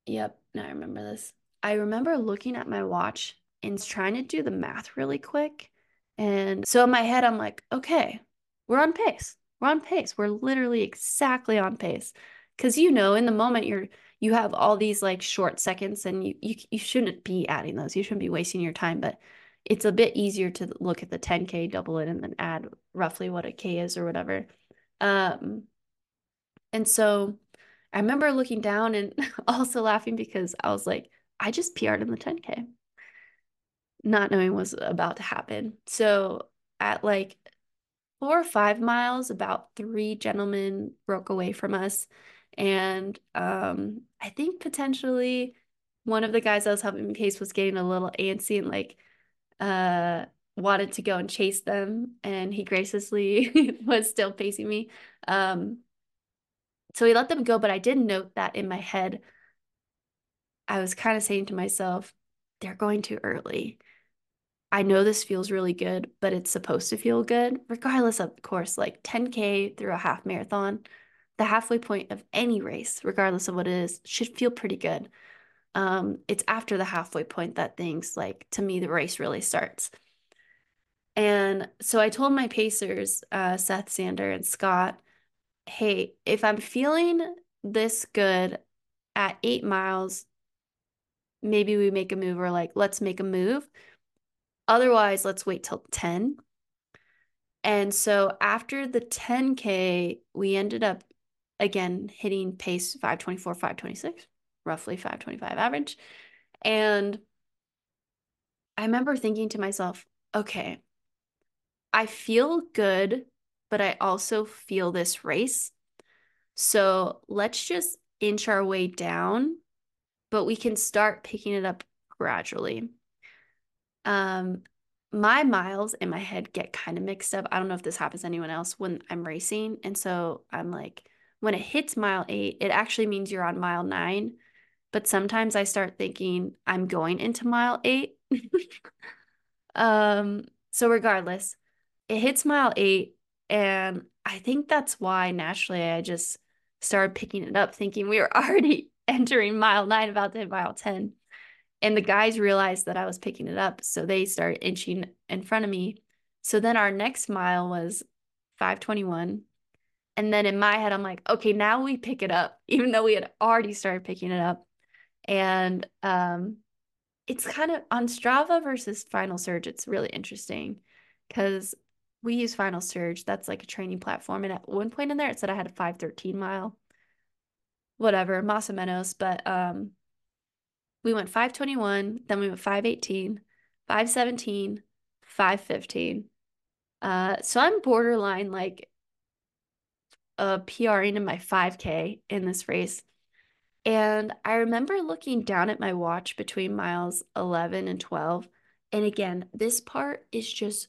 yep, 0.07 0.39
now 0.55 0.65
I 0.65 0.69
remember 0.69 1.03
this. 1.03 1.33
I 1.63 1.75
remember 1.75 2.17
looking 2.17 2.57
at 2.57 2.69
my 2.69 2.85
watch 2.85 3.37
and 3.63 3.83
trying 3.83 4.15
to 4.15 4.23
do 4.23 4.43
the 4.43 4.51
math 4.51 4.97
really 4.97 5.19
quick. 5.19 5.71
And 6.19 6.67
so 6.67 6.85
in 6.85 6.91
my 6.91 7.03
head, 7.03 7.25
I'm 7.25 7.39
like, 7.39 7.63
okay, 7.73 8.21
we're 8.69 8.81
on 8.81 8.93
pace. 8.93 9.37
We're 9.61 9.69
on 9.69 9.81
pace. 9.81 10.17
We're 10.17 10.29
literally 10.29 10.83
exactly 10.83 11.59
on 11.59 11.77
pace. 11.77 12.13
Cause 12.57 12.79
you 12.79 12.93
know, 12.93 13.15
in 13.15 13.27
the 13.27 13.33
moment 13.33 13.67
you're 13.67 13.89
you 14.21 14.33
have 14.33 14.55
all 14.55 14.77
these 14.77 15.03
like 15.03 15.21
short 15.23 15.59
seconds 15.61 16.07
and 16.07 16.27
you 16.27 16.35
you 16.41 16.55
you 16.71 16.79
shouldn't 16.79 17.25
be 17.25 17.49
adding 17.49 17.77
those. 17.77 17.97
You 17.97 18.03
shouldn't 18.03 18.21
be 18.21 18.29
wasting 18.29 18.61
your 18.61 18.73
time, 18.73 19.01
but 19.01 19.19
it's 19.65 19.85
a 19.85 19.93
bit 19.93 20.17
easier 20.17 20.51
to 20.51 20.71
look 20.81 21.03
at 21.03 21.11
the 21.11 21.19
10K, 21.19 21.71
double 21.71 21.99
it, 21.99 22.09
and 22.09 22.23
then 22.23 22.35
add 22.39 22.69
roughly 22.93 23.31
what 23.31 23.47
a 23.47 23.53
K 23.53 23.79
is 23.79 23.97
or 23.97 24.05
whatever. 24.05 24.47
Um, 25.01 25.65
and 26.73 26.87
so 26.89 27.39
I 27.93 28.01
remember 28.01 28.33
looking 28.33 28.61
down 28.61 28.95
and 28.95 29.15
also 29.49 29.83
laughing 29.83 30.17
because 30.17 30.55
I 30.63 30.71
was 30.73 30.87
like, 30.87 31.11
I 31.41 31.51
just 31.51 31.75
PR'd 31.77 32.03
in 32.03 32.11
the 32.11 32.17
10K, 32.17 32.67
not 34.05 34.31
knowing 34.31 34.53
what 34.53 34.61
was 34.61 34.75
about 34.79 35.17
to 35.19 35.23
happen. 35.23 35.75
So 35.87 36.49
at 36.81 37.05
like 37.05 37.37
four 38.21 38.41
or 38.41 38.45
five 38.45 38.81
miles, 38.81 39.31
about 39.31 39.75
three 39.77 40.15
gentlemen 40.17 40.93
broke 41.07 41.29
away 41.31 41.53
from 41.53 41.75
us 41.75 42.07
And 42.57 43.19
um, 43.35 44.03
I 44.21 44.31
think 44.31 44.61
potentially 44.61 45.57
one 46.05 46.25
of 46.25 46.33
the 46.33 46.41
guys 46.41 46.65
that 46.65 46.71
was 46.73 46.83
helping 46.83 47.07
me 47.09 47.15
pace 47.15 47.41
was 47.41 47.53
getting 47.53 47.77
a 47.79 47.89
little 47.89 48.11
antsy 48.19 48.59
and 48.59 48.69
like 48.69 48.97
uh 49.61 50.27
wanted 50.57 50.93
to 50.93 51.03
go 51.03 51.17
and 51.19 51.31
chase 51.31 51.63
them 51.63 52.17
and 52.25 52.55
he 52.55 52.65
graciously 52.65 53.79
was 53.87 54.11
still 54.11 54.33
facing 54.33 54.69
me. 54.69 54.91
Um 55.29 55.79
so 56.95 57.05
he 57.07 57.15
let 57.15 57.29
them 57.29 57.45
go, 57.45 57.59
but 57.59 57.71
I 57.71 57.79
did 57.79 57.99
note 57.99 58.35
that 58.37 58.57
in 58.57 58.69
my 58.69 58.77
head 58.79 59.21
I 60.69 60.81
was 60.81 60.95
kind 60.95 61.17
of 61.17 61.23
saying 61.23 61.47
to 61.47 61.55
myself, 61.55 62.15
they're 62.61 62.75
going 62.75 63.03
too 63.03 63.19
early. 63.23 63.79
I 64.75 64.83
know 64.83 65.05
this 65.05 65.23
feels 65.23 65.53
really 65.53 65.73
good, 65.73 66.11
but 66.21 66.33
it's 66.33 66.51
supposed 66.51 66.91
to 66.91 66.97
feel 66.97 67.23
good, 67.23 67.61
regardless 67.69 68.19
of 68.19 68.43
course, 68.43 68.77
like 68.77 69.05
10K 69.05 69.77
through 69.77 69.93
a 69.93 69.97
half 69.97 70.27
marathon. 70.27 70.81
The 71.39 71.45
halfway 71.45 71.79
point 71.79 72.11
of 72.11 72.25
any 72.33 72.61
race, 72.61 73.05
regardless 73.05 73.47
of 73.47 73.55
what 73.55 73.69
it 73.69 73.73
is, 73.73 74.01
should 74.05 74.37
feel 74.37 74.51
pretty 74.51 74.77
good. 74.77 75.11
Um, 75.77 76.19
it's 76.27 76.43
after 76.49 76.77
the 76.77 76.85
halfway 76.85 77.23
point 77.23 77.55
that 77.55 77.77
things 77.77 78.17
like 78.17 78.49
to 78.53 78.63
me 78.63 78.81
the 78.81 78.89
race 78.89 79.21
really 79.21 79.41
starts. 79.43 79.93
And 81.15 81.69
so 81.81 82.01
I 82.01 82.09
told 82.09 82.33
my 82.33 82.49
pacers, 82.49 83.23
uh, 83.31 83.57
Seth 83.59 83.91
Sander 83.91 84.33
and 84.33 84.45
Scott, 84.45 84.99
hey, 85.67 86.15
if 86.27 86.43
I'm 86.43 86.57
feeling 86.57 87.21
this 87.63 88.07
good 88.13 88.59
at 89.15 89.39
eight 89.45 89.63
miles, 89.63 90.27
maybe 91.43 91.77
we 91.77 91.93
make 91.93 92.11
a 92.11 92.17
move 92.17 92.41
or 92.41 92.51
like, 92.51 92.73
let's 92.75 93.01
make 93.01 93.21
a 93.21 93.25
move. 93.25 93.69
Otherwise, 94.67 95.25
let's 95.25 95.45
wait 95.45 95.63
till 95.63 95.85
10. 95.91 96.37
And 97.63 97.95
so 97.95 98.37
after 98.41 98.87
the 98.87 99.01
10K, 99.01 100.21
we 100.35 100.57
ended 100.57 100.85
up 100.85 101.03
again 101.59 102.11
hitting 102.13 102.57
pace 102.57 102.95
524, 102.95 103.55
526, 103.55 104.27
roughly 104.65 104.97
525 104.97 105.59
average. 105.59 105.97
And 106.63 107.19
I 108.77 108.83
remember 108.83 109.17
thinking 109.17 109.51
to 109.51 109.61
myself, 109.61 110.05
okay, 110.35 110.81
I 111.93 112.07
feel 112.07 112.61
good, 112.73 113.25
but 113.71 113.81
I 113.81 113.97
also 114.01 114.45
feel 114.45 114.93
this 114.93 115.25
race. 115.25 115.71
So 116.55 117.21
let's 117.29 117.65
just 117.65 117.99
inch 118.21 118.49
our 118.49 118.65
way 118.65 118.89
down, 118.89 119.57
but 120.31 120.45
we 120.45 120.57
can 120.57 120.77
start 120.77 121.25
picking 121.25 121.53
it 121.53 121.65
up 121.65 121.85
gradually. 122.19 122.91
Um, 124.05 124.63
my 125.13 125.45
miles 125.45 125.95
in 125.95 126.11
my 126.11 126.19
head 126.19 126.53
get 126.53 126.73
kind 126.73 126.99
of 126.99 127.05
mixed 127.05 127.35
up. 127.35 127.47
I 127.53 127.59
don't 127.59 127.69
know 127.69 127.75
if 127.75 127.83
this 127.83 127.97
happens 127.97 128.23
to 128.23 128.27
anyone 128.27 128.51
else 128.51 128.79
when 128.79 129.01
I'm 129.09 129.25
racing. 129.27 129.79
And 129.85 129.97
so 129.97 130.43
I'm 130.51 130.71
like, 130.71 131.05
when 131.41 131.55
it 131.55 131.61
hits 131.61 131.97
mile 131.97 132.25
eight, 132.29 132.57
it 132.61 132.71
actually 132.71 133.07
means 133.07 133.31
you're 133.31 133.45
on 133.45 133.61
mile 133.61 133.85
nine. 133.85 134.33
But 134.93 135.07
sometimes 135.07 135.57
I 135.57 135.65
start 135.65 135.99
thinking 135.99 136.55
I'm 136.67 136.87
going 136.87 137.21
into 137.21 137.47
mile 137.47 137.81
eight. 137.85 138.17
um, 139.75 140.45
so 140.71 140.89
regardless, 140.89 141.57
it 142.09 142.19
hits 142.19 142.45
mile 142.45 142.73
eight, 142.77 143.17
and 143.49 144.03
I 144.25 144.39
think 144.39 144.69
that's 144.69 145.01
why 145.01 145.31
naturally 145.31 145.83
I 145.83 146.01
just 146.01 146.39
started 146.81 147.15
picking 147.15 147.45
it 147.45 147.57
up, 147.57 147.75
thinking 147.75 148.09
we 148.09 148.19
were 148.19 148.37
already 148.37 148.91
entering 149.07 149.59
mile 149.59 149.87
nine, 149.87 150.11
about 150.11 150.33
to 150.33 150.39
hit 150.39 150.51
mile 150.51 150.75
10. 150.75 151.13
And 151.85 151.95
the 151.95 152.01
guys 152.01 152.39
realized 152.39 152.87
that 152.87 152.97
I 152.97 153.05
was 153.05 153.19
picking 153.19 153.47
it 153.47 153.59
up. 153.59 153.85
So 153.85 154.07
they 154.07 154.25
started 154.25 154.67
inching 154.67 155.05
in 155.29 155.43
front 155.43 155.67
of 155.67 155.71
me. 155.71 156.03
So 156.41 156.59
then 156.59 156.79
our 156.79 156.91
next 156.91 157.29
mile 157.29 157.69
was 157.69 158.03
521. 158.59 159.43
And 160.17 160.33
then 160.33 160.47
in 160.47 160.59
my 160.59 160.79
head, 160.79 160.95
I'm 160.95 161.03
like, 161.03 161.21
okay, 161.29 161.53
now 161.53 161.83
we 161.83 161.99
pick 161.99 162.23
it 162.23 162.31
up, 162.31 162.59
even 162.69 162.91
though 162.91 163.03
we 163.03 163.13
had 163.13 163.33
already 163.39 163.75
started 163.75 164.03
picking 164.03 164.31
it 164.31 164.41
up. 164.41 164.67
And 165.29 165.87
um, 166.03 166.57
it's 167.27 167.47
kind 167.47 167.71
of 167.71 167.83
on 167.91 168.07
Strava 168.07 168.65
versus 168.65 169.05
Final 169.05 169.37
Surge, 169.37 169.67
it's 169.67 169.87
really 169.87 170.09
interesting 170.09 170.77
because 171.29 171.75
we 172.23 172.37
use 172.37 172.55
Final 172.55 172.81
Surge. 172.81 173.27
That's 173.27 173.47
like 173.47 173.63
a 173.63 173.67
training 173.67 174.01
platform. 174.01 174.45
And 174.45 174.55
at 174.55 174.67
one 174.67 174.89
point 174.89 175.11
in 175.11 175.19
there, 175.19 175.29
it 175.29 175.39
said 175.39 175.51
I 175.51 175.55
had 175.55 175.67
a 175.67 175.75
513 175.75 176.39
mile, 176.39 176.79
whatever, 177.99 178.43
Más 178.43 178.71
o 178.71 178.73
menos. 178.73 179.15
But 179.19 179.47
um, 179.47 179.91
we 181.05 181.15
went 181.15 181.29
521, 181.29 182.21
then 182.27 182.41
we 182.41 182.49
went 182.49 182.59
518, 182.59 183.41
517, 183.87 184.83
515. 185.23 186.25
Uh, 187.03 187.37
so 187.43 187.61
I'm 187.61 187.83
borderline 187.83 188.51
like 188.51 188.89
a 190.39 190.59
PRing 190.61 191.17
in 191.17 191.25
my 191.25 191.37
5K 191.37 192.21
in 192.31 192.47
this 192.47 192.69
race. 192.69 193.03
And 193.85 194.33
I 194.45 194.55
remember 194.55 194.95
looking 195.03 195.43
down 195.43 195.69
at 195.69 195.79
my 195.79 195.93
watch 195.93 196.37
between 196.37 196.75
miles 196.75 197.23
11 197.37 197.87
and 197.87 198.01
12. 198.01 198.49
And 198.93 199.05
again, 199.05 199.45
this 199.53 199.83
part 199.83 200.27
is 200.33 200.51
just 200.51 200.89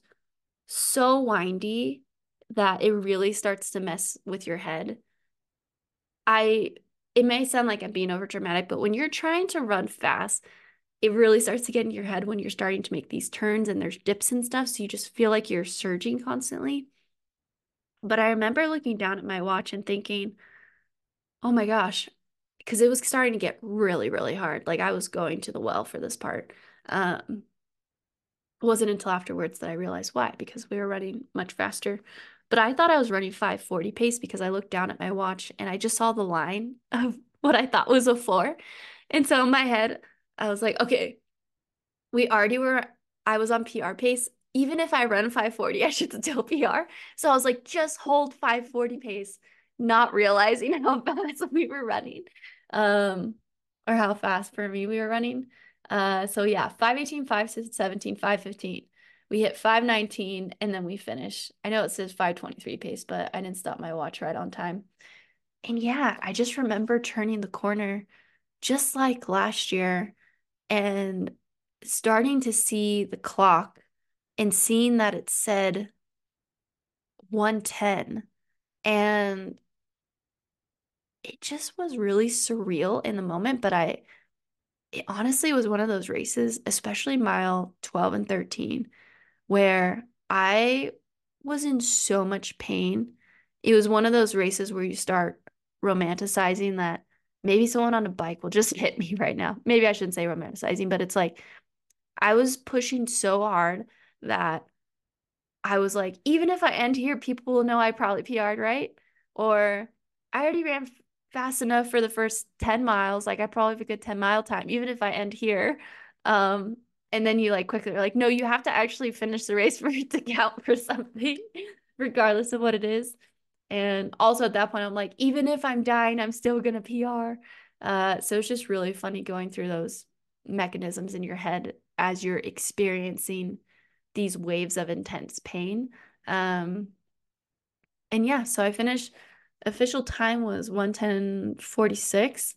so 0.68 1.20
windy 1.20 2.04
that 2.52 2.82
it 2.82 2.94
really 2.94 3.34
starts 3.34 3.72
to 3.72 3.82
mess 3.82 4.18
with 4.26 4.48
your 4.48 4.58
head. 4.58 4.98
I 6.26 6.72
it 7.16 7.26
may 7.26 7.46
sound 7.46 7.68
like 7.68 7.82
I'm 7.82 7.92
being 7.92 8.12
over 8.12 8.28
dramatic, 8.28 8.68
but 8.68 8.80
when 8.80 8.94
you're 8.94 9.10
trying 9.10 9.48
to 9.48 9.62
run 9.62 9.88
fast, 9.88 10.46
it 11.02 11.14
really 11.14 11.40
starts 11.40 11.66
to 11.66 11.72
get 11.72 11.86
in 11.86 11.92
your 11.92 12.04
head 12.04 12.26
when 12.26 12.40
you're 12.40 12.50
starting 12.50 12.84
to 12.84 12.94
make 12.94 13.10
these 13.10 13.30
turns 13.30 13.70
and 13.70 13.82
there's 13.82 13.98
dips 13.98 14.32
and 14.32 14.46
stuff. 14.46 14.68
So 14.68 14.84
you 14.84 14.90
just 14.90 15.14
feel 15.16 15.30
like 15.30 15.50
you're 15.50 15.66
surging 15.66 16.22
constantly. 16.22 16.88
But 18.04 18.20
I 18.20 18.30
remember 18.30 18.68
looking 18.68 18.98
down 18.98 19.18
at 19.18 19.24
my 19.24 19.42
watch 19.42 19.74
and 19.74 19.86
thinking, 19.86 20.34
oh 21.42 21.52
my 21.52 21.66
gosh, 21.66 22.10
because 22.60 22.82
it 22.82 22.90
was 22.90 23.00
starting 23.00 23.34
to 23.34 23.40
get 23.40 23.60
really, 23.62 24.10
really 24.10 24.36
hard. 24.36 24.68
Like 24.68 24.80
I 24.80 24.92
was 24.92 25.08
going 25.08 25.42
to 25.42 25.52
the 25.52 25.60
well 25.60 25.86
for 25.86 26.00
this 26.00 26.18
part. 26.18 26.52
Um, 26.90 27.44
it 28.62 28.66
wasn't 28.66 28.92
until 28.92 29.12
afterwards 29.12 29.60
that 29.60 29.70
I 29.70 29.74
realized 29.74 30.14
why, 30.14 30.34
because 30.38 30.70
we 30.70 30.78
were 30.78 30.88
running 30.88 31.26
much 31.34 31.54
faster. 31.54 32.02
But 32.50 32.60
I 32.60 32.74
thought 32.74 32.92
I 32.92 32.98
was 32.98 33.12
running 33.12 33.32
540 33.32 33.92
pace 33.92 34.20
because 34.20 34.42
I 34.42 34.50
looked 34.50 34.70
down 34.70 34.92
at 34.92 35.00
my 35.00 35.12
watch 35.12 35.52
and 35.58 35.70
I 35.70 35.78
just 35.78 35.98
saw 35.98 36.14
the 36.14 36.24
line 36.24 36.76
of 36.92 37.18
what 37.42 37.56
I 37.56 37.66
thought 37.66 37.90
was 37.90 38.08
a 38.08 38.16
four. 38.16 38.58
And 39.10 39.28
so 39.28 39.44
in 39.44 39.52
my 39.52 39.64
head, 39.64 40.00
I 40.38 40.50
was 40.50 40.62
like, 40.62 40.80
okay, 40.80 41.18
we 42.12 42.30
already 42.30 42.58
were, 42.58 42.84
I 43.26 43.38
was 43.38 43.52
on 43.52 43.66
PR 43.66 43.94
pace. 43.94 44.30
Even 44.54 44.80
if 44.80 44.94
I 44.94 45.06
run 45.06 45.30
540, 45.30 45.84
I 45.84 45.90
should 45.90 46.14
still 46.14 46.44
PR. 46.44 46.88
So 47.18 47.30
I 47.30 47.34
was 47.34 47.46
like, 47.46 47.66
just 47.66 47.98
hold 47.98 48.34
540 48.34 48.98
pace, 48.98 49.38
not 49.78 50.14
realizing 50.14 50.72
how 50.84 51.02
fast 51.02 51.44
we 51.52 51.68
were 51.68 51.86
running. 51.86 52.24
Um, 52.72 53.36
or 53.88 53.96
how 53.96 54.14
fast 54.14 54.56
for 54.56 54.68
me 54.68 54.88
we 54.88 55.00
were 55.00 55.08
running. 55.08 55.48
Uh, 55.90 56.28
so 56.28 56.44
yeah, 56.44 56.70
518, 56.70 57.26
517, 57.26 58.16
515. 58.16 58.86
We 59.30 59.42
hit 59.42 59.58
519 59.58 60.54
and 60.62 60.74
then 60.74 60.86
we 60.86 60.98
finish. 60.98 61.52
I 61.64 61.70
know 61.70 61.84
it 61.84 61.92
says 61.92 62.12
523 62.12 62.78
pace, 62.78 63.06
but 63.06 63.32
I 63.34 63.42
didn't 63.42 63.58
stop 63.58 63.80
my 63.80 63.94
watch 63.94 64.22
right 64.22 64.36
on 64.36 64.52
time. 64.52 64.84
And 65.64 65.80
yeah, 65.80 66.18
I 66.22 66.32
just 66.32 66.58
remember 66.58 67.00
turning 67.00 67.42
the 67.42 67.48
corner 67.48 68.06
just 68.62 68.96
like 68.96 69.28
last 69.28 69.72
year 69.72 70.14
and 70.70 71.32
starting 71.84 72.42
to 72.42 72.54
see 72.54 73.04
the 73.04 73.18
clock 73.18 73.80
and 74.38 74.54
seeing 74.54 74.98
that 74.98 75.16
it 75.16 75.30
said 75.30 75.90
110 77.30 78.24
and 78.84 79.60
it 81.24 81.42
just 81.42 81.78
was 81.78 81.98
really 81.98 82.28
surreal 82.28 83.04
in 83.06 83.16
the 83.16 83.22
moment 83.22 83.62
but 83.62 83.74
i 83.74 84.02
it 84.92 85.06
honestly 85.08 85.54
was 85.54 85.68
one 85.68 85.80
of 85.80 85.88
those 85.88 86.10
races 86.10 86.60
especially 86.66 87.18
mile 87.18 87.74
12 87.82 88.14
and 88.14 88.30
13 88.30 88.88
where 89.48 90.04
i 90.30 90.92
was 91.44 91.64
in 91.64 91.80
so 91.80 92.26
much 92.26 92.58
pain 92.58 93.14
it 93.64 93.74
was 93.74 93.88
one 93.88 94.06
of 94.06 94.14
those 94.14 94.36
races 94.36 94.72
where 94.72 94.84
you 94.84 94.96
start 94.96 95.42
romanticizing 95.84 96.78
that 96.78 97.04
maybe 97.44 97.68
someone 97.68 97.94
on 97.94 98.06
a 98.06 98.10
bike 98.10 98.42
will 98.44 98.50
just 98.50 98.76
hit 98.76 98.98
me 98.98 99.16
right 99.18 99.38
now 99.38 99.58
maybe 99.66 99.88
i 99.88 99.92
shouldn't 99.92 100.16
say 100.16 100.26
romanticizing 100.26 100.90
but 100.90 101.02
it's 101.02 101.16
like 101.16 101.40
I 102.18 102.34
was 102.34 102.58
pushing 102.58 103.08
so 103.08 103.42
hard 103.42 103.86
that 104.22 104.66
I 105.64 105.80
was 105.80 105.96
like, 105.96 106.16
even 106.26 106.50
if 106.50 106.64
I 106.64 106.72
end 106.72 106.96
here, 106.96 107.18
people 107.18 107.54
will 107.54 107.64
know 107.64 107.80
I 107.80 107.92
probably 107.92 108.24
PR'd, 108.24 108.60
right? 108.60 108.92
Or 109.34 109.90
I 110.32 110.44
already 110.44 110.64
ran 110.64 110.88
fast 111.34 111.62
enough 111.62 111.90
for 111.90 112.02
the 112.02 112.10
first 112.10 112.48
10 112.60 112.86
miles. 112.86 113.26
Like 113.28 113.40
I 113.40 113.48
probably 113.48 113.76
have 113.76 113.82
a 113.82 113.86
good 113.86 114.02
10 114.02 114.20
mile 114.20 114.44
time, 114.44 114.70
even 114.70 114.90
if 114.90 115.02
I 115.02 115.12
end 115.12 115.34
here. 115.34 115.80
Um, 116.24 116.78
and 117.16 117.26
then 117.26 117.40
you 117.40 117.52
like 117.52 117.68
quickly 117.70 117.94
are 117.94 118.00
like, 118.00 118.18
no, 118.18 118.28
you 118.28 118.44
have 118.46 118.64
to 118.64 118.70
actually 118.70 119.12
finish 119.12 119.46
the 119.46 119.56
race 119.56 119.78
for 119.80 119.88
it 119.88 120.10
to 120.12 120.20
count 120.20 120.66
for 120.66 120.76
something, 120.76 121.38
regardless 121.98 122.52
of 122.52 122.60
what 122.60 122.76
it 122.76 122.84
is. 122.84 123.16
And 123.70 124.14
also 124.20 124.44
at 124.44 124.54
that 124.54 124.72
point, 124.72 124.84
I'm 124.84 124.94
like, 124.94 125.14
even 125.18 125.48
if 125.48 125.64
I'm 125.64 125.82
dying, 125.82 126.20
I'm 126.20 126.34
still 126.34 126.60
gonna 126.60 126.82
PR. 126.82 127.40
Uh, 127.82 128.20
so 128.20 128.38
it's 128.38 128.50
just 128.50 128.68
really 128.68 128.92
funny 128.92 129.22
going 129.22 129.50
through 129.50 129.70
those 129.70 130.06
mechanisms 130.46 131.16
in 131.16 131.24
your 131.24 131.38
head 131.38 131.74
as 131.98 132.22
you're 132.22 132.38
experiencing 132.38 133.60
these 134.14 134.38
waves 134.38 134.76
of 134.76 134.90
intense 134.90 135.40
pain. 135.40 135.90
Um, 136.28 136.90
and 138.12 138.26
yeah, 138.26 138.44
so 138.44 138.62
I 138.62 138.74
finished 138.74 139.14
official 139.66 140.04
time 140.04 140.44
was 140.44 140.70
110.46. 140.70 142.56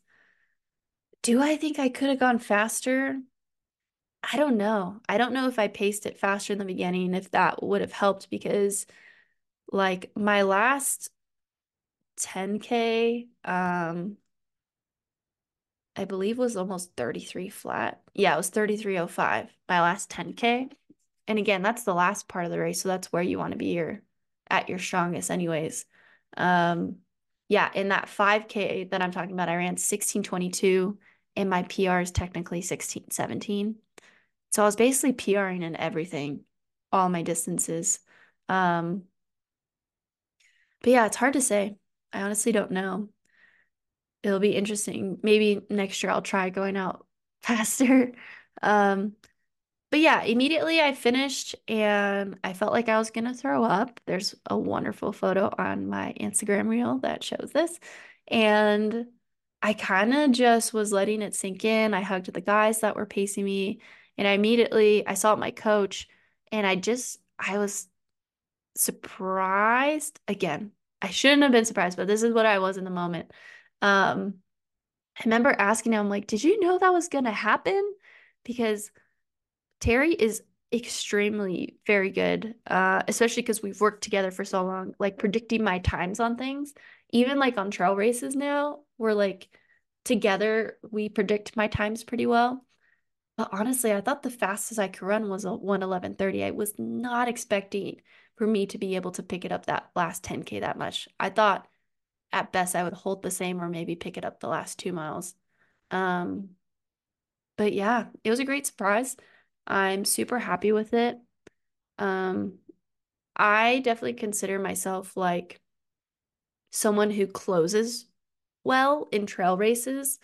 Do 1.22 1.40
I 1.40 1.56
think 1.56 1.78
I 1.78 1.88
could 1.88 2.08
have 2.08 2.18
gone 2.18 2.38
faster? 2.40 3.20
I 4.22 4.36
don't 4.36 4.56
know. 4.56 5.00
I 5.08 5.18
don't 5.18 5.32
know 5.32 5.48
if 5.48 5.58
I 5.58 5.68
paced 5.68 6.06
it 6.06 6.18
faster 6.18 6.52
in 6.52 6.58
the 6.58 6.64
beginning, 6.64 7.14
if 7.14 7.30
that 7.30 7.62
would 7.62 7.80
have 7.80 7.92
helped 7.92 8.30
because 8.30 8.86
like 9.72 10.10
my 10.16 10.42
last 10.42 11.10
10K, 12.18 13.28
um, 13.44 14.16
I 15.96 16.04
believe 16.04 16.38
was 16.38 16.56
almost 16.56 16.94
33 16.96 17.48
flat. 17.48 18.00
Yeah, 18.14 18.34
it 18.34 18.36
was 18.36 18.50
3305, 18.50 19.50
my 19.68 19.80
last 19.80 20.10
10K. 20.10 20.70
And 21.26 21.38
again, 21.38 21.62
that's 21.62 21.84
the 21.84 21.94
last 21.94 22.28
part 22.28 22.44
of 22.44 22.50
the 22.50 22.58
race. 22.58 22.80
So 22.82 22.88
that's 22.88 23.12
where 23.12 23.22
you 23.22 23.38
want 23.38 23.52
to 23.52 23.58
be 23.58 23.74
your 23.74 24.02
at 24.50 24.68
your 24.68 24.78
strongest 24.78 25.30
anyways. 25.30 25.84
Um, 26.36 26.96
yeah, 27.48 27.70
in 27.74 27.88
that 27.88 28.06
5K 28.08 28.90
that 28.90 29.02
I'm 29.02 29.10
talking 29.10 29.32
about, 29.32 29.48
I 29.48 29.56
ran 29.56 29.76
1622 29.76 30.98
and 31.36 31.50
my 31.50 31.62
PR 31.64 32.00
is 32.00 32.10
technically 32.10 32.58
1617. 32.58 33.76
So 34.50 34.62
I 34.62 34.66
was 34.66 34.76
basically 34.76 35.12
PRing 35.12 35.62
in 35.62 35.76
everything, 35.76 36.40
all 36.92 37.08
my 37.08 37.22
distances. 37.22 38.00
Um, 38.48 39.04
but 40.82 40.90
yeah, 40.90 41.06
it's 41.06 41.16
hard 41.16 41.34
to 41.34 41.40
say. 41.40 41.76
I 42.12 42.22
honestly 42.22 42.52
don't 42.52 42.70
know. 42.70 43.08
It'll 44.22 44.40
be 44.40 44.56
interesting. 44.56 45.18
Maybe 45.22 45.60
next 45.70 46.02
year 46.02 46.10
I'll 46.10 46.22
try 46.22 46.50
going 46.50 46.76
out 46.76 47.06
faster. 47.42 48.12
Um, 48.62 49.14
but 49.90 50.00
yeah, 50.00 50.22
immediately 50.22 50.80
I 50.80 50.92
finished 50.92 51.54
and 51.66 52.38
I 52.44 52.52
felt 52.52 52.72
like 52.72 52.88
I 52.88 52.98
was 52.98 53.10
gonna 53.10 53.34
throw 53.34 53.64
up. 53.64 54.00
There's 54.06 54.34
a 54.46 54.56
wonderful 54.58 55.12
photo 55.12 55.50
on 55.56 55.88
my 55.88 56.14
Instagram 56.20 56.68
reel 56.68 56.98
that 56.98 57.24
shows 57.24 57.52
this. 57.54 57.78
And 58.26 59.06
I 59.62 59.72
kind 59.72 60.14
of 60.14 60.30
just 60.32 60.72
was 60.74 60.92
letting 60.92 61.22
it 61.22 61.34
sink 61.34 61.64
in. 61.64 61.94
I 61.94 62.02
hugged 62.02 62.32
the 62.32 62.40
guys 62.40 62.80
that 62.80 62.96
were 62.96 63.06
pacing 63.06 63.44
me, 63.44 63.80
and 64.18 64.28
I 64.28 64.32
immediately 64.32 65.06
I 65.06 65.14
saw 65.14 65.36
my 65.36 65.50
coach, 65.52 66.08
and 66.52 66.66
I 66.66 66.76
just 66.76 67.20
I 67.38 67.58
was 67.58 67.88
surprised 68.76 70.20
again. 70.28 70.72
I 71.00 71.10
shouldn't 71.10 71.42
have 71.42 71.52
been 71.52 71.64
surprised, 71.64 71.96
but 71.96 72.06
this 72.08 72.22
is 72.22 72.34
what 72.34 72.46
I 72.46 72.58
was 72.58 72.76
in 72.76 72.84
the 72.84 72.90
moment. 72.90 73.30
Um, 73.82 74.34
I 75.18 75.24
remember 75.24 75.54
asking 75.56 75.92
him, 75.92 76.08
like, 76.08 76.26
did 76.26 76.42
you 76.44 76.60
know 76.60 76.78
that 76.78 76.92
was 76.92 77.08
gonna 77.08 77.32
happen? 77.32 77.94
Because 78.44 78.90
Terry 79.80 80.12
is 80.12 80.42
extremely 80.72 81.78
very 81.86 82.10
good, 82.10 82.54
uh, 82.66 83.02
especially 83.08 83.42
because 83.42 83.62
we've 83.62 83.80
worked 83.80 84.02
together 84.04 84.30
for 84.30 84.44
so 84.44 84.64
long, 84.64 84.94
like 84.98 85.18
predicting 85.18 85.64
my 85.64 85.78
times 85.78 86.20
on 86.20 86.36
things. 86.36 86.74
Even 87.10 87.38
like 87.38 87.56
on 87.58 87.70
trail 87.70 87.96
races 87.96 88.36
now, 88.36 88.80
we're 88.98 89.14
like 89.14 89.48
together, 90.04 90.78
we 90.90 91.08
predict 91.08 91.56
my 91.56 91.68
times 91.68 92.04
pretty 92.04 92.26
well. 92.26 92.64
But 93.38 93.50
honestly, 93.52 93.92
I 93.92 94.00
thought 94.00 94.24
the 94.24 94.30
fastest 94.30 94.80
I 94.80 94.88
could 94.88 95.06
run 95.06 95.28
was 95.28 95.44
a 95.44 95.52
111.30. 95.52 96.42
I 96.42 96.50
was 96.50 96.74
not 96.76 97.28
expecting 97.28 98.02
for 98.36 98.48
me 98.48 98.66
to 98.66 98.78
be 98.78 98.96
able 98.96 99.12
to 99.12 99.22
pick 99.22 99.44
it 99.44 99.52
up 99.52 99.66
that 99.66 99.90
last 99.94 100.24
10K 100.24 100.60
that 100.60 100.76
much. 100.76 101.08
I 101.20 101.30
thought 101.30 101.68
at 102.32 102.50
best 102.50 102.74
I 102.74 102.82
would 102.82 102.94
hold 102.94 103.22
the 103.22 103.30
same 103.30 103.62
or 103.62 103.68
maybe 103.68 103.94
pick 103.94 104.16
it 104.16 104.24
up 104.24 104.40
the 104.40 104.48
last 104.48 104.80
two 104.80 104.92
miles. 104.92 105.36
Um, 105.92 106.50
but 107.56 107.72
yeah, 107.72 108.06
it 108.24 108.30
was 108.30 108.40
a 108.40 108.44
great 108.44 108.66
surprise. 108.66 109.16
I'm 109.68 110.04
super 110.04 110.40
happy 110.40 110.72
with 110.72 110.92
it. 110.92 111.16
Um, 111.96 112.58
I 113.36 113.78
definitely 113.84 114.14
consider 114.14 114.58
myself 114.58 115.16
like 115.16 115.60
someone 116.70 117.10
who 117.12 117.28
closes 117.28 118.06
well 118.64 119.06
in 119.12 119.26
trail 119.26 119.56
races. 119.56 120.18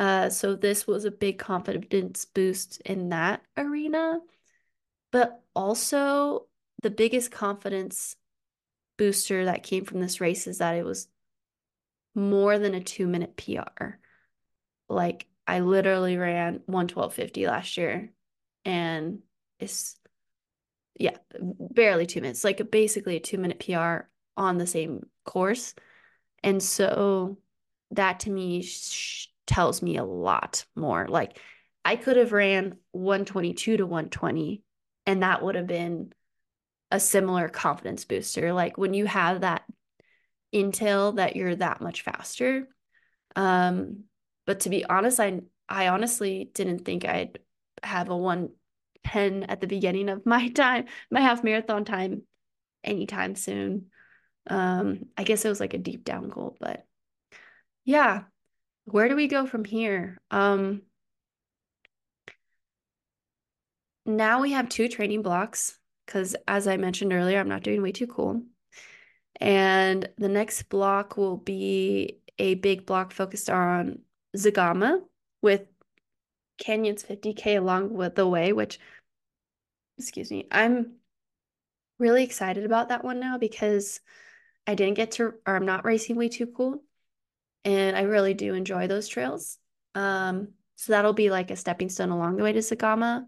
Uh, 0.00 0.30
so 0.30 0.56
this 0.56 0.86
was 0.86 1.04
a 1.04 1.10
big 1.10 1.38
confidence 1.38 2.24
boost 2.24 2.80
in 2.86 3.10
that 3.10 3.42
arena. 3.54 4.18
But 5.12 5.42
also, 5.54 6.46
the 6.80 6.88
biggest 6.88 7.30
confidence 7.30 8.16
booster 8.96 9.44
that 9.44 9.62
came 9.62 9.84
from 9.84 10.00
this 10.00 10.18
race 10.18 10.46
is 10.46 10.56
that 10.58 10.74
it 10.74 10.86
was 10.86 11.06
more 12.14 12.58
than 12.58 12.72
a 12.72 12.80
two 12.80 13.06
minute 13.06 13.36
PR. 13.36 13.98
Like, 14.88 15.26
I 15.46 15.60
literally 15.60 16.16
ran 16.16 16.60
112.50 16.60 17.46
last 17.46 17.76
year 17.76 18.10
and 18.64 19.18
it's 19.58 19.96
yeah, 20.98 21.18
barely 21.38 22.06
two 22.06 22.22
minutes, 22.22 22.42
like 22.42 22.70
basically 22.70 23.16
a 23.16 23.20
two 23.20 23.36
minute 23.36 23.58
PR 23.58 24.08
on 24.34 24.56
the 24.56 24.66
same 24.66 25.04
course. 25.26 25.74
And 26.42 26.62
so 26.62 27.36
that 27.90 28.20
to 28.20 28.30
me 28.30 28.62
tells 29.50 29.82
me 29.82 29.96
a 29.96 30.04
lot 30.04 30.64
more. 30.76 31.08
Like 31.08 31.36
I 31.84 31.96
could 31.96 32.16
have 32.16 32.30
ran 32.30 32.76
122 32.92 33.78
to 33.78 33.84
120, 33.84 34.62
and 35.06 35.24
that 35.24 35.42
would 35.42 35.56
have 35.56 35.66
been 35.66 36.12
a 36.92 37.00
similar 37.00 37.48
confidence 37.48 38.04
booster. 38.04 38.52
Like 38.52 38.78
when 38.78 38.94
you 38.94 39.06
have 39.06 39.40
that 39.40 39.64
intel 40.54 41.16
that 41.16 41.34
you're 41.34 41.56
that 41.56 41.80
much 41.80 42.02
faster. 42.02 42.68
Um, 43.34 44.04
but 44.46 44.60
to 44.60 44.70
be 44.70 44.84
honest, 44.84 45.18
I 45.18 45.40
I 45.68 45.88
honestly 45.88 46.48
didn't 46.54 46.84
think 46.84 47.04
I'd 47.04 47.40
have 47.82 48.08
a 48.08 48.16
110 48.16 49.44
at 49.44 49.60
the 49.60 49.66
beginning 49.66 50.08
of 50.08 50.26
my 50.26 50.48
time, 50.54 50.86
my 51.10 51.20
half 51.20 51.42
marathon 51.42 51.84
time 51.84 52.22
anytime 52.84 53.34
soon. 53.34 53.86
Um, 54.46 55.06
I 55.16 55.24
guess 55.24 55.44
it 55.44 55.48
was 55.48 55.60
like 55.60 55.74
a 55.74 55.78
deep 55.78 56.04
down 56.04 56.28
goal, 56.28 56.56
but 56.60 56.84
yeah. 57.84 58.24
Where 58.84 59.08
do 59.08 59.16
we 59.16 59.28
go 59.28 59.46
from 59.46 59.64
here? 59.64 60.20
Um, 60.30 60.82
now 64.06 64.40
we 64.40 64.52
have 64.52 64.68
two 64.68 64.88
training 64.88 65.22
blocks 65.22 65.78
because 66.06 66.34
as 66.48 66.66
I 66.66 66.76
mentioned 66.76 67.12
earlier, 67.12 67.38
I'm 67.38 67.48
not 67.48 67.62
doing 67.62 67.82
way 67.82 67.92
too 67.92 68.06
cool. 68.06 68.42
And 69.40 70.08
the 70.18 70.28
next 70.28 70.64
block 70.64 71.16
will 71.16 71.36
be 71.36 72.20
a 72.38 72.54
big 72.56 72.84
block 72.86 73.12
focused 73.12 73.48
on 73.48 74.00
Zegama 74.36 75.00
with 75.40 75.62
Canyons 76.58 77.02
50K 77.02 77.56
along 77.56 77.94
with 77.94 78.16
the 78.16 78.26
way, 78.26 78.52
which, 78.52 78.78
excuse 79.98 80.30
me, 80.30 80.46
I'm 80.50 80.94
really 81.98 82.24
excited 82.24 82.64
about 82.64 82.88
that 82.88 83.04
one 83.04 83.20
now 83.20 83.38
because 83.38 84.00
I 84.66 84.74
didn't 84.74 84.96
get 84.96 85.12
to, 85.12 85.34
or 85.46 85.56
I'm 85.56 85.66
not 85.66 85.84
racing 85.84 86.16
way 86.16 86.28
too 86.28 86.46
cool. 86.46 86.82
And 87.64 87.96
I 87.96 88.02
really 88.02 88.34
do 88.34 88.54
enjoy 88.54 88.86
those 88.86 89.08
trails. 89.08 89.58
Um, 89.94 90.48
so 90.76 90.92
that'll 90.92 91.12
be 91.12 91.30
like 91.30 91.50
a 91.50 91.56
stepping 91.56 91.88
stone 91.90 92.10
along 92.10 92.36
the 92.36 92.42
way 92.42 92.52
to 92.52 92.60
Zegama. 92.60 93.26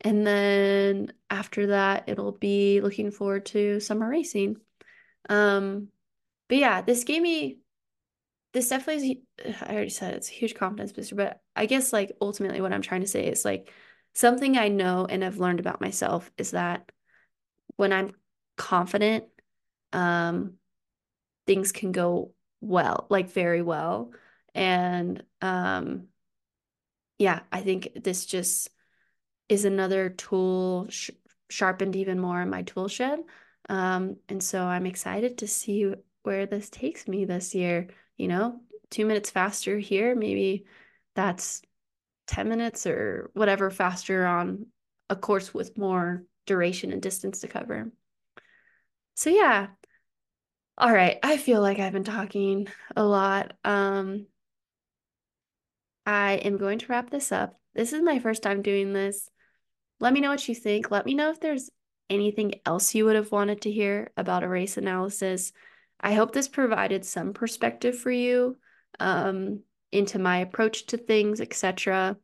And 0.00 0.26
then 0.26 1.12
after 1.30 1.68
that, 1.68 2.04
it'll 2.08 2.32
be 2.32 2.80
looking 2.80 3.10
forward 3.10 3.46
to 3.46 3.80
summer 3.80 4.08
racing. 4.08 4.56
Um, 5.28 5.88
but 6.48 6.58
yeah, 6.58 6.82
this 6.82 7.04
gave 7.04 7.22
me 7.22 7.58
this 8.52 8.70
definitely 8.70 9.22
is, 9.44 9.54
I 9.60 9.74
already 9.74 9.90
said 9.90 10.14
it's 10.14 10.30
a 10.30 10.32
huge 10.32 10.54
confidence 10.54 10.92
booster, 10.92 11.14
but 11.14 11.40
I 11.54 11.66
guess 11.66 11.92
like 11.92 12.16
ultimately 12.22 12.62
what 12.62 12.72
I'm 12.72 12.80
trying 12.80 13.02
to 13.02 13.06
say 13.06 13.26
is 13.26 13.44
like 13.44 13.70
something 14.14 14.56
I 14.56 14.68
know 14.68 15.06
and 15.06 15.22
have 15.22 15.36
learned 15.36 15.60
about 15.60 15.82
myself 15.82 16.30
is 16.38 16.52
that 16.52 16.90
when 17.76 17.92
I'm 17.92 18.12
confident, 18.56 19.24
um, 19.92 20.54
things 21.46 21.70
can 21.70 21.92
go 21.92 22.32
well, 22.60 23.06
like 23.10 23.30
very 23.30 23.62
well. 23.62 24.12
And 24.54 25.22
um, 25.42 26.08
yeah, 27.18 27.40
I 27.52 27.60
think 27.60 27.90
this 28.02 28.26
just 28.26 28.70
is 29.48 29.64
another 29.64 30.10
tool 30.10 30.86
sh- 30.90 31.10
sharpened 31.50 31.96
even 31.96 32.18
more 32.18 32.40
in 32.40 32.50
my 32.50 32.62
tool 32.62 32.88
shed. 32.88 33.20
Um, 33.68 34.16
and 34.28 34.42
so 34.42 34.62
I'm 34.62 34.86
excited 34.86 35.38
to 35.38 35.46
see 35.48 35.92
where 36.22 36.46
this 36.46 36.70
takes 36.70 37.06
me 37.06 37.24
this 37.24 37.54
year 37.54 37.88
you 38.16 38.28
know, 38.28 38.60
two 38.90 39.06
minutes 39.06 39.30
faster 39.30 39.78
here, 39.78 40.14
maybe 40.14 40.64
that's 41.14 41.62
10 42.26 42.48
minutes 42.48 42.86
or 42.86 43.30
whatever 43.34 43.70
faster 43.70 44.26
on 44.26 44.66
a 45.08 45.16
course 45.16 45.54
with 45.54 45.78
more 45.78 46.24
duration 46.46 46.92
and 46.92 47.02
distance 47.02 47.40
to 47.40 47.48
cover. 47.48 47.90
So 49.14 49.30
yeah. 49.30 49.68
All 50.78 50.92
right, 50.92 51.18
I 51.22 51.38
feel 51.38 51.62
like 51.62 51.78
I've 51.78 51.92
been 51.92 52.04
talking 52.04 52.68
a 52.94 53.04
lot. 53.04 53.54
Um 53.64 54.26
I 56.04 56.34
am 56.34 56.56
going 56.56 56.78
to 56.80 56.86
wrap 56.86 57.10
this 57.10 57.32
up. 57.32 57.58
This 57.74 57.92
is 57.92 58.02
my 58.02 58.18
first 58.18 58.42
time 58.42 58.62
doing 58.62 58.92
this. 58.92 59.28
Let 60.00 60.12
me 60.12 60.20
know 60.20 60.30
what 60.30 60.46
you 60.48 60.54
think. 60.54 60.90
Let 60.90 61.06
me 61.06 61.14
know 61.14 61.30
if 61.30 61.40
there's 61.40 61.70
anything 62.08 62.60
else 62.64 62.94
you 62.94 63.06
would 63.06 63.16
have 63.16 63.32
wanted 63.32 63.62
to 63.62 63.72
hear 63.72 64.12
about 64.16 64.44
a 64.44 64.48
race 64.48 64.76
analysis. 64.76 65.52
I 66.00 66.14
hope 66.14 66.32
this 66.32 66.48
provided 66.48 67.04
some 67.04 67.32
perspective 67.32 67.98
for 67.98 68.10
you 68.10 68.58
um, 69.00 69.62
into 69.90 70.18
my 70.18 70.38
approach 70.38 70.86
to 70.86 70.96
things, 70.96 71.40
etc. 71.40 72.16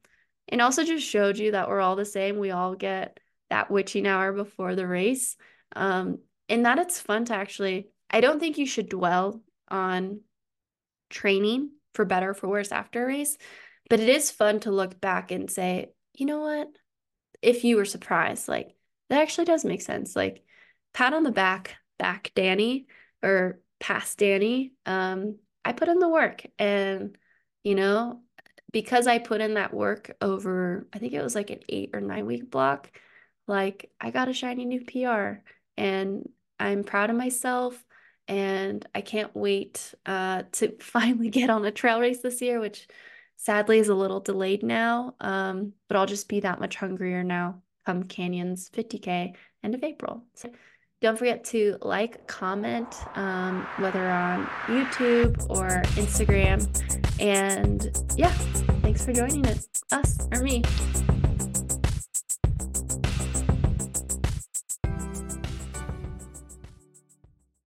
And 0.48 0.60
also 0.60 0.84
just 0.84 1.06
showed 1.06 1.38
you 1.38 1.52
that 1.52 1.68
we're 1.68 1.80
all 1.80 1.96
the 1.96 2.04
same. 2.04 2.38
We 2.38 2.50
all 2.50 2.74
get 2.74 3.18
that 3.50 3.70
witching 3.70 4.06
hour 4.06 4.32
before 4.32 4.76
the 4.76 4.86
race. 4.86 5.36
Um, 5.74 6.18
and 6.48 6.66
that 6.66 6.78
it's 6.78 7.00
fun 7.00 7.24
to 7.26 7.34
actually, 7.34 7.88
I 8.12 8.20
don't 8.20 8.40
think 8.40 8.58
you 8.58 8.66
should 8.66 8.88
dwell 8.88 9.40
on 9.68 10.20
training 11.10 11.70
for 11.94 12.04
better 12.04 12.34
for 12.34 12.48
worse 12.48 12.72
after 12.72 13.04
a 13.04 13.06
race. 13.06 13.36
But 13.88 14.00
it 14.00 14.08
is 14.08 14.30
fun 14.30 14.60
to 14.60 14.70
look 14.70 15.00
back 15.00 15.30
and 15.30 15.50
say, 15.50 15.92
you 16.14 16.26
know 16.26 16.40
what? 16.40 16.68
If 17.40 17.64
you 17.64 17.76
were 17.76 17.84
surprised, 17.84 18.48
like 18.48 18.74
that 19.10 19.20
actually 19.20 19.46
does 19.46 19.64
make 19.64 19.82
sense. 19.82 20.14
Like 20.14 20.44
pat 20.94 21.14
on 21.14 21.22
the 21.22 21.32
back, 21.32 21.76
back 21.98 22.32
Dani 22.34 22.86
or 23.22 23.60
past 23.80 24.18
Dani. 24.18 24.72
Um, 24.86 25.38
I 25.64 25.72
put 25.72 25.88
in 25.88 25.98
the 25.98 26.08
work 26.08 26.46
and 26.58 27.16
you 27.64 27.74
know, 27.74 28.20
because 28.72 29.06
I 29.06 29.18
put 29.18 29.40
in 29.40 29.54
that 29.54 29.74
work 29.74 30.16
over, 30.20 30.88
I 30.92 30.98
think 30.98 31.12
it 31.12 31.22
was 31.22 31.34
like 31.34 31.50
an 31.50 31.60
eight 31.68 31.90
or 31.92 32.00
nine 32.00 32.26
week 32.26 32.50
block, 32.50 32.90
like 33.46 33.90
I 34.00 34.10
got 34.10 34.28
a 34.28 34.32
shiny 34.32 34.64
new 34.64 34.84
PR 34.84 35.42
and 35.76 36.28
I'm 36.58 36.84
proud 36.84 37.10
of 37.10 37.16
myself 37.16 37.82
and 38.28 38.86
I 38.94 39.00
can't 39.00 39.34
wait 39.34 39.94
uh, 40.06 40.44
to 40.52 40.76
finally 40.80 41.30
get 41.30 41.50
on 41.50 41.64
a 41.64 41.70
trail 41.70 42.00
race 42.00 42.20
this 42.20 42.40
year, 42.40 42.60
which 42.60 42.88
sadly 43.36 43.78
is 43.78 43.88
a 43.88 43.94
little 43.94 44.20
delayed 44.20 44.62
now. 44.62 45.14
Um, 45.20 45.72
but 45.88 45.96
I'll 45.96 46.06
just 46.06 46.28
be 46.28 46.40
that 46.40 46.60
much 46.60 46.76
hungrier 46.76 47.24
now 47.24 47.62
come 47.84 48.04
Canyons 48.04 48.70
50K 48.70 49.34
end 49.64 49.74
of 49.74 49.82
April. 49.82 50.24
So 50.34 50.50
don't 51.00 51.18
forget 51.18 51.44
to 51.46 51.78
like, 51.82 52.26
comment, 52.28 52.94
um, 53.16 53.66
whether 53.78 54.08
on 54.08 54.46
YouTube 54.66 55.36
or 55.50 55.82
Instagram. 55.96 56.64
And 57.20 57.90
yeah, 58.16 58.30
thanks 58.82 59.04
for 59.04 59.12
joining 59.12 59.46
us, 59.46 59.68
us 59.90 60.28
or 60.32 60.42
me. 60.42 60.62